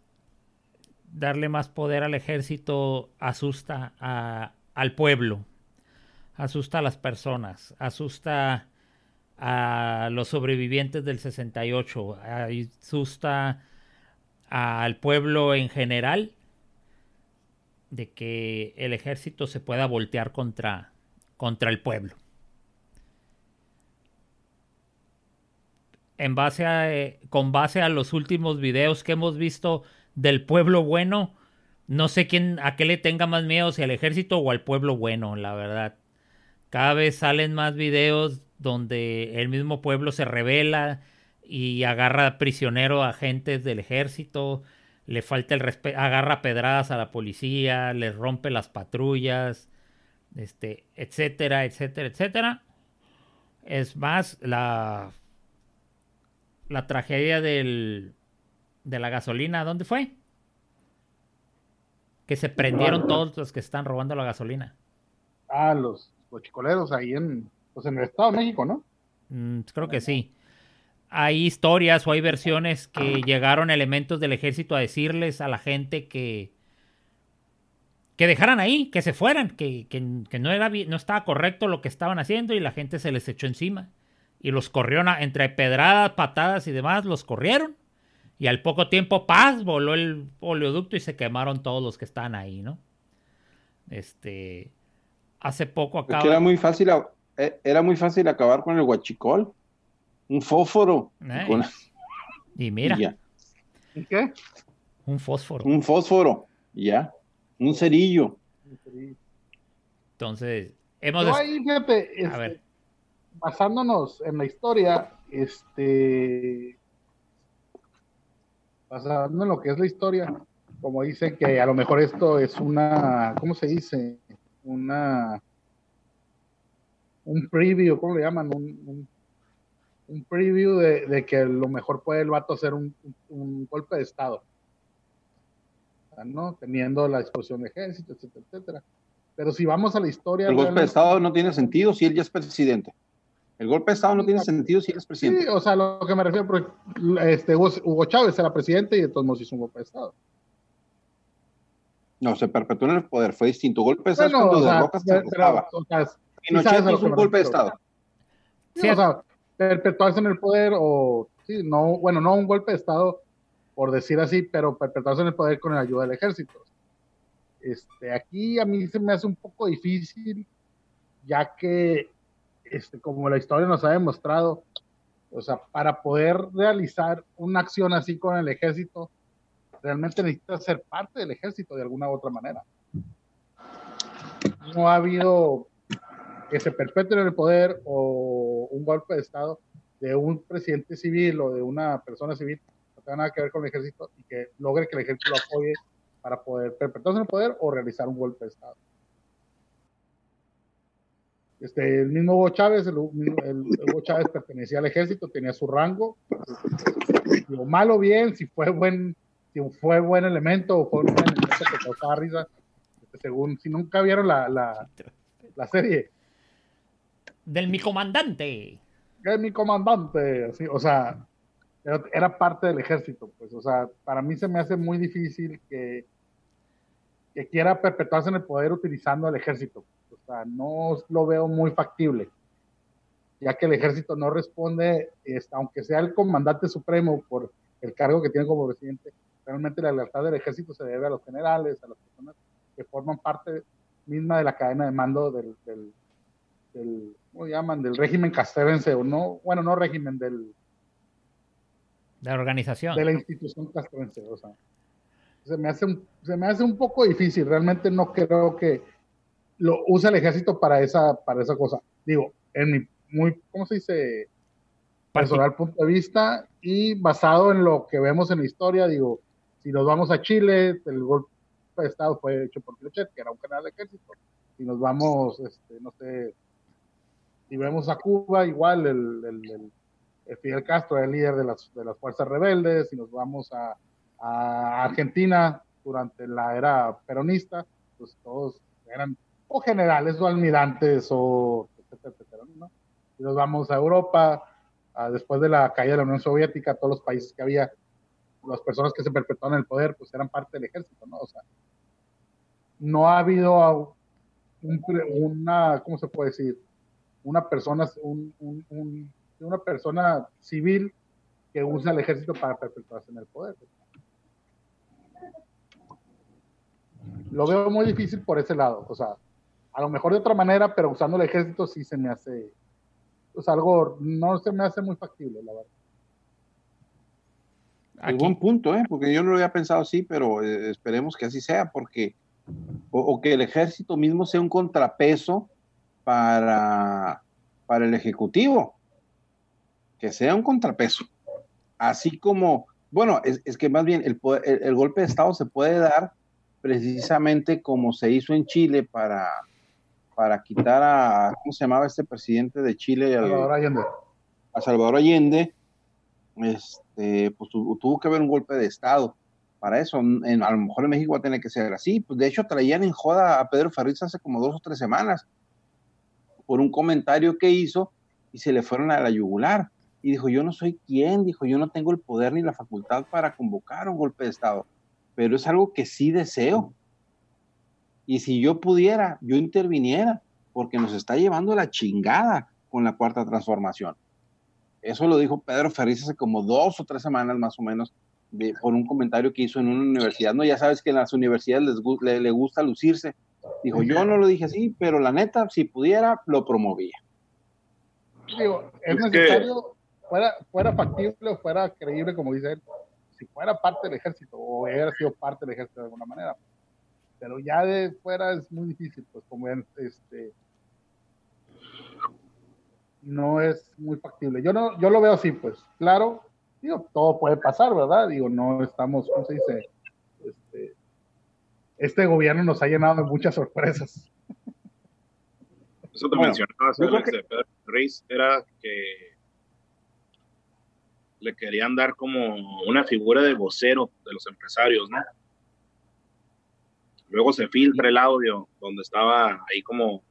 darle 1.15 1.49
más 1.49 1.69
poder 1.69 2.03
al 2.03 2.15
ejército 2.15 3.11
asusta 3.21 3.93
al 4.75 4.95
pueblo, 4.95 5.45
asusta 6.35 6.79
a 6.79 6.83
las 6.83 6.99
personas, 6.99 7.75
asusta 7.79 8.67
a 9.39 10.09
los 10.11 10.29
sobrevivientes 10.29 11.05
del 11.05 11.21
68, 11.21 12.19
asusta 12.21 13.63
al 14.51 14.97
pueblo 14.97 15.55
en 15.55 15.69
general 15.69 16.33
de 17.91 18.11
que 18.11 18.75
el 18.77 18.93
ejército 18.93 19.47
se 19.47 19.61
pueda 19.61 19.87
voltear 19.87 20.33
contra, 20.33 20.93
contra 21.37 21.71
el 21.71 21.81
pueblo. 21.81 22.17
En 26.19 26.35
base 26.35 26.65
a, 26.65 26.93
eh, 26.93 27.21
con 27.29 27.53
base 27.53 27.83
a 27.83 27.89
los 27.89 28.13
últimos 28.13 28.61
videos 28.61 29.05
que 29.05 29.13
hemos 29.13 29.37
visto 29.37 29.83
del 30.15 30.45
pueblo 30.45 30.83
bueno, 30.83 31.35
no 31.87 32.09
sé 32.09 32.27
quién 32.27 32.59
a 32.63 32.77
qué 32.77 32.85
le 32.85 32.97
tenga 32.97 33.27
más 33.27 33.45
miedo, 33.45 33.73
si 33.73 33.83
al 33.83 33.91
ejército 33.91 34.39
o 34.39 34.51
al 34.51 34.63
pueblo 34.63 34.97
bueno, 34.97 35.37
la 35.37 35.55
verdad. 35.55 35.97
Cada 36.71 36.95
vez 36.95 37.17
salen 37.17 37.55
más 37.55 37.75
videos 37.75 38.43
donde 38.59 39.41
el 39.41 39.49
mismo 39.49 39.83
pueblo 39.83 40.13
se 40.13 40.25
revela 40.25 41.03
y 41.43 41.85
agarra 41.85 42.39
prisionero 42.39 43.03
a 43.03 43.11
agentes 43.11 43.65
del 43.65 43.79
ejército, 43.79 44.63
le 45.07 45.23
falta 45.23 45.55
el 45.55 45.61
respeto, 45.61 45.99
agarra 45.99 46.43
pedradas 46.43 46.91
a 46.91 46.97
la 46.97 47.11
policía, 47.11 47.93
le 47.93 48.11
rompe 48.11 48.51
las 48.51 48.69
patrullas, 48.69 49.69
este, 50.37 50.85
etcétera, 50.95 51.65
etcétera, 51.65 52.09
etcétera. 52.09 52.63
Es 53.65 53.97
más, 53.97 54.39
la, 54.41 55.13
la 56.69 56.87
tragedia 56.87 57.41
del, 57.41 58.15
de 58.85 58.99
la 58.99 59.11
gasolina, 59.11 59.65
¿dónde 59.65 59.85
fue? 59.85 60.13
Que 62.27 62.37
se 62.37 62.49
prendieron 62.49 63.07
todos 63.07 63.37
los 63.37 63.53
que 63.53 63.61
están 63.61 63.85
robando 63.85 64.15
la 64.15 64.25
gasolina. 64.25 64.77
Ah, 65.49 65.75
los, 65.75 66.13
los 66.31 66.93
ahí 66.93 67.13
en, 67.13 67.51
pues 67.75 67.87
en 67.87 67.99
el 67.99 68.05
Estado 68.05 68.31
de 68.33 68.39
México, 68.39 68.65
¿no? 68.65 68.85
Mm, 69.29 69.61
creo 69.73 69.89
que 69.89 70.01
sí 70.01 70.35
hay 71.17 71.47
historias 71.47 72.07
o 72.09 72.13
hay 72.13 72.21
versiones 72.21 72.89
que 72.89 73.23
llegaron 73.25 73.71
elementos 73.71 74.19
del 74.19 74.33
ejército 74.33 74.75
a 74.75 74.81
decirles 74.81 75.41
a 75.41 75.47
la 75.47 75.59
gente 75.59 76.09
que 76.09 76.53
que 78.17 78.27
dejaran 78.27 78.61
ahí, 78.61 78.91
que 78.91 79.03
se 79.03 79.13
fueran, 79.13 79.51
que, 79.51 79.89
no, 80.41 80.53
era, 80.53 80.69
no 80.69 80.97
estaba 80.97 81.25
correcto 81.25 81.67
lo 81.67 81.81
que 81.81 81.89
estaban 81.89 82.19
haciendo 82.19 82.55
y 82.55 82.61
la 82.61 82.71
gente 82.71 82.99
se 82.99 83.11
les 83.11 83.29
echó 83.29 83.47
encima. 83.47 83.91
Y 84.41 84.51
los 84.51 84.71
corrió 84.71 85.03
entre 85.19 85.49
pedradas, 85.49 86.13
patadas 86.13 86.67
y 86.69 86.73
demás, 86.73 87.05
los 87.05 87.25
corrieron. 87.25 87.77
Y 88.39 88.47
al 88.49 88.63
poco 88.63 88.89
tiempo, 88.89 89.27
paz, 89.27 89.65
voló 89.65 89.95
el 89.95 90.29
oleoducto 90.41 90.97
y 90.97 91.01
se 91.01 91.17
quemaron 91.17 91.63
todos 91.63 91.83
los 91.83 91.99
que 91.99 92.05
estaban 92.05 92.35
ahí, 92.35 92.63
¿no? 92.63 92.79
Este, 93.91 94.73
hace 95.41 95.67
poco 95.67 95.99
acaba... 95.99 96.25
Era 96.25 96.41
muy 96.41 96.57
fácil, 96.57 96.91
eh, 97.37 97.61
era 97.63 97.83
muy 97.83 97.97
fácil 97.97 98.27
acabar 98.27 98.63
con 98.63 98.77
el 98.77 98.83
huachicol 98.83 99.53
un 100.29 100.43
fósforo. 100.43 101.13
Y 102.57 102.71
mira. 102.71 103.17
qué? 104.09 104.33
Un 105.07 105.19
fósforo. 105.19 105.65
Un 105.65 105.83
fósforo, 105.83 106.47
ya. 106.73 107.13
Un 107.59 107.75
cerillo. 107.75 108.37
Entonces, 110.13 110.73
hemos... 111.01 111.27
ahí, 111.37 111.59
fíjate, 111.59 112.23
este, 112.23 112.61
basándonos 113.35 114.21
en 114.23 114.39
la 114.39 114.45
historia, 114.47 115.13
este... 115.31 116.79
Basándonos 118.95 119.43
en 119.43 119.49
lo 119.49 119.61
que 119.61 119.71
es 119.71 119.79
la 119.79 119.87
historia, 119.87 120.33
como 120.81 121.03
dice 121.03 121.37
que 121.37 121.61
a 121.61 121.67
lo 121.67 121.75
mejor 121.75 122.01
esto 122.01 122.39
es 122.39 122.59
una, 122.61 123.35
¿cómo 123.41 123.55
se 123.55 123.67
dice? 123.67 124.19
Una, 124.63 125.43
un 127.25 127.49
preview, 127.49 127.99
¿cómo 127.99 128.17
le 128.17 128.23
llaman? 128.23 128.51
un 128.55 129.09
un 130.09 130.25
preview 130.25 130.79
de, 130.79 131.25
que 131.27 131.45
lo 131.45 131.69
mejor 131.69 132.03
puede 132.03 132.23
el 132.23 132.31
vato 132.31 132.55
hacer 132.55 132.75
un, 132.75 132.95
golpe 133.71 133.97
de 133.97 134.03
Estado. 134.03 134.43
¿no? 136.25 136.57
Teniendo 136.61 137.09
la 137.09 137.19
disposición 137.21 137.63
de 137.63 137.69
ejército, 137.69 138.13
etcétera, 138.13 138.45
etcétera. 138.47 138.83
Pero 139.35 139.51
si 139.53 139.65
vamos 139.65 139.97
a 139.97 140.01
la 140.01 140.09
historia. 140.09 140.49
El 140.49 140.55
golpe 140.55 140.81
de 140.81 140.87
Estado 140.87 141.19
no 141.19 141.33
tiene 141.33 141.53
sentido 141.53 141.93
si 141.93 142.05
él 142.05 142.15
ya 142.15 142.23
es 142.23 142.31
presidente. 142.31 142.95
El 143.59 143.69
golpe 143.69 143.93
de 143.93 143.95
Estado 143.95 144.17
no 144.17 144.25
tiene 144.25 144.41
sentido 144.41 144.81
si 144.81 144.93
él 144.93 144.99
es 144.99 145.07
presidente. 145.07 145.43
Sí, 145.43 145.49
o 145.49 145.61
sea, 145.61 145.77
lo 145.77 146.01
que 146.07 146.15
me 146.15 146.25
refiero, 146.25 146.77
este, 147.23 147.55
Hugo, 147.55 148.05
Chávez 148.07 148.39
era 148.39 148.53
presidente 148.53 148.97
y 148.97 149.03
de 149.03 149.09
todos 149.09 149.25
modos 149.25 149.41
hizo 149.43 149.55
un 149.55 149.61
golpe 149.61 149.79
de 149.79 149.85
Estado. 149.85 150.15
No, 152.21 152.35
se 152.37 152.49
perpetuó 152.49 152.89
en 152.89 152.97
el 152.97 153.05
poder, 153.05 153.33
fue 153.33 153.49
distinto. 153.49 153.83
Golpe 153.83 154.11
de 154.11 154.13
Estado 154.13 154.33
cuando 154.33 154.59
o 154.59 154.63
sea, 154.63 156.11
Pinochet 156.41 156.81
hizo 156.81 157.07
un 157.07 157.13
golpe 157.13 157.39
de 157.39 157.43
Estado. 157.45 157.73
Sí, 158.75 158.89
o 158.89 158.97
sea, 158.97 159.23
perpetuarse 159.57 160.19
en 160.19 160.27
el 160.27 160.39
poder 160.39 160.73
o, 160.77 161.29
sí, 161.47 161.63
no, 161.63 161.99
bueno, 161.99 162.21
no 162.21 162.35
un 162.35 162.47
golpe 162.47 162.73
de 162.73 162.79
Estado, 162.79 163.21
por 163.75 163.91
decir 163.91 164.19
así, 164.19 164.43
pero 164.43 164.77
perpetuarse 164.77 165.23
en 165.23 165.29
el 165.29 165.35
poder 165.35 165.61
con 165.61 165.75
la 165.75 165.81
ayuda 165.81 166.03
del 166.03 166.13
ejército. 166.13 166.55
Este, 167.61 168.13
aquí 168.13 168.59
a 168.59 168.65
mí 168.65 168.87
se 168.89 168.99
me 168.99 169.13
hace 169.13 169.27
un 169.27 169.37
poco 169.37 169.67
difícil, 169.67 170.47
ya 171.25 171.55
que, 171.57 172.11
este, 172.75 173.01
como 173.01 173.29
la 173.29 173.37
historia 173.37 173.67
nos 173.67 173.85
ha 173.85 173.91
demostrado, 173.91 174.63
o 175.31 175.41
sea, 175.43 175.61
para 175.73 176.03
poder 176.03 176.37
realizar 176.53 177.25
una 177.37 177.61
acción 177.61 177.93
así 177.93 178.19
con 178.19 178.37
el 178.37 178.49
ejército, 178.49 179.11
realmente 179.83 180.23
necesita 180.23 180.59
ser 180.59 180.83
parte 180.83 181.21
del 181.21 181.31
ejército 181.31 181.75
de 181.75 181.83
alguna 181.83 182.09
u 182.09 182.13
otra 182.13 182.31
manera. 182.31 182.63
No 184.75 184.89
ha 184.89 184.97
habido 184.97 185.69
que 186.51 186.61
se 186.61 186.71
perpetúe 186.71 187.19
el 187.19 187.35
poder 187.35 187.81
o 187.85 188.69
un 188.71 188.85
golpe 188.85 189.15
de 189.15 189.21
Estado 189.21 189.59
de 190.01 190.15
un 190.15 190.43
presidente 190.43 190.97
civil 190.97 191.41
o 191.41 191.51
de 191.51 191.63
una 191.63 192.01
persona 192.03 192.37
civil 192.37 192.61
no 192.97 193.03
tenga 193.03 193.17
nada 193.17 193.31
que 193.31 193.43
ver 193.43 193.51
con 193.51 193.63
el 193.63 193.69
ejército 193.69 194.11
y 194.19 194.23
que 194.25 194.49
logre 194.59 194.87
que 194.87 194.97
el 194.97 195.03
ejército 195.03 195.31
lo 195.31 195.37
apoye 195.37 195.73
para 196.21 196.43
poder 196.43 196.77
perpetuarse 196.77 197.19
en 197.19 197.23
el 197.23 197.29
poder 197.29 197.57
o 197.61 197.71
realizar 197.71 198.09
un 198.09 198.19
golpe 198.19 198.45
de 198.45 198.51
Estado. 198.51 198.77
Este, 201.65 202.03
el 202.03 202.11
mismo 202.11 202.35
Hugo 202.35 202.51
Chávez, 202.51 202.87
el, 202.87 202.99
Hugo 202.99 204.03
Chávez 204.03 204.27
pertenecía 204.31 204.81
al 204.81 204.87
ejército, 204.87 205.29
tenía 205.29 205.55
su 205.55 205.67
rango. 205.67 206.19
Lo 207.49 207.65
malo 207.65 207.99
bien, 207.99 208.37
si 208.37 208.45
fue 208.45 208.69
buen, 208.69 209.17
si 209.55 209.61
fue 209.81 209.99
buen 209.99 210.27
elemento 210.27 210.79
o 210.79 210.91
fue 210.91 211.01
un 211.01 211.09
elemento 211.09 211.49
que 211.59 211.85
causaba 211.85 212.17
risa, 212.17 212.47
según, 213.19 213.59
si 213.59 213.71
nunca 213.71 214.03
vieron 214.03 214.29
la, 214.29 214.47
la, 214.51 214.87
la 215.57 215.67
serie, 215.69 216.11
del 217.47 217.69
mi 217.69 217.79
comandante. 217.79 218.79
Es 219.25 219.41
mi 219.41 219.51
comandante, 219.51 220.45
así, 220.45 220.67
o 220.67 220.79
sea, 220.79 221.27
era, 222.13 222.37
parte 222.37 222.67
del 222.67 222.79
ejército, 222.79 223.31
pues, 223.39 223.55
o 223.55 223.63
sea, 223.63 223.89
para 224.05 224.21
mí 224.21 224.37
se 224.37 224.49
me 224.49 224.59
hace 224.59 224.77
muy 224.77 224.99
difícil 224.99 225.59
que, 225.71 226.05
que 227.35 227.49
quiera 227.49 227.81
perpetuarse 227.81 228.29
en 228.29 228.35
el 228.35 228.43
poder 228.43 228.71
utilizando 228.71 229.29
el 229.29 229.37
ejército. 229.37 229.83
O 230.23 230.27
sea, 230.27 230.45
no 230.45 230.99
lo 231.09 231.27
veo 231.27 231.49
muy 231.49 231.71
factible, 231.73 232.29
ya 233.41 233.55
que 233.55 233.67
el 233.67 233.75
ejército 233.75 234.17
no 234.17 234.31
responde, 234.31 235.11
aunque 235.53 235.83
sea 235.83 236.01
el 236.01 236.15
comandante 236.15 236.69
supremo 236.69 237.23
por 237.29 237.53
el 237.81 237.95
cargo 237.95 238.23
que 238.23 238.31
tiene 238.31 238.47
como 238.47 238.67
presidente, 238.67 239.13
realmente 239.45 239.83
la 239.83 239.93
lealtad 239.93 240.25
del 240.25 240.35
ejército 240.35 240.73
se 240.75 240.85
debe 240.85 241.07
a 241.07 241.11
los 241.11 241.25
generales, 241.25 241.83
a 241.83 241.89
las 241.89 241.99
personas 241.99 242.35
que 242.77 242.85
forman 242.85 243.19
parte 243.19 243.63
misma 244.07 244.39
de 244.39 244.45
la 244.45 244.57
cadena 244.57 244.87
de 244.87 244.91
mando 244.91 245.31
del, 245.31 245.55
del 245.65 245.93
¿cómo 247.33 247.47
llaman? 247.47 247.83
Del 247.83 247.97
régimen 247.97 248.31
castrense, 248.31 248.95
o 248.95 249.05
no, 249.05 249.41
bueno, 249.45 249.63
no 249.63 249.77
régimen, 249.77 250.19
del... 250.19 250.55
De 252.21 252.31
la 252.31 252.35
organización. 252.35 252.97
De 252.97 253.05
la 253.05 253.13
institución 253.13 253.67
castrense, 253.67 254.23
o 254.29 254.37
sea. 254.37 254.51
Se 255.45 255.59
me, 255.59 255.69
hace 255.69 255.85
un, 255.85 256.07
se 256.23 256.37
me 256.39 256.47
hace 256.47 256.65
un 256.65 256.77
poco 256.79 257.05
difícil, 257.05 257.47
realmente 257.47 257.91
no 257.91 258.13
creo 258.13 258.57
que 258.57 258.83
lo 259.59 259.81
use 259.87 260.09
el 260.09 260.17
ejército 260.17 260.59
para 260.59 260.81
esa, 260.81 261.15
para 261.25 261.43
esa 261.43 261.57
cosa. 261.57 261.81
Digo, 262.05 262.33
en 262.53 262.71
mi 262.71 262.89
muy, 263.11 263.41
¿cómo 263.51 263.67
se 263.67 263.77
dice? 263.77 264.29
Personal 265.13 265.55
punto 265.55 265.85
de 265.85 265.93
vista 265.93 266.49
y 266.61 266.95
basado 266.95 267.53
en 267.53 267.63
lo 267.63 267.87
que 267.87 268.01
vemos 268.01 268.33
en 268.33 268.41
la 268.41 268.45
historia, 268.45 268.89
digo, 268.89 269.21
si 269.63 269.71
nos 269.71 269.87
vamos 269.87 270.11
a 270.11 270.21
Chile, 270.21 270.81
el 270.85 271.05
golpe 271.05 271.31
de 271.77 271.87
Estado 271.87 272.19
fue 272.19 272.45
hecho 272.45 272.61
por 272.61 272.77
Pinochet, 272.77 273.13
que 273.15 273.21
era 273.21 273.31
un 273.31 273.37
canal 273.37 273.63
de 273.63 273.71
ejército. 273.71 274.13
Si 274.57 274.65
nos 274.65 274.81
vamos, 274.81 275.39
este, 275.39 275.81
no 275.81 275.93
sé, 275.99 276.35
si 277.49 277.57
vemos 277.57 277.89
a 277.89 277.97
Cuba, 277.97 278.45
igual 278.47 278.87
el, 278.87 279.71
Fidel 280.43 280.65
Castro 280.65 280.97
era 280.97 281.07
el 281.07 281.13
líder 281.13 281.37
de 281.37 281.45
las, 281.45 281.71
de 281.75 281.85
las 281.85 281.97
fuerzas 281.99 282.27
rebeldes, 282.27 282.89
si 282.91 282.97
nos 282.97 283.11
vamos 283.11 283.53
a, 283.53 283.77
Argentina 284.19 285.63
durante 285.85 286.27
la 286.27 286.57
era 286.57 286.97
peronista, 287.07 287.67
pues 287.99 288.17
todos 288.25 288.59
eran 288.87 289.17
o 289.57 289.61
generales 289.61 290.21
o 290.21 290.27
almirantes 290.27 291.07
o 291.11 291.69
etcétera, 291.79 292.13
etcétera 292.13 292.43
¿no? 292.57 292.73
Si 293.17 293.23
nos 293.23 293.37
vamos 293.37 293.71
a 293.71 293.77
Europa, 293.77 294.43
después 295.13 295.41
de 295.41 295.49
la 295.49 295.73
caída 295.73 295.93
de 295.93 295.97
la 295.99 296.03
Unión 296.03 296.19
Soviética, 296.19 296.75
todos 296.75 296.97
los 296.97 297.01
países 297.03 297.33
que 297.33 297.43
había, 297.43 297.71
las 298.49 298.61
personas 298.63 298.93
que 298.93 299.05
se 299.05 299.13
perpetuaron 299.13 299.55
en 299.55 299.61
el 299.61 299.67
poder, 299.67 299.95
pues 299.97 300.13
eran 300.13 300.29
parte 300.29 300.59
del 300.59 300.65
ejército, 300.65 301.07
¿no? 301.07 301.19
O 301.19 301.27
sea, 301.29 301.43
no 302.81 303.07
ha 303.09 303.21
habido 303.21 303.95
una, 304.61 305.81
¿cómo 305.85 305.99
se 305.99 306.09
puede 306.09 306.31
decir? 306.31 306.61
una 307.23 307.49
persona, 307.49 307.89
una 309.39 309.59
persona 309.59 310.29
civil 310.41 310.93
que 311.53 311.63
usa 311.63 311.93
el 311.93 312.01
ejército 312.01 312.33
para 312.35 312.57
perpetuarse 312.57 313.13
en 313.13 313.19
el 313.19 313.27
poder. 313.27 313.55
lo 317.35 317.47
veo 317.47 317.69
muy 317.69 317.85
difícil 317.85 318.21
por 318.21 318.39
ese 318.39 318.55
lado. 318.55 318.87
O 318.89 318.95
sea, 318.95 319.17
a 319.75 319.83
lo 319.83 319.89
mejor 319.89 320.13
de 320.13 320.19
otra 320.19 320.35
manera, 320.35 320.75
pero 320.75 320.91
usando 320.91 321.17
el 321.17 321.25
ejército 321.25 321.67
sí 321.67 321.85
se 321.85 321.97
me 321.97 322.09
hace, 322.09 322.49
pues 323.33 323.49
algo, 323.49 323.99
no 324.01 324.39
se 324.39 324.53
me 324.53 324.65
hace 324.65 324.81
muy 324.81 324.95
factible, 324.95 325.43
la 325.43 325.53
verdad. 325.53 325.71
Aquí. 328.01 328.19
buen 328.19 328.37
punto, 328.37 328.75
¿eh? 328.75 328.85
porque 328.89 329.13
yo 329.13 329.23
no 329.23 329.31
lo 329.31 329.37
había 329.37 329.53
pensado 329.53 329.81
así, 329.81 330.03
pero 330.03 330.43
eh, 330.43 330.71
esperemos 330.71 331.17
que 331.17 331.27
así 331.27 331.41
sea, 331.41 331.71
porque 331.71 332.15
o, 332.91 333.21
que 333.21 333.33
el 333.33 333.41
ejército 333.41 333.97
mismo 333.97 334.27
sea 334.27 334.41
un 334.41 334.49
contrapeso 334.49 335.49
para, 336.05 337.23
para 337.67 337.87
el 337.87 337.95
ejecutivo, 337.95 338.75
que 339.99 340.13
sea 340.13 340.35
un 340.35 340.43
contrapeso, 340.43 341.07
así 341.79 342.19
como, 342.19 342.67
bueno, 342.91 343.23
es, 343.25 343.57
que 343.57 343.69
más 343.69 343.85
bien 343.85 344.03
el, 344.05 344.21
el, 344.45 344.75
golpe 344.75 345.01
de 345.01 345.07
Estado 345.07 345.33
se 345.35 345.47
puede 345.47 345.79
dar 345.79 346.13
precisamente 346.61 347.63
como 347.63 347.93
se 347.93 348.11
hizo 348.11 348.35
en 348.35 348.45
Chile 348.45 348.83
para, 348.83 349.29
para 350.15 350.43
quitar 350.43 350.83
a, 350.83 351.35
¿cómo 351.43 351.53
se 351.53 351.65
llamaba 351.65 351.87
este 351.87 352.05
presidente 352.05 352.63
de 352.63 352.77
Chile? 352.77 353.15
Salvador 353.15 353.53
Allende. 353.53 353.81
A 354.53 354.61
Salvador 354.61 354.97
Allende, 354.97 355.55
este, 356.37 357.31
pues 357.33 357.51
tuvo 357.51 357.99
que 357.99 358.09
haber 358.09 358.23
un 358.23 358.29
golpe 358.29 358.55
de 358.55 358.67
Estado 358.67 359.17
para 359.59 359.81
eso. 359.81 359.99
En, 359.99 360.43
a 360.43 360.51
lo 360.51 360.59
mejor 360.59 360.85
en 360.85 360.91
México 360.91 361.13
va 361.13 361.19
a 361.19 361.23
tener 361.23 361.41
que 361.41 361.51
ser 361.51 361.73
así. 361.73 362.01
Pues 362.01 362.19
de 362.19 362.27
hecho 362.27 362.45
traían 362.45 362.85
en 362.85 362.93
joda 362.93 363.41
a 363.41 363.49
Pedro 363.49 363.71
Ferriz 363.71 364.03
hace 364.03 364.19
como 364.19 364.41
dos 364.41 364.57
o 364.57 364.61
tres 364.61 364.79
semanas 364.79 365.27
por 366.47 366.61
un 366.61 366.71
comentario 366.71 367.39
que 367.39 367.51
hizo 367.51 367.91
y 368.33 368.39
se 368.39 368.53
le 368.53 368.63
fueron 368.63 368.91
a 368.91 369.01
la 369.01 369.11
yugular. 369.11 369.71
Y 370.03 370.11
dijo, 370.11 370.29
yo 370.29 370.43
no 370.43 370.53
soy 370.53 370.79
quien, 370.87 371.25
dijo, 371.25 371.47
yo 371.47 371.57
no 371.57 371.71
tengo 371.71 371.91
el 371.93 371.99
poder 371.99 372.35
ni 372.35 372.43
la 372.43 372.53
facultad 372.53 373.07
para 373.11 373.35
convocar 373.35 373.89
un 373.89 373.97
golpe 373.97 374.25
de 374.25 374.31
Estado, 374.31 374.67
pero 375.15 375.37
es 375.37 375.47
algo 375.47 375.73
que 375.73 375.87
sí 375.87 376.11
deseo. 376.11 376.75
Y 378.07 378.21
si 378.21 378.41
yo 378.41 378.61
pudiera, 378.61 379.19
yo 379.21 379.37
interviniera, 379.37 380.23
porque 380.53 380.79
nos 380.79 380.93
está 380.93 381.17
llevando 381.17 381.55
la 381.55 381.71
chingada 381.71 382.49
con 382.69 382.85
la 382.85 382.97
cuarta 382.97 383.25
transformación. 383.25 383.97
Eso 384.83 385.07
lo 385.09 385.17
dijo 385.17 385.41
Pedro 385.41 385.71
Ferriz 385.71 386.03
hace 386.03 386.15
como 386.15 386.43
dos 386.43 386.79
o 386.79 386.85
tres 386.85 387.03
semanas 387.03 387.39
más 387.39 387.59
o 387.59 387.63
menos, 387.63 387.95
por 388.61 388.75
un 388.75 388.87
comentario 388.87 389.33
que 389.33 389.43
hizo 389.43 389.61
en 389.61 389.69
una 389.69 389.83
universidad. 389.83 390.35
No, 390.35 390.45
ya 390.45 390.59
sabes 390.59 390.83
que 390.83 390.91
en 390.91 390.97
las 390.97 391.13
universidades 391.13 391.65
les 391.65 392.21
le, 392.21 392.31
gusta 392.31 392.63
lucirse. 392.63 393.15
Dijo, 393.63 393.83
yo 393.83 394.05
no 394.05 394.17
lo 394.17 394.27
dije 394.27 394.45
así, 394.45 394.75
pero 394.79 394.99
la 394.99 395.13
neta, 395.13 395.49
si 395.49 395.65
pudiera, 395.65 396.21
lo 396.27 396.45
promovía. 396.45 396.97
Digo, 398.39 398.71
es 398.83 398.97
necesario, 398.97 399.77
fuera, 400.09 400.35
fuera 400.51 400.73
factible 400.75 401.31
o 401.31 401.39
fuera 401.39 401.71
creíble, 401.71 402.15
como 402.15 402.35
dice 402.35 402.53
él, 402.53 402.63
si 403.19 403.27
fuera 403.27 403.55
parte 403.55 403.89
del 403.89 403.99
ejército 403.99 404.37
o 404.37 404.65
hubiera 404.65 404.93
sido 404.93 405.13
parte 405.13 405.47
del 405.47 405.55
ejército 405.55 405.81
de 405.81 405.87
alguna 405.87 406.07
manera. 406.07 406.37
Pero 407.25 407.39
ya 407.39 407.65
de 407.65 407.91
fuera 408.03 408.35
es 408.35 408.53
muy 408.53 408.69
difícil, 408.69 409.03
pues 409.11 409.25
como 409.31 409.49
este 409.49 410.35
no 413.01 413.41
es 413.41 413.73
muy 413.79 413.97
factible. 413.97 414.43
Yo 414.43 414.53
no, 414.53 414.79
yo 414.79 414.91
lo 414.91 415.01
veo 415.01 415.15
así, 415.15 415.33
pues, 415.33 415.57
claro, 415.79 416.21
digo, 416.61 416.87
todo 416.93 417.19
puede 417.19 417.39
pasar, 417.39 417.75
¿verdad? 417.75 418.09
Digo, 418.09 418.29
no 418.29 418.63
estamos, 418.63 419.09
¿cómo 419.09 419.25
se 419.25 419.35
dice? 419.35 419.71
Este, 420.23 420.75
este 421.79 422.05
gobierno 422.05 422.45
nos 422.45 422.63
ha 422.63 422.67
llenado 422.67 422.97
de 422.97 423.05
muchas 423.05 423.37
sorpresas. 423.37 424.13
Eso 425.95 426.11
te 426.11 426.17
mencionaba, 426.19 426.73
Alex, 426.79 427.11
de 427.11 427.25
Pedro 427.25 427.45
Ruiz, 427.65 428.05
era 428.07 428.45
que 428.61 429.15
le 431.21 431.35
querían 431.35 431.75
dar 431.75 431.97
como 431.97 432.37
una 432.69 432.85
figura 432.85 433.23
de 433.23 433.33
vocero 433.33 433.91
de 434.05 434.13
los 434.13 434.27
empresarios, 434.27 434.91
¿no? 434.91 434.99
Luego 437.09 437.33
se 437.33 437.49
filtra 437.49 437.89
el 437.89 437.97
audio 437.97 438.49
donde 438.61 438.83
estaba 438.83 439.45
ahí 439.51 439.63
como 439.63 440.03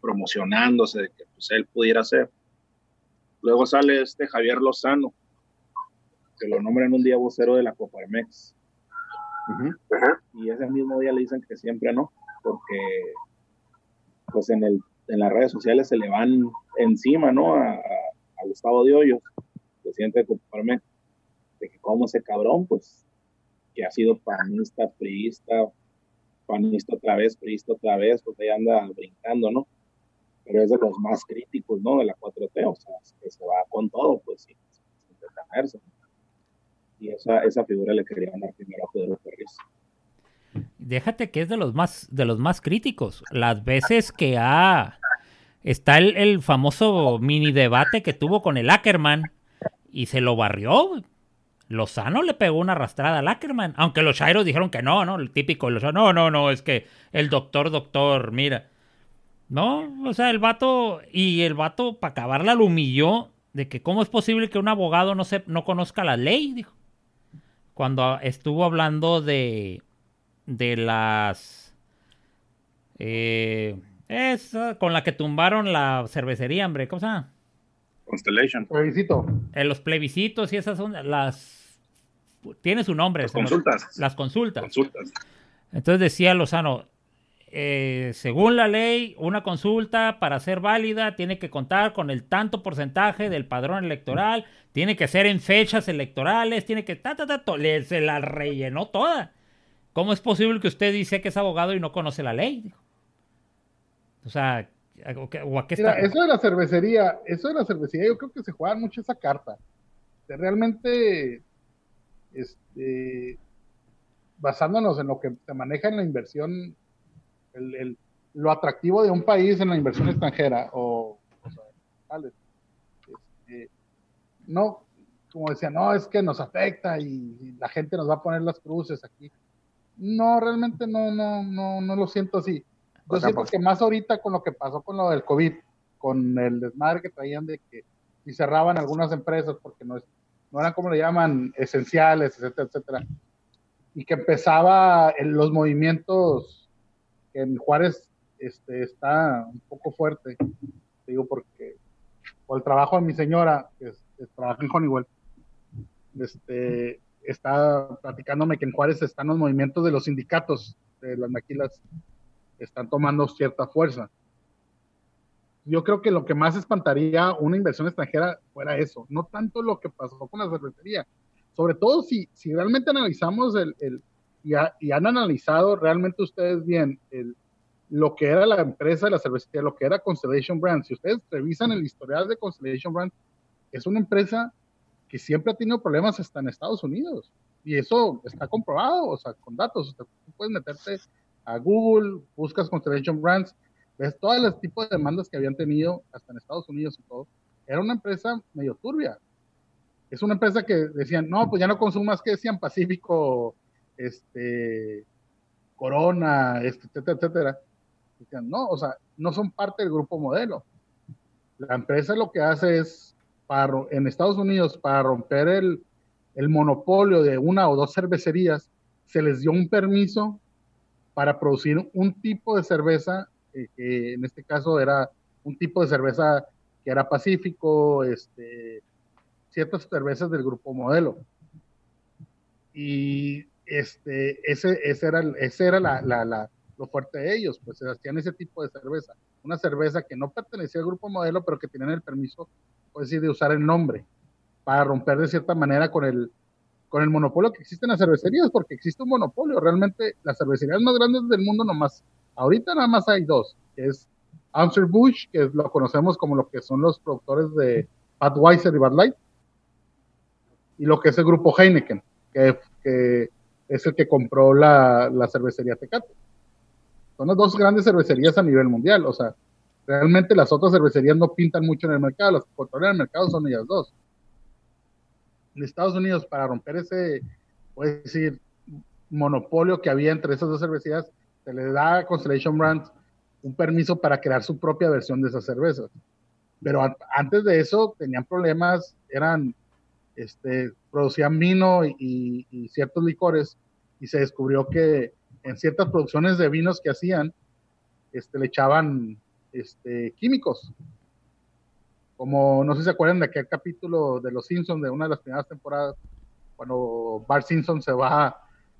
promocionándose 0.00 1.02
de 1.02 1.08
que 1.10 1.24
pues, 1.34 1.50
él 1.50 1.66
pudiera 1.66 2.04
ser. 2.04 2.30
Luego 3.42 3.66
sale 3.66 4.02
este 4.02 4.26
Javier 4.26 4.58
Lozano, 4.58 5.12
que 6.38 6.48
lo 6.48 6.60
nombran 6.60 6.92
un 6.92 7.02
día 7.02 7.16
vocero 7.16 7.56
de 7.56 7.62
la 7.62 7.74
Coparmex. 7.74 8.54
Y 10.34 10.50
ese 10.50 10.66
mismo 10.68 10.98
día 10.98 11.12
le 11.12 11.20
dicen 11.20 11.44
que 11.48 11.56
siempre 11.56 11.92
no, 11.92 12.12
porque 12.42 12.78
pues 14.32 14.50
en, 14.50 14.64
el, 14.64 14.80
en 15.08 15.18
las 15.20 15.32
redes 15.32 15.52
sociales 15.52 15.88
se 15.88 15.96
le 15.96 16.08
van 16.08 16.42
encima, 16.78 17.32
¿no? 17.32 17.54
A, 17.54 17.70
a 17.72 18.46
Gustavo 18.46 18.84
de 18.84 18.94
Hoyos, 18.94 19.22
presidente 19.82 20.20
de 20.20 20.26
Coparmex, 20.26 20.82
de 21.60 21.70
que 21.70 21.78
como 21.78 22.06
ese 22.06 22.22
cabrón, 22.22 22.66
pues, 22.66 23.06
que 23.74 23.84
ha 23.84 23.90
sido 23.90 24.18
panista, 24.18 24.90
priista, 24.98 25.54
panista 26.46 26.94
otra 26.94 27.16
vez, 27.16 27.36
priista 27.36 27.72
otra 27.72 27.96
vez, 27.96 28.22
pues 28.22 28.38
ahí 28.40 28.48
anda 28.48 28.88
brincando, 28.94 29.50
¿no? 29.50 29.66
Pero 30.44 30.62
es 30.62 30.70
de 30.70 30.78
los 30.78 30.96
más 30.98 31.24
críticos, 31.24 31.80
¿no? 31.82 31.98
De 31.98 32.04
la 32.04 32.14
4T, 32.16 32.66
o 32.66 32.76
sea, 32.76 32.94
que 33.20 33.30
se 33.30 33.44
va 33.44 33.64
con 33.68 33.90
todo, 33.90 34.20
pues, 34.24 34.42
sin, 34.42 34.56
sin 34.70 34.84
detenerse 35.20 35.80
y 36.98 37.10
esa, 37.10 37.40
esa 37.40 37.64
figura 37.64 37.94
le 37.94 38.04
querían 38.04 38.40
dar 38.40 38.52
primero 38.54 38.84
a 38.84 38.92
Pedro 38.92 39.18
Ferriz. 39.22 39.56
Déjate 40.78 41.30
que 41.30 41.42
es 41.42 41.48
de 41.48 41.56
los 41.56 41.74
más, 41.74 42.08
de 42.10 42.24
los 42.24 42.38
más 42.38 42.60
críticos. 42.60 43.22
Las 43.30 43.64
veces 43.64 44.12
que 44.12 44.38
ha... 44.38 44.98
Está 45.62 45.98
el, 45.98 46.42
famoso 46.42 47.18
mini 47.18 47.50
debate 47.50 48.02
que 48.02 48.12
tuvo 48.12 48.40
con 48.40 48.56
el 48.56 48.70
Ackerman 48.70 49.22
y 49.90 50.06
se 50.06 50.20
lo 50.20 50.36
barrió. 50.36 51.02
Lozano 51.68 52.22
le 52.22 52.34
pegó 52.34 52.58
una 52.58 52.72
arrastrada 52.72 53.18
al 53.18 53.28
Ackerman. 53.28 53.74
Aunque 53.76 54.02
los 54.02 54.16
Shairos 54.16 54.44
dijeron 54.44 54.70
que 54.70 54.82
no, 54.82 55.04
¿no? 55.04 55.16
El 55.16 55.30
típico. 55.30 55.70
No, 55.70 56.12
no, 56.12 56.30
no, 56.30 56.50
es 56.50 56.62
que 56.62 56.86
el 57.12 57.28
doctor, 57.28 57.70
doctor, 57.70 58.32
mira. 58.32 58.68
No, 59.48 59.92
o 60.04 60.14
sea, 60.14 60.30
el 60.30 60.38
vato. 60.38 61.00
Y 61.12 61.42
el 61.42 61.54
vato, 61.54 61.98
para 61.98 62.12
acabarla, 62.12 62.54
lo 62.54 62.66
humilló 62.66 63.30
de 63.52 63.68
que 63.68 63.82
cómo 63.82 64.02
es 64.02 64.08
posible 64.08 64.50
que 64.50 64.58
un 64.58 64.68
abogado 64.68 65.14
no, 65.14 65.24
se, 65.24 65.42
no 65.46 65.64
conozca 65.64 66.04
la 66.04 66.16
ley, 66.16 66.52
dijo 66.52 66.76
cuando 67.76 68.18
estuvo 68.22 68.64
hablando 68.64 69.20
de, 69.20 69.82
de 70.46 70.78
las... 70.78 71.74
Eh, 72.98 73.78
esa 74.08 74.78
con 74.78 74.94
la 74.94 75.04
que 75.04 75.12
tumbaron 75.12 75.74
la 75.74 76.06
cervecería, 76.08 76.64
hombre, 76.64 76.88
¿cómo 76.88 77.00
se 77.00 77.06
llama? 77.06 77.34
Constellation. 78.06 78.66
Plebiscito. 78.66 79.26
Eh, 79.52 79.64
los 79.64 79.80
plebiscitos 79.80 80.52
y 80.52 80.56
esas 80.56 80.78
son 80.78 80.92
las... 81.08 81.78
Tiene 82.60 82.84
su 82.84 82.94
nombre. 82.94 83.24
Las 83.24 83.32
consultas. 83.32 83.98
Las 83.98 84.14
consultas. 84.14 84.62
Consultas. 84.62 85.12
Entonces 85.72 86.00
decía 86.00 86.32
Lozano, 86.34 86.86
eh, 87.48 88.12
según 88.14 88.56
la 88.56 88.68
ley, 88.68 89.16
una 89.18 89.42
consulta 89.42 90.18
para 90.20 90.38
ser 90.38 90.60
válida 90.60 91.16
tiene 91.16 91.38
que 91.38 91.50
contar 91.50 91.92
con 91.92 92.10
el 92.10 92.22
tanto 92.22 92.62
porcentaje 92.62 93.28
del 93.30 93.46
padrón 93.46 93.84
electoral, 93.84 94.44
tiene 94.72 94.96
que 94.96 95.08
ser 95.08 95.26
en 95.26 95.40
fechas 95.40 95.88
electorales, 95.88 96.64
tiene 96.64 96.84
que... 96.84 96.94
Ta, 96.96 97.16
ta, 97.16 97.26
ta, 97.26 97.42
se 97.84 98.00
la 98.00 98.20
rellenó 98.20 98.88
toda. 98.88 99.32
¿Cómo 99.92 100.12
es 100.12 100.20
posible 100.20 100.60
que 100.60 100.68
usted 100.68 100.92
dice 100.92 101.20
que 101.20 101.28
es 101.28 101.36
abogado 101.36 101.74
y 101.74 101.80
no 101.80 101.90
conoce 101.90 102.22
la 102.22 102.32
ley? 102.32 102.72
O 104.24 104.28
sea, 104.28 104.68
¿o 105.44 105.58
a 105.58 105.66
qué 105.66 105.74
está? 105.74 105.98
eso 105.98 106.22
de 106.22 106.28
la 106.28 106.38
cervecería, 106.38 107.20
eso 107.24 107.48
de 107.48 107.54
la 107.54 107.64
cervecería, 107.64 108.06
yo 108.06 108.18
creo 108.18 108.30
que 108.30 108.42
se 108.42 108.52
juega 108.52 108.74
mucho 108.74 109.00
esa 109.00 109.14
carta. 109.14 109.56
Realmente, 110.28 111.42
este, 112.32 113.38
basándonos 114.38 114.98
en 114.98 115.06
lo 115.06 115.20
que 115.20 115.32
se 115.44 115.54
maneja 115.54 115.88
en 115.88 115.96
la 115.96 116.02
inversión 116.02 116.74
el, 117.52 117.96
lo 118.34 118.50
atractivo 118.50 119.02
de 119.02 119.10
un 119.10 119.22
país 119.22 119.60
en 119.60 119.70
la 119.70 119.76
inversión 119.76 120.08
extranjera 120.08 120.68
o, 120.72 121.18
este, 123.46 123.70
no, 124.46 124.84
como 125.32 125.50
decía, 125.50 125.70
no, 125.70 125.92
es 125.94 126.06
que 126.06 126.22
nos 126.22 126.40
afecta 126.40 126.98
y, 126.98 127.56
la 127.58 127.68
gente 127.68 127.96
nos 127.96 128.08
va 128.08 128.14
a 128.14 128.22
poner 128.22 128.42
las 128.42 128.60
cruces 128.60 129.02
aquí. 129.04 129.30
No, 129.96 130.40
realmente 130.40 130.86
no, 130.86 131.10
no, 131.10 131.42
no, 131.42 131.80
no 131.80 131.96
lo 131.96 132.06
siento 132.06 132.38
así. 132.38 132.62
Yo 133.10 133.20
siento 133.20 133.44
que 133.44 133.58
más 133.58 133.80
ahorita 133.80 134.18
con 134.18 134.32
lo 134.32 134.42
que 134.42 134.52
pasó 134.52 134.82
con 134.82 134.96
lo 134.96 135.10
del 135.10 135.24
COVID, 135.24 135.52
con 135.98 136.38
el 136.38 136.60
desmadre 136.60 137.02
que 137.02 137.10
traían 137.10 137.46
de 137.46 137.58
que 137.70 137.84
si 138.24 138.32
cerraban 138.32 138.78
algunas 138.78 139.12
empresas 139.12 139.56
porque 139.62 139.84
no, 139.84 139.96
es, 139.96 140.04
no 140.50 140.60
eran 140.60 140.72
como 140.72 140.90
le 140.90 140.98
llaman, 140.98 141.52
esenciales, 141.56 142.36
etcétera, 142.36 142.66
etcétera, 142.66 143.06
y 143.94 144.04
que 144.04 144.14
empezaba 144.14 145.14
en 145.16 145.32
los 145.32 145.52
movimientos 145.52 146.68
en 147.32 147.56
Juárez 147.56 148.08
este, 148.38 148.82
está 148.82 149.46
un 149.50 149.60
poco 149.68 149.92
fuerte, 149.92 150.36
digo 151.06 151.26
porque 151.26 151.76
por 152.46 152.58
el 152.58 152.64
trabajo 152.64 152.96
de 152.96 153.02
mi 153.02 153.14
señora, 153.14 153.70
que, 153.78 153.92
trabaja 154.34 154.62
en 154.62 154.70
Honeywell, 154.72 155.06
este, 156.20 157.00
está 157.22 157.88
platicándome 158.00 158.58
que 158.58 158.64
en 158.64 158.72
Juárez 158.72 159.02
están 159.02 159.28
los 159.28 159.38
movimientos 159.38 159.84
de 159.84 159.90
los 159.90 160.04
sindicatos 160.04 160.76
de 161.00 161.16
las 161.16 161.30
maquilas, 161.30 161.80
están 162.58 162.88
tomando 162.88 163.26
cierta 163.28 163.66
fuerza. 163.66 164.10
Yo 165.64 165.82
creo 165.82 166.00
que 166.00 166.10
lo 166.10 166.24
que 166.24 166.34
más 166.34 166.56
espantaría 166.56 167.32
una 167.34 167.56
inversión 167.56 167.88
extranjera 167.88 168.38
fuera 168.52 168.78
eso, 168.78 169.06
no 169.08 169.24
tanto 169.24 169.62
lo 169.62 169.80
que 169.80 169.90
pasó 169.90 170.16
con 170.18 170.40
la 170.40 170.48
cervecería, 170.48 171.06
sobre 171.54 171.74
todo 171.74 172.02
si, 172.02 172.28
si 172.32 172.54
realmente 172.54 172.90
analizamos 172.90 173.54
el, 173.56 174.02
y, 174.44 174.92
han 174.92 175.06
analizado 175.06 175.74
realmente 175.74 176.22
ustedes 176.22 176.64
bien 176.64 177.00
lo 177.88 178.14
que 178.14 178.26
era 178.26 178.46
la 178.46 178.60
empresa 178.60 179.06
de 179.06 179.12
la 179.12 179.18
cervecería, 179.18 179.62
lo 179.62 179.74
que 179.74 179.86
era 179.86 179.98
Constellation 179.98 180.60
Brands. 180.60 180.88
Si 180.88 180.94
ustedes 180.94 181.18
revisan 181.30 181.72
el 181.72 181.84
historial 181.84 182.28
de 182.28 182.36
Constellation 182.36 182.92
Brands, 182.92 183.14
es 183.72 183.86
una 183.86 183.98
empresa 183.98 184.52
que 185.08 185.18
siempre 185.18 185.52
ha 185.52 185.56
tenido 185.56 185.80
problemas 185.80 186.18
hasta 186.18 186.40
en 186.40 186.48
Estados 186.48 186.82
Unidos. 186.82 187.32
Y 187.64 187.76
eso 187.76 188.20
está 188.24 188.46
comprobado, 188.46 189.08
o 189.08 189.16
sea, 189.16 189.34
con 189.34 189.56
datos. 189.56 189.94
Tú 189.96 190.06
puedes 190.36 190.52
meterte 190.52 190.98
a 191.46 191.58
Google, 191.58 192.20
buscas 192.36 192.68
Constellation 192.68 193.22
Brands, 193.22 193.54
ves 193.96 194.18
todos 194.18 194.42
los 194.42 194.60
tipos 194.60 194.88
de 194.90 194.96
demandas 194.96 195.28
que 195.28 195.36
habían 195.36 195.54
tenido 195.54 196.02
hasta 196.12 196.32
en 196.32 196.38
Estados 196.38 196.68
Unidos 196.68 196.98
y 196.98 197.02
todo. 197.04 197.26
Era 197.66 197.80
una 197.80 197.94
empresa 197.94 198.40
medio 198.52 198.74
turbia. 198.74 199.18
Es 200.10 200.22
una 200.22 200.34
empresa 200.34 200.62
que 200.64 200.74
decían, 200.74 201.30
no, 201.30 201.48
pues 201.48 201.60
ya 201.60 201.66
no 201.66 201.78
consumas 201.78 202.20
que 202.20 202.32
decían 202.32 202.58
Pacífico, 202.58 203.54
este, 203.96 205.04
Corona, 205.76 206.60
este, 206.62 206.86
etcétera, 206.86 207.16
etcétera. 207.16 207.58
Decían, 208.18 208.48
no, 208.48 208.66
o 208.68 208.76
sea, 208.76 208.96
no 209.16 209.32
son 209.32 209.50
parte 209.50 209.82
del 209.82 209.92
grupo 209.92 210.18
modelo. 210.18 210.64
La 211.58 211.74
empresa 211.74 212.14
lo 212.14 212.30
que 212.30 212.40
hace 212.40 212.78
es, 212.78 213.14
para, 213.46 213.72
en 213.90 214.06
Estados 214.06 214.36
Unidos, 214.36 214.76
para 214.76 215.02
romper 215.02 215.48
el, 215.48 215.82
el 216.34 216.48
monopolio 216.48 217.22
de 217.22 217.38
una 217.38 217.68
o 217.68 217.76
dos 217.76 217.94
cervecerías, 217.94 218.70
se 219.06 219.22
les 219.22 219.40
dio 219.40 219.52
un 219.52 219.68
permiso 219.68 220.40
para 221.16 221.40
producir 221.40 221.78
un 221.94 222.12
tipo 222.20 222.58
de 222.58 222.62
cerveza, 222.62 223.26
eh, 223.54 223.68
que 223.74 224.12
en 224.12 224.24
este 224.26 224.44
caso 224.44 224.78
era 224.78 225.08
un 225.44 225.56
tipo 225.56 225.80
de 225.80 225.88
cerveza 225.88 226.44
que 226.84 226.90
era 226.90 227.08
pacífico, 227.08 228.04
este, 228.04 228.82
ciertas 229.48 229.88
cervezas 229.88 230.30
del 230.30 230.42
grupo 230.42 230.74
modelo. 230.74 231.16
Y 232.74 233.46
este, 233.64 234.40
ese, 234.44 234.78
ese 234.84 235.06
era, 235.06 235.22
ese 235.40 235.64
era 235.64 235.80
la, 235.80 236.50
lo 236.76 236.86
fuerte 236.86 237.18
de 237.18 237.34
ellos, 237.34 237.58
pues 237.64 237.82
hacían 237.82 238.18
ese 238.18 238.32
tipo 238.32 238.62
de 238.62 238.68
cerveza. 238.68 239.14
Una 239.42 239.56
cerveza 239.56 240.02
que 240.02 240.16
no 240.16 240.30
pertenecía 240.30 240.82
al 240.82 240.86
grupo 240.86 241.08
modelo, 241.08 241.42
pero 241.42 241.58
que 241.58 241.66
tenían 241.66 241.92
el 241.92 242.02
permiso, 242.02 242.46
pues 242.92 243.08
decir, 243.08 243.22
de 243.22 243.30
usar 243.30 243.52
el 243.52 243.64
nombre 243.64 244.04
para 244.64 244.84
romper 244.84 245.16
de 245.16 245.28
cierta 245.28 245.54
manera 245.54 245.90
con 245.90 246.04
el, 246.04 246.30
con 246.88 247.02
el 247.02 247.10
monopolio 247.10 247.52
que 247.52 247.62
existe 247.62 247.86
en 247.86 247.90
las 247.90 247.98
cervecerías, 247.98 248.50
porque 248.50 248.74
existe 248.74 249.02
un 249.02 249.10
monopolio. 249.10 249.60
Realmente 249.60 250.16
las 250.22 250.38
cervecerías 250.38 250.80
más 250.80 250.94
grandes 250.94 251.28
del 251.28 251.42
mundo 251.42 251.64
nomás, 251.64 252.02
ahorita 252.34 252.74
nada 252.74 252.88
más 252.88 253.08
hay 253.08 253.24
dos, 253.24 253.56
que 253.74 253.86
es 253.86 254.08
Bush, 254.88 255.26
que 255.30 255.50
lo 255.52 255.70
conocemos 255.70 256.16
como 256.16 256.34
lo 256.34 256.48
que 256.48 256.62
son 256.62 256.80
los 256.80 256.98
productores 257.00 257.54
de 257.54 257.88
Budweiser 258.20 258.74
y 258.74 258.78
Bud 258.78 258.92
Light, 258.92 259.14
y 260.78 260.86
lo 260.86 261.00
que 261.00 261.10
es 261.10 261.18
el 261.18 261.24
grupo 261.24 261.54
Heineken, 261.56 262.02
que, 262.32 262.58
que 262.82 263.30
es 263.68 263.86
el 263.86 263.94
que 263.94 264.08
compró 264.08 264.54
la, 264.54 265.10
la, 265.10 265.26
cervecería 265.28 265.76
Tecate. 265.76 266.08
Son 267.16 267.28
las 267.28 267.36
dos 267.36 267.56
grandes 267.56 267.84
cervecerías 267.84 268.36
a 268.38 268.42
nivel 268.42 268.68
mundial, 268.68 269.06
o 269.06 269.12
sea, 269.12 269.34
realmente 269.86 270.34
las 270.34 270.52
otras 270.52 270.72
cervecerías 270.72 271.16
no 271.16 271.32
pintan 271.34 271.64
mucho 271.64 271.86
en 271.86 271.94
el 271.94 272.00
mercado, 272.00 272.32
las 272.32 272.44
que 272.44 272.54
controlan 272.54 272.92
el 272.92 272.98
mercado 272.98 273.28
son 273.28 273.46
ellas 273.46 273.66
dos. 273.66 273.92
Estados 275.64 275.94
Unidos, 275.94 276.26
para 276.26 276.46
romper 276.46 276.76
ese, 276.76 277.22
puede 277.74 278.02
decir, 278.02 278.40
monopolio 279.10 279.80
que 279.80 279.90
había 279.90 280.12
entre 280.12 280.34
esas 280.34 280.48
dos 280.48 280.60
cervecerías, 280.60 281.10
se 281.44 281.52
le 281.52 281.72
da 281.72 281.98
a 281.98 282.06
Constellation 282.06 282.58
Brands 282.58 282.92
un 283.42 283.54
permiso 283.54 283.96
para 283.96 284.20
crear 284.20 284.42
su 284.42 284.58
propia 284.58 284.90
versión 284.90 285.22
de 285.22 285.28
esas 285.28 285.44
cervezas. 285.44 285.90
Pero 286.62 286.82
antes 287.14 287.44
de 287.44 287.60
eso 287.60 287.94
tenían 287.98 288.24
problemas, 288.24 288.96
eran 289.08 289.54
este, 290.16 290.72
producían 290.90 291.38
vino 291.38 291.84
y, 291.84 292.68
ciertos 292.72 293.04
licores 293.04 293.56
y 294.00 294.06
se 294.06 294.18
descubrió 294.18 294.66
que 294.66 295.12
en 295.42 295.56
ciertas 295.56 295.88
producciones 295.90 296.38
de 296.38 296.48
vinos 296.48 296.80
que 296.82 296.90
hacían, 296.90 297.32
este, 298.12 298.38
le 298.38 298.46
echaban 298.46 299.18
este, 299.52 300.12
químicos. 300.18 300.72
Como 302.16 302.64
no 302.64 302.74
sé 302.74 302.80
si 302.80 302.84
se 302.84 302.90
acuerdan 302.90 303.20
de 303.20 303.26
aquel 303.26 303.46
capítulo 303.46 304.20
de 304.20 304.32
Los 304.32 304.46
Simpsons 304.46 304.82
de 304.82 304.90
una 304.90 305.04
de 305.04 305.10
las 305.10 305.20
primeras 305.20 305.46
temporadas, 305.46 305.96
cuando 306.56 307.24
Bart 307.28 307.46
Simpson 307.46 307.82
se 307.82 307.92
va 307.92 308.36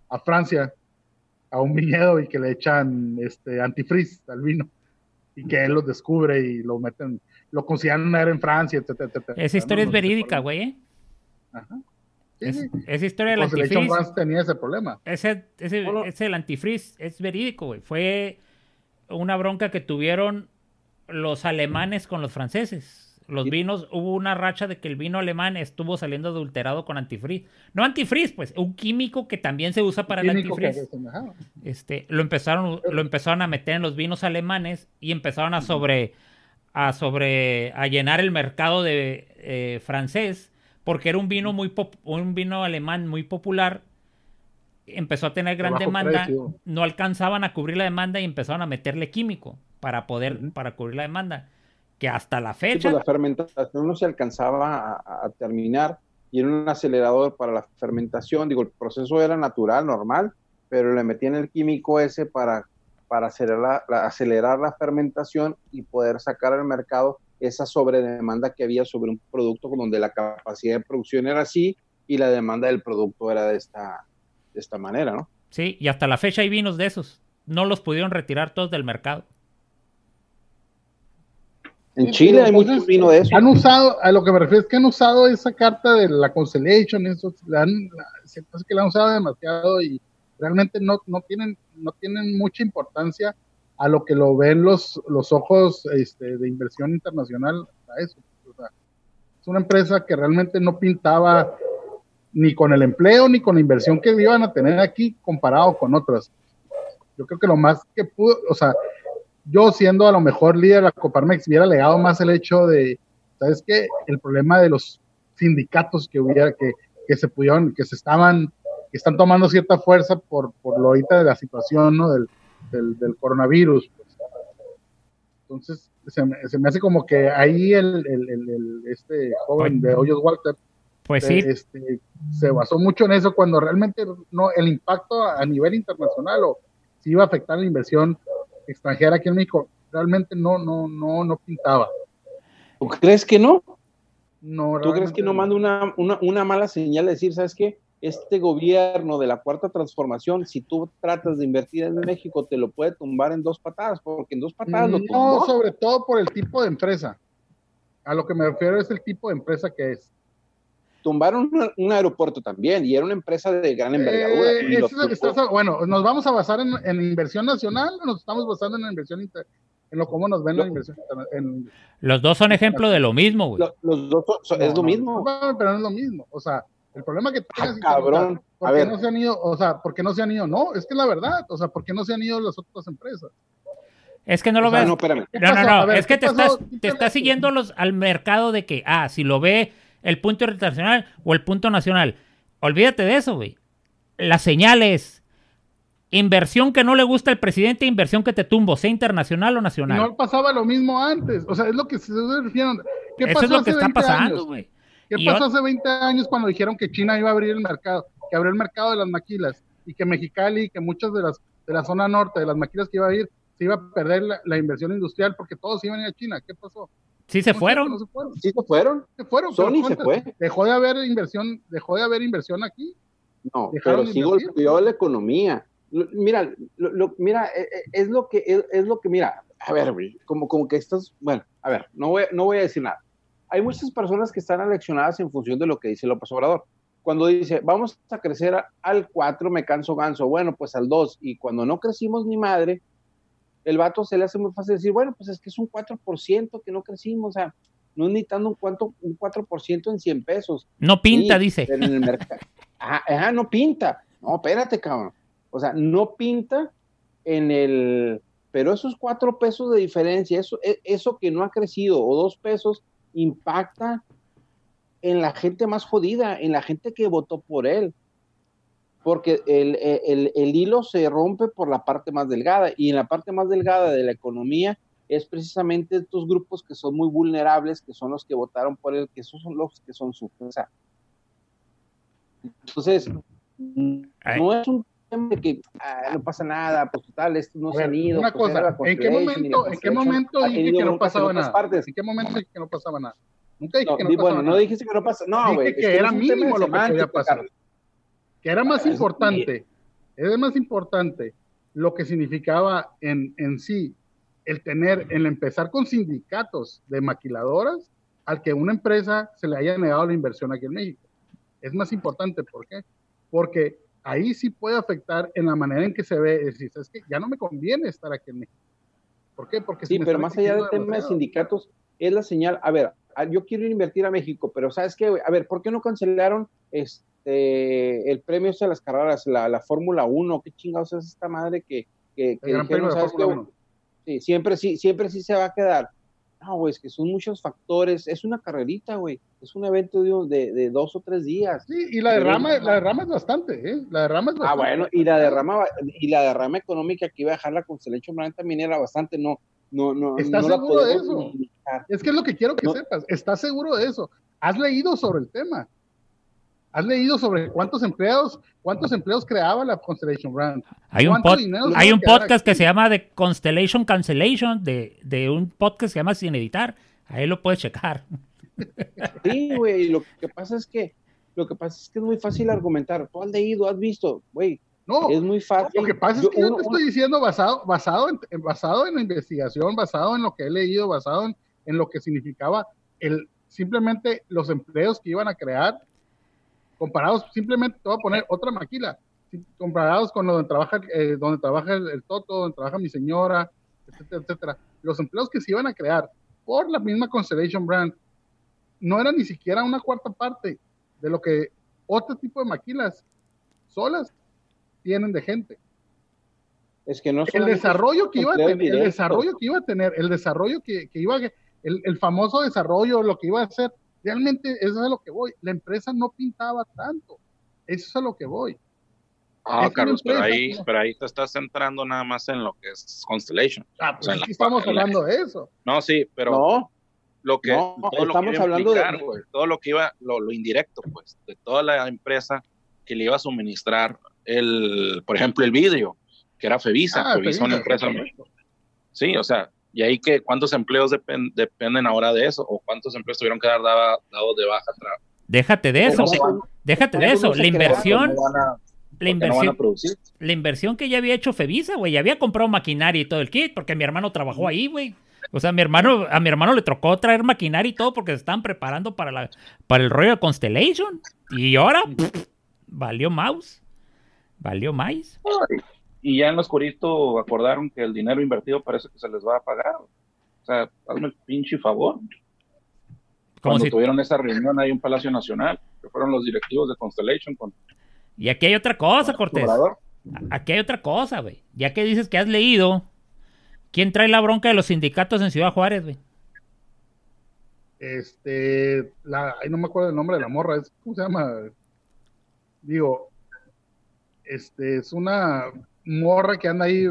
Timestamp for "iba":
137.11-137.23, 207.19-207.29, 212.99-213.09, 213.65-213.75, 347.23-347.33, 408.21-408.35, 409.47-409.59, 411.01-411.17, 413.27-413.41, 428.35-428.41, 429.71-429.93, 433.05-433.15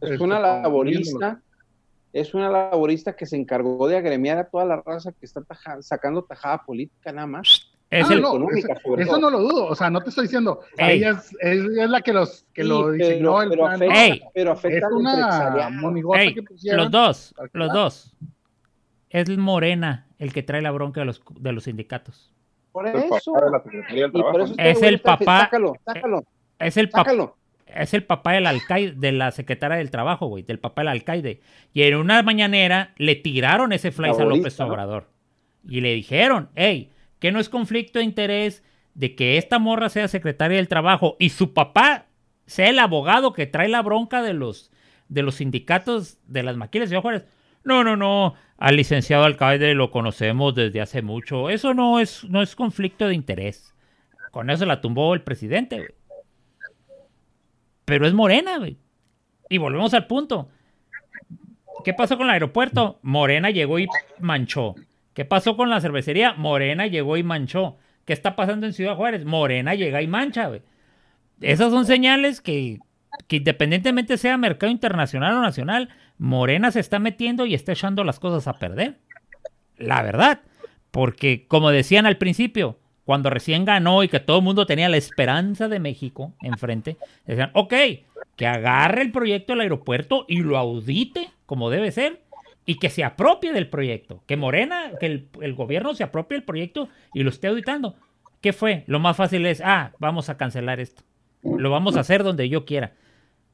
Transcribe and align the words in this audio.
Es 0.00 0.10
este, 0.12 0.22
una 0.24 0.38
laborista, 0.40 1.40
es 2.12 2.34
una 2.34 2.50
laborista 2.50 3.14
que 3.16 3.24
se 3.26 3.36
encargó 3.36 3.88
de 3.88 3.96
agremiar 3.96 4.38
a 4.38 4.44
toda 4.44 4.64
la 4.64 4.82
raza 4.84 5.12
que 5.12 5.24
está 5.24 5.40
taja- 5.42 5.80
sacando 5.82 6.22
tajada 6.24 6.62
política 6.64 7.12
nada 7.12 7.26
más. 7.26 7.68
Es 7.88 8.08
Ah, 8.08 8.14
el, 8.14 8.22
no, 8.22 8.28
económica, 8.28 8.74
eso, 8.98 9.18
no 9.18 9.28
lo 9.28 9.38
dudo, 9.40 9.66
o 9.66 9.74
sea, 9.74 9.90
no 9.90 10.00
te 10.00 10.08
estoy 10.08 10.24
diciendo, 10.24 10.60
ella 10.78 11.10
es, 11.10 11.36
es, 11.40 11.60
es 11.78 11.90
la 11.90 12.00
que 12.00 12.14
los 12.14 12.46
que 12.54 12.62
Sí, 12.62 12.68
lo 12.68 12.90
diseñó 12.90 13.36
pero, 13.36 13.42
el 13.42 13.48
pero 13.50 13.62
plan. 13.64 13.74
afecta, 13.74 14.04
Ey. 14.06 14.22
pero 14.32 14.52
afecta 14.52 14.86
es 14.86 14.92
una 14.94 15.12
empresariado. 15.12 15.70
monigota 15.72 16.22
Ey, 16.22 16.34
que 16.34 16.42
pusieron. 16.42 16.80
los 16.84 16.90
dos, 16.90 17.34
los 17.52 17.70
dos. 17.72 18.16
Es 19.10 19.28
Morena 19.36 20.06
el 20.18 20.32
que 20.32 20.42
trae 20.42 20.62
la 20.62 20.70
bronca 20.70 21.00
de 21.00 21.04
los, 21.06 21.22
de 21.38 21.52
los 21.52 21.64
sindicatos. 21.64 22.32
Por 22.72 22.88
El 22.88 22.96
eso. 22.96 23.08
papá 23.34 23.62
Es 24.56 24.82
el 24.82 25.00
papá- 25.02 25.40
Sácalo, 25.40 25.74
sácalo, 25.84 26.24
Es 26.58 26.76
el, 26.78 26.88
pap- 26.90 26.92
sácalo. 27.04 27.36
Es 27.66 27.94
el 27.94 28.04
papá 28.04 28.32
del 28.32 28.46
alcaide, 28.46 28.92
de 28.92 29.12
la 29.12 29.30
secretaria 29.30 29.78
del 29.78 29.90
trabajo, 29.90 30.26
güey, 30.26 30.42
del 30.42 30.58
papá 30.58 30.82
del 30.82 30.88
alcaide. 30.88 31.40
Y 31.72 31.82
en 31.82 31.96
una 31.96 32.22
mañanera 32.22 32.92
le 32.96 33.16
tiraron 33.16 33.72
ese 33.72 33.92
fly 33.92 34.10
a 34.10 34.24
López 34.24 34.58
¿no? 34.58 34.66
Obrador. 34.66 35.10
Y 35.68 35.80
le 35.80 35.94
dijeron, 35.94 36.50
hey, 36.54 36.90
que 37.18 37.32
no 37.32 37.40
es 37.40 37.48
conflicto 37.48 37.98
de 37.98 38.04
interés 38.04 38.62
de 38.94 39.14
que 39.14 39.38
esta 39.38 39.58
morra 39.58 39.88
sea 39.88 40.08
secretaria 40.08 40.56
del 40.56 40.68
trabajo 40.68 41.16
y 41.18 41.30
su 41.30 41.54
papá 41.54 42.06
sea 42.46 42.68
el 42.68 42.78
abogado 42.78 43.32
que 43.32 43.46
trae 43.46 43.68
la 43.68 43.82
bronca 43.82 44.22
de 44.22 44.34
los, 44.34 44.70
de 45.08 45.22
los 45.22 45.36
sindicatos 45.36 46.18
de 46.26 46.42
las 46.42 46.56
maquilas 46.56 46.90
de 46.90 46.98
Juárez. 46.98 47.24
No, 47.64 47.84
no, 47.84 47.96
no. 47.96 48.34
Al 48.58 48.76
licenciado 48.76 49.24
alcaide 49.24 49.74
lo 49.74 49.90
conocemos 49.90 50.54
desde 50.54 50.80
hace 50.80 51.02
mucho. 51.02 51.48
Eso 51.48 51.74
no 51.74 52.00
es, 52.00 52.24
no 52.24 52.42
es 52.42 52.54
conflicto 52.54 53.06
de 53.06 53.14
interés. 53.14 53.74
Con 54.30 54.50
eso 54.50 54.66
la 54.66 54.80
tumbó 54.80 55.14
el 55.14 55.22
presidente, 55.22 55.76
güey. 55.76 55.90
Pero 57.92 58.06
es 58.06 58.14
morena, 58.14 58.56
güey. 58.56 58.78
Y 59.50 59.58
volvemos 59.58 59.92
al 59.92 60.06
punto. 60.06 60.48
¿Qué 61.84 61.92
pasó 61.92 62.16
con 62.16 62.26
el 62.26 62.32
aeropuerto? 62.32 62.98
Morena 63.02 63.50
llegó 63.50 63.78
y 63.78 63.86
manchó. 64.18 64.76
¿Qué 65.12 65.26
pasó 65.26 65.58
con 65.58 65.68
la 65.68 65.78
cervecería? 65.78 66.32
Morena 66.32 66.86
llegó 66.86 67.18
y 67.18 67.22
manchó. 67.22 67.76
¿Qué 68.06 68.14
está 68.14 68.34
pasando 68.34 68.64
en 68.64 68.72
Ciudad 68.72 68.96
Juárez? 68.96 69.26
Morena 69.26 69.74
llega 69.74 70.00
y 70.00 70.06
mancha, 70.06 70.46
güey. 70.46 70.62
Esas 71.42 71.70
son 71.70 71.84
señales 71.84 72.40
que, 72.40 72.78
que 73.26 73.36
independientemente 73.36 74.16
sea 74.16 74.38
mercado 74.38 74.72
internacional 74.72 75.34
o 75.34 75.42
nacional, 75.42 75.90
Morena 76.16 76.70
se 76.70 76.80
está 76.80 76.98
metiendo 76.98 77.44
y 77.44 77.52
está 77.52 77.72
echando 77.72 78.04
las 78.04 78.18
cosas 78.18 78.48
a 78.48 78.58
perder. 78.58 79.00
La 79.76 80.02
verdad. 80.02 80.40
Porque, 80.90 81.44
como 81.46 81.70
decían 81.70 82.06
al 82.06 82.16
principio, 82.16 82.78
cuando 83.04 83.30
recién 83.30 83.64
ganó 83.64 84.02
y 84.02 84.08
que 84.08 84.20
todo 84.20 84.38
el 84.38 84.44
mundo 84.44 84.66
tenía 84.66 84.88
la 84.88 84.96
esperanza 84.96 85.68
de 85.68 85.80
México 85.80 86.32
enfrente, 86.40 86.96
decían, 87.26 87.50
ok, 87.54 87.74
que 88.36 88.46
agarre 88.46 89.02
el 89.02 89.12
proyecto 89.12 89.52
del 89.52 89.62
aeropuerto 89.62 90.24
y 90.28 90.38
lo 90.38 90.56
audite 90.56 91.30
como 91.46 91.70
debe 91.70 91.90
ser 91.92 92.22
y 92.64 92.76
que 92.76 92.90
se 92.90 93.04
apropie 93.04 93.52
del 93.52 93.68
proyecto. 93.68 94.22
Que 94.26 94.36
Morena, 94.36 94.92
que 95.00 95.06
el, 95.06 95.28
el 95.40 95.54
gobierno 95.54 95.94
se 95.94 96.04
apropie 96.04 96.36
del 96.36 96.44
proyecto 96.44 96.88
y 97.12 97.22
lo 97.22 97.30
esté 97.30 97.48
auditando. 97.48 97.96
¿Qué 98.40 98.52
fue? 98.52 98.84
Lo 98.86 98.98
más 98.98 99.16
fácil 99.16 99.46
es, 99.46 99.60
ah, 99.64 99.92
vamos 99.98 100.28
a 100.28 100.36
cancelar 100.36 100.80
esto. 100.80 101.02
Lo 101.42 101.70
vamos 101.70 101.96
a 101.96 102.00
hacer 102.00 102.22
donde 102.22 102.48
yo 102.48 102.64
quiera. 102.64 102.92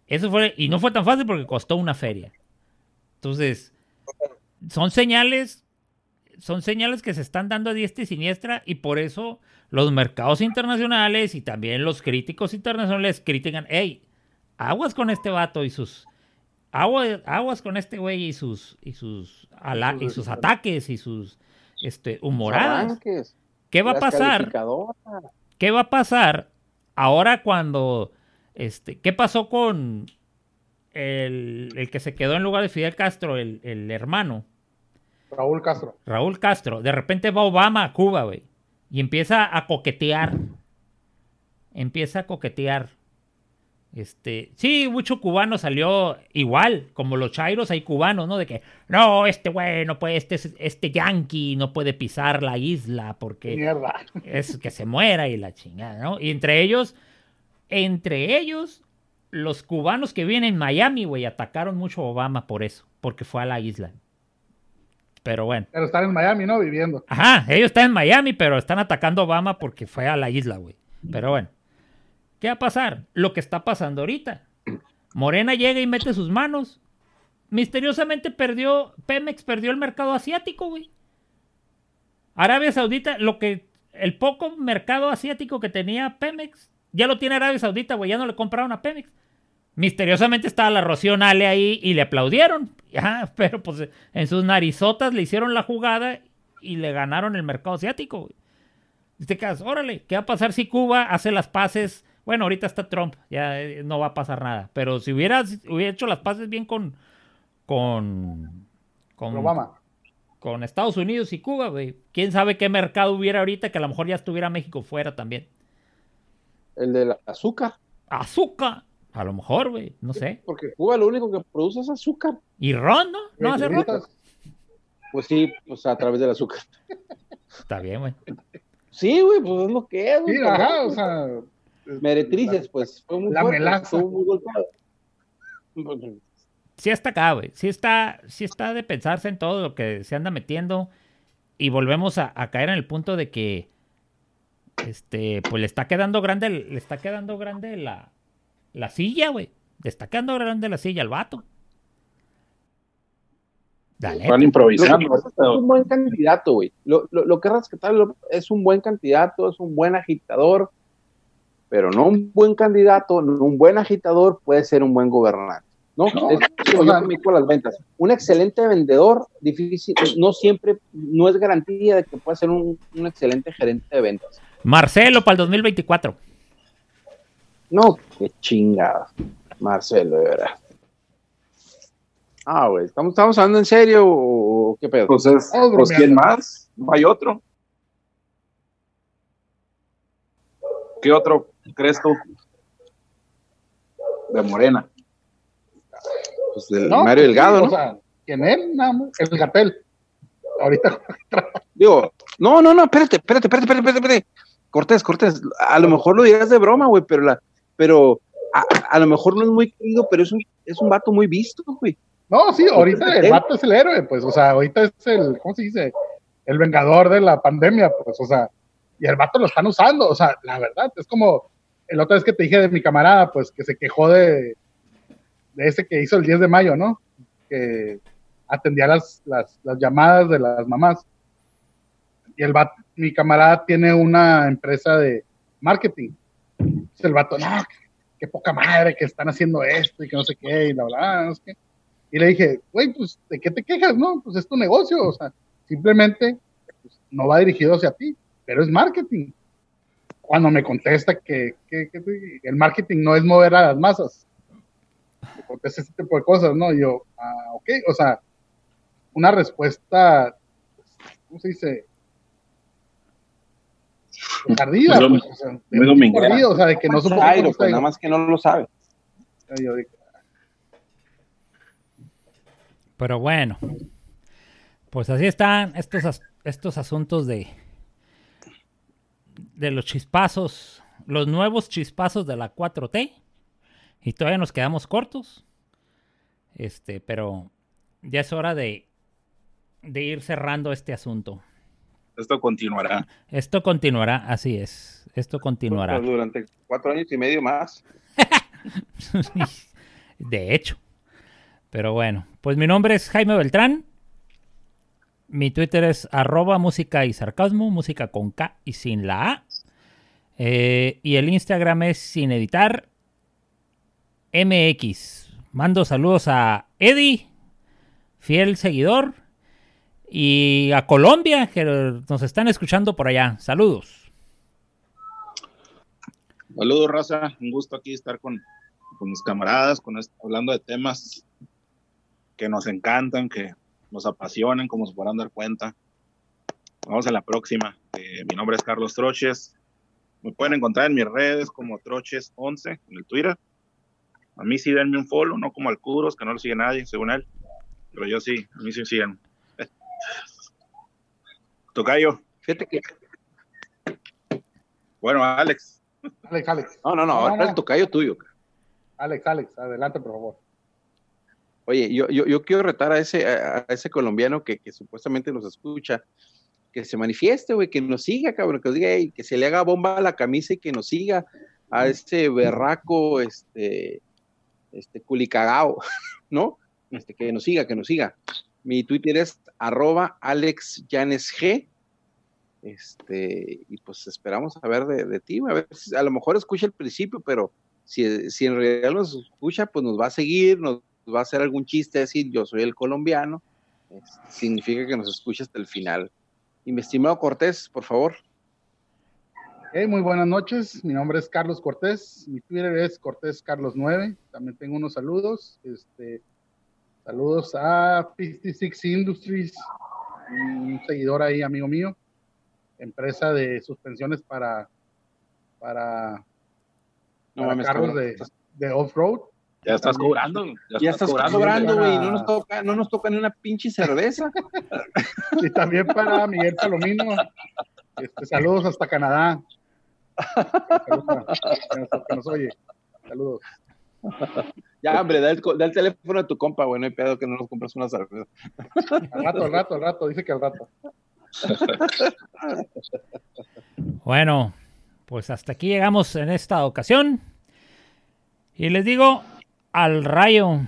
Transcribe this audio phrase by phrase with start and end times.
[0.06, 2.32] Eso fue, y no fue tan fácil porque costó una feria.
[3.16, 3.74] Entonces,
[4.70, 5.64] son señales,
[6.38, 9.40] son señales que se están dando a diestra y siniestra y por eso
[9.70, 14.02] los mercados internacionales y también los críticos internacionales critican, hey,
[14.56, 16.06] aguas con este vato y sus
[16.72, 21.38] agua- aguas con este güey y sus y sus ala- y sus ataques y sus
[21.82, 22.92] este humoradas.
[23.70, 24.42] ¿Qué va a pasar?
[25.58, 26.50] ¿Qué va a pasar
[26.94, 28.12] ahora cuando
[28.54, 30.06] este qué pasó con
[30.92, 34.44] el, el que se quedó en lugar de Fidel Castro, el, el hermano?
[35.30, 35.96] Raúl Castro.
[36.06, 38.42] Raúl Castro, de repente va Obama a Cuba, güey,
[38.90, 40.36] y empieza a coquetear.
[41.74, 42.90] Empieza a coquetear.
[43.94, 48.36] Este, sí, mucho cubano salió igual, como los chairos hay cubanos, ¿no?
[48.36, 53.16] De que, no, este güey no puede, este, este yankee no puede pisar la isla
[53.18, 53.94] porque Mierda.
[54.24, 56.20] es que se muera y la chingada, ¿no?
[56.20, 56.94] Y entre ellos,
[57.70, 58.82] entre ellos,
[59.30, 63.42] los cubanos que viven en Miami, güey, atacaron mucho a Obama por eso, porque fue
[63.42, 63.92] a la isla.
[65.28, 65.66] Pero bueno.
[65.70, 66.58] Pero están en Miami, ¿no?
[66.58, 67.04] Viviendo.
[67.06, 70.56] Ajá, ellos están en Miami, pero están atacando a Obama porque fue a la isla,
[70.56, 70.74] güey.
[71.12, 71.50] Pero bueno.
[72.38, 73.04] ¿Qué va a pasar?
[73.12, 74.46] Lo que está pasando ahorita.
[75.12, 76.80] Morena llega y mete sus manos.
[77.50, 80.90] Misteriosamente perdió, Pemex perdió el mercado asiático, güey.
[82.34, 87.58] Arabia Saudita, lo que, el poco mercado asiático que tenía Pemex, ya lo tiene Arabia
[87.58, 89.12] Saudita, güey, ya no le compraron a Pemex.
[89.78, 92.70] Misteriosamente estaba la Rocío Nale ahí y le aplaudieron.
[92.90, 96.20] Ya, pero pues en sus narizotas le hicieron la jugada
[96.62, 98.30] y le ganaron el mercado asiático.
[99.18, 102.06] Y te quedas, órale, ¿qué va a pasar si Cuba hace las paces?
[102.24, 104.70] Bueno, ahorita está Trump, ya eh, no va a pasar nada.
[104.72, 106.94] Pero si hubiera, si hubiera hecho las paces bien con,
[107.66, 108.66] con,
[109.14, 109.78] con, Obama.
[110.38, 111.94] con Estados Unidos y Cuba, güey.
[112.12, 115.46] ¿Quién sabe qué mercado hubiera ahorita que a lo mejor ya estuviera México fuera también?
[116.74, 117.74] El del azúcar.
[118.08, 118.84] Azúcar,
[119.18, 120.42] a lo mejor, güey, no sé.
[120.44, 122.38] Porque Cuba lo único que produce es azúcar.
[122.60, 123.18] ¿Y ron, no?
[123.38, 123.84] ¿No hace ron?
[125.12, 126.60] Pues sí, pues a través del azúcar.
[127.58, 128.14] Está bien, güey.
[128.90, 130.22] Sí, güey, pues es lo que es.
[130.22, 131.26] güey, Sí, ajá, o sea.
[132.00, 133.82] Meretrices, pues fue muy La fuerte, melaza.
[133.96, 134.66] estuvo muy golpeado.
[135.74, 135.98] Pues,
[136.76, 137.50] sí está acá, güey.
[137.54, 140.90] Sí está, sí está de pensarse en todo lo que se anda metiendo.
[141.56, 143.68] Y volvemos a, a caer en el punto de que
[144.86, 148.12] este, pues le está quedando grande, le está quedando grande la,
[148.78, 149.50] la silla, güey.
[150.10, 151.42] Quedando grande la silla al vato.
[153.98, 154.28] Dale.
[154.28, 155.16] Van Lo improvisando.
[155.16, 156.72] es que es un buen candidato, güey.
[156.84, 160.70] Lo, lo, lo que es rescatable es un buen candidato, es un buen agitador,
[161.68, 165.66] pero no un buen candidato, no un buen agitador puede ser un buen gobernante.
[165.96, 166.06] ¿no?
[166.14, 166.38] No, es
[166.70, 167.76] como o yo mi- con las ventas.
[167.96, 173.06] Un excelente vendedor, difícil, no siempre, no es garantía de que pueda ser un, un
[173.08, 174.40] excelente gerente de ventas.
[174.62, 176.14] Marcelo para el 2024.
[177.70, 179.08] No, qué chingada,
[179.60, 180.50] Marcelo, de verdad.
[182.44, 185.06] Ah, güey, ¿estamos, ¿estamos hablando en serio o qué pedo?
[185.06, 186.70] Pues, es, pues ¿quién más?
[186.76, 187.42] No hay otro.
[191.02, 192.16] ¿Qué otro crees tú?
[194.30, 194.88] De Morena.
[196.54, 197.66] Pues del No, Mario pues, Delgado, ¿no?
[197.66, 198.74] O sea, ¿quién es?
[198.74, 199.10] Nada más.
[199.18, 199.84] El Gatel.
[200.60, 201.00] Ahorita.
[201.74, 204.26] Digo, no, no, no, espérate, espérate, espérate, espérate, espérate, espérate.
[204.70, 207.40] Cortés, Cortés, a lo mejor lo dirás de broma, güey, pero la,
[207.78, 208.20] pero
[208.52, 211.28] a, a lo mejor no es muy querido, pero es un, es un vato muy
[211.28, 211.96] visto, güey.
[212.28, 213.30] No, sí, ahorita el Gatel.
[213.30, 215.92] vato es el héroe, pues, o sea, ahorita es el, ¿cómo se dice?
[216.44, 218.50] El vengador de la pandemia, pues, o sea,
[218.98, 221.50] y el vato lo están usando, o sea, la verdad, es como
[221.86, 224.56] el otra vez que te dije de mi camarada, pues, que se quejó de,
[225.54, 227.00] de ese que hizo el 10 de mayo, ¿no?
[227.48, 228.00] Que
[228.48, 231.06] atendía las, las, las llamadas de las mamás.
[232.36, 235.24] Y el vato, mi camarada tiene una empresa de
[235.60, 236.10] marketing.
[237.00, 237.62] El vato, no,
[238.18, 241.24] qué poca madre que están haciendo esto y que no sé qué, y la verdad,
[241.26, 241.56] no sé qué.
[242.10, 243.96] Y le dije, güey, pues, ¿de qué te quejas?
[243.96, 245.32] No, pues es tu negocio, o sea,
[245.66, 246.36] simplemente
[246.82, 249.30] pues, no va dirigido hacia ti, pero es marketing.
[250.20, 254.26] Cuando me contesta que, que- que el marketing no es mover a las masas,
[255.36, 256.72] me contesta ese tipo de cosas, ¿no?
[256.72, 258.20] Y yo, ah, ok, o sea,
[259.14, 260.36] una respuesta,
[261.28, 261.86] ¿cómo se dice?
[264.56, 266.26] Tardía, Muy pues, o sea, de muy un tipo dominguera.
[266.34, 268.66] ardido, o sea, de que no supo Jairo, pues nada más que no lo sabe.
[272.96, 273.58] Pero bueno,
[274.90, 277.46] pues así están estos, as- estos asuntos de,
[279.54, 283.12] de los chispazos, los nuevos chispazos de la 4T.
[284.02, 285.44] Y todavía nos quedamos cortos.
[286.54, 287.50] Este, pero
[288.02, 288.88] ya es hora de,
[289.82, 291.42] de ir cerrando este asunto.
[292.18, 293.06] Esto continuará.
[293.30, 295.08] Esto continuará, así es.
[295.14, 295.98] Esto continuará.
[295.98, 297.84] Pues, durante cuatro años y medio más.
[300.18, 300.76] De hecho.
[301.70, 303.84] Pero bueno, pues mi nombre es Jaime Beltrán.
[305.28, 309.44] Mi Twitter es arroba música y sarcasmo, música con K y sin la A.
[310.38, 312.88] Eh, y el Instagram es sin editar
[314.32, 315.30] MX.
[315.52, 317.28] Mando saludos a Eddie,
[318.18, 319.14] fiel seguidor,
[320.10, 323.38] y a Colombia, que nos están escuchando por allá.
[323.38, 324.10] Saludos.
[326.56, 327.36] Saludos, raza.
[327.40, 328.40] Un gusto aquí estar con,
[329.00, 331.24] mis camaradas, con est- hablando de temas
[332.36, 333.52] que nos encantan, que
[333.90, 335.74] nos apasionan, como se podrán dar cuenta.
[336.86, 337.76] Vamos a la próxima.
[337.98, 339.54] Eh, mi nombre es Carlos Troches.
[340.22, 343.36] Me pueden encontrar en mis redes como Troches11 en el Twitter.
[344.36, 346.86] A mí sí denme un follow, no como al Curos, que no lo sigue nadie,
[346.86, 347.26] según él.
[347.92, 349.18] Pero yo sí, a mí sí me siguen.
[351.72, 352.20] Tocayo.
[352.40, 352.80] Fíjate que,
[355.00, 355.80] Bueno, Alex.
[356.30, 357.48] Alex, Alex, no, no, no, No, ahora no.
[357.50, 358.16] el tocayo tuyo.
[358.96, 360.36] Alex, Alex, adelante, por favor.
[361.66, 365.44] Oye, yo, yo, yo quiero retar a ese, a, ese colombiano que, que supuestamente nos
[365.44, 366.02] escucha,
[366.72, 369.46] que se manifieste, güey, que nos siga, cabrón, que nos diga, "Ey, que se le
[369.46, 371.26] haga bomba a la camisa y que nos siga
[371.70, 374.00] a ese berraco, este,
[374.72, 375.78] este culicagao,
[376.30, 376.58] ¿no?
[376.90, 378.16] Este, que nos siga, que nos siga.
[378.64, 381.66] Mi Twitter es arroba alexyanesg.
[382.62, 386.66] Este, y pues esperamos a ver de, ti, a ver si- a lo mejor escucha
[386.66, 387.52] el principio, pero
[387.84, 390.82] si, si en realidad nos escucha, pues nos va a seguir, nos
[391.12, 393.42] va a hacer algún chiste, decir yo soy el colombiano,
[393.90, 396.10] este, significa que nos escucha hasta el final.
[396.64, 398.16] Y mi estimado Cortés, por favor.
[399.86, 400.84] Muy buenas noches.
[400.84, 402.24] Mi nombre es Carlos Cortés.
[402.26, 404.16] Mi Twitter es Cortés Carlos 9.
[404.32, 405.58] También tengo unos saludos.
[405.62, 406.22] Este,
[407.12, 409.54] saludos a 56 Industries,
[410.30, 411.96] un seguidor ahí, amigo mío.
[412.78, 414.68] Empresa de suspensiones para,
[415.58, 416.22] para,
[417.34, 418.14] No para carros de,
[418.56, 419.20] de off-road.
[419.64, 420.08] Ya estás También.
[420.10, 420.44] cobrando.
[420.80, 424.30] Ya estás cobrando, para- güey, no nos toca, no nos toca ni una pinche cerveza.
[425.40, 427.04] Y también para Miguel Palomino.
[427.96, 429.40] Este, saludos hasta Canadá.
[430.86, 432.48] Saludos para- que nos- que nos oye.
[433.08, 433.40] Saludos.
[434.82, 437.18] ya, hombre, da el, co- da el teléfono a tu compa, güey, no hay pedo
[437.18, 438.26] que no nos compras una cerveza.
[439.12, 440.08] Al rato, al rato, al rato.
[440.08, 440.68] Dice que al rato.
[444.04, 444.54] Bueno,
[445.06, 447.20] pues hasta aquí llegamos en esta ocasión.
[448.54, 449.22] Y les digo,
[449.72, 450.60] al rayo.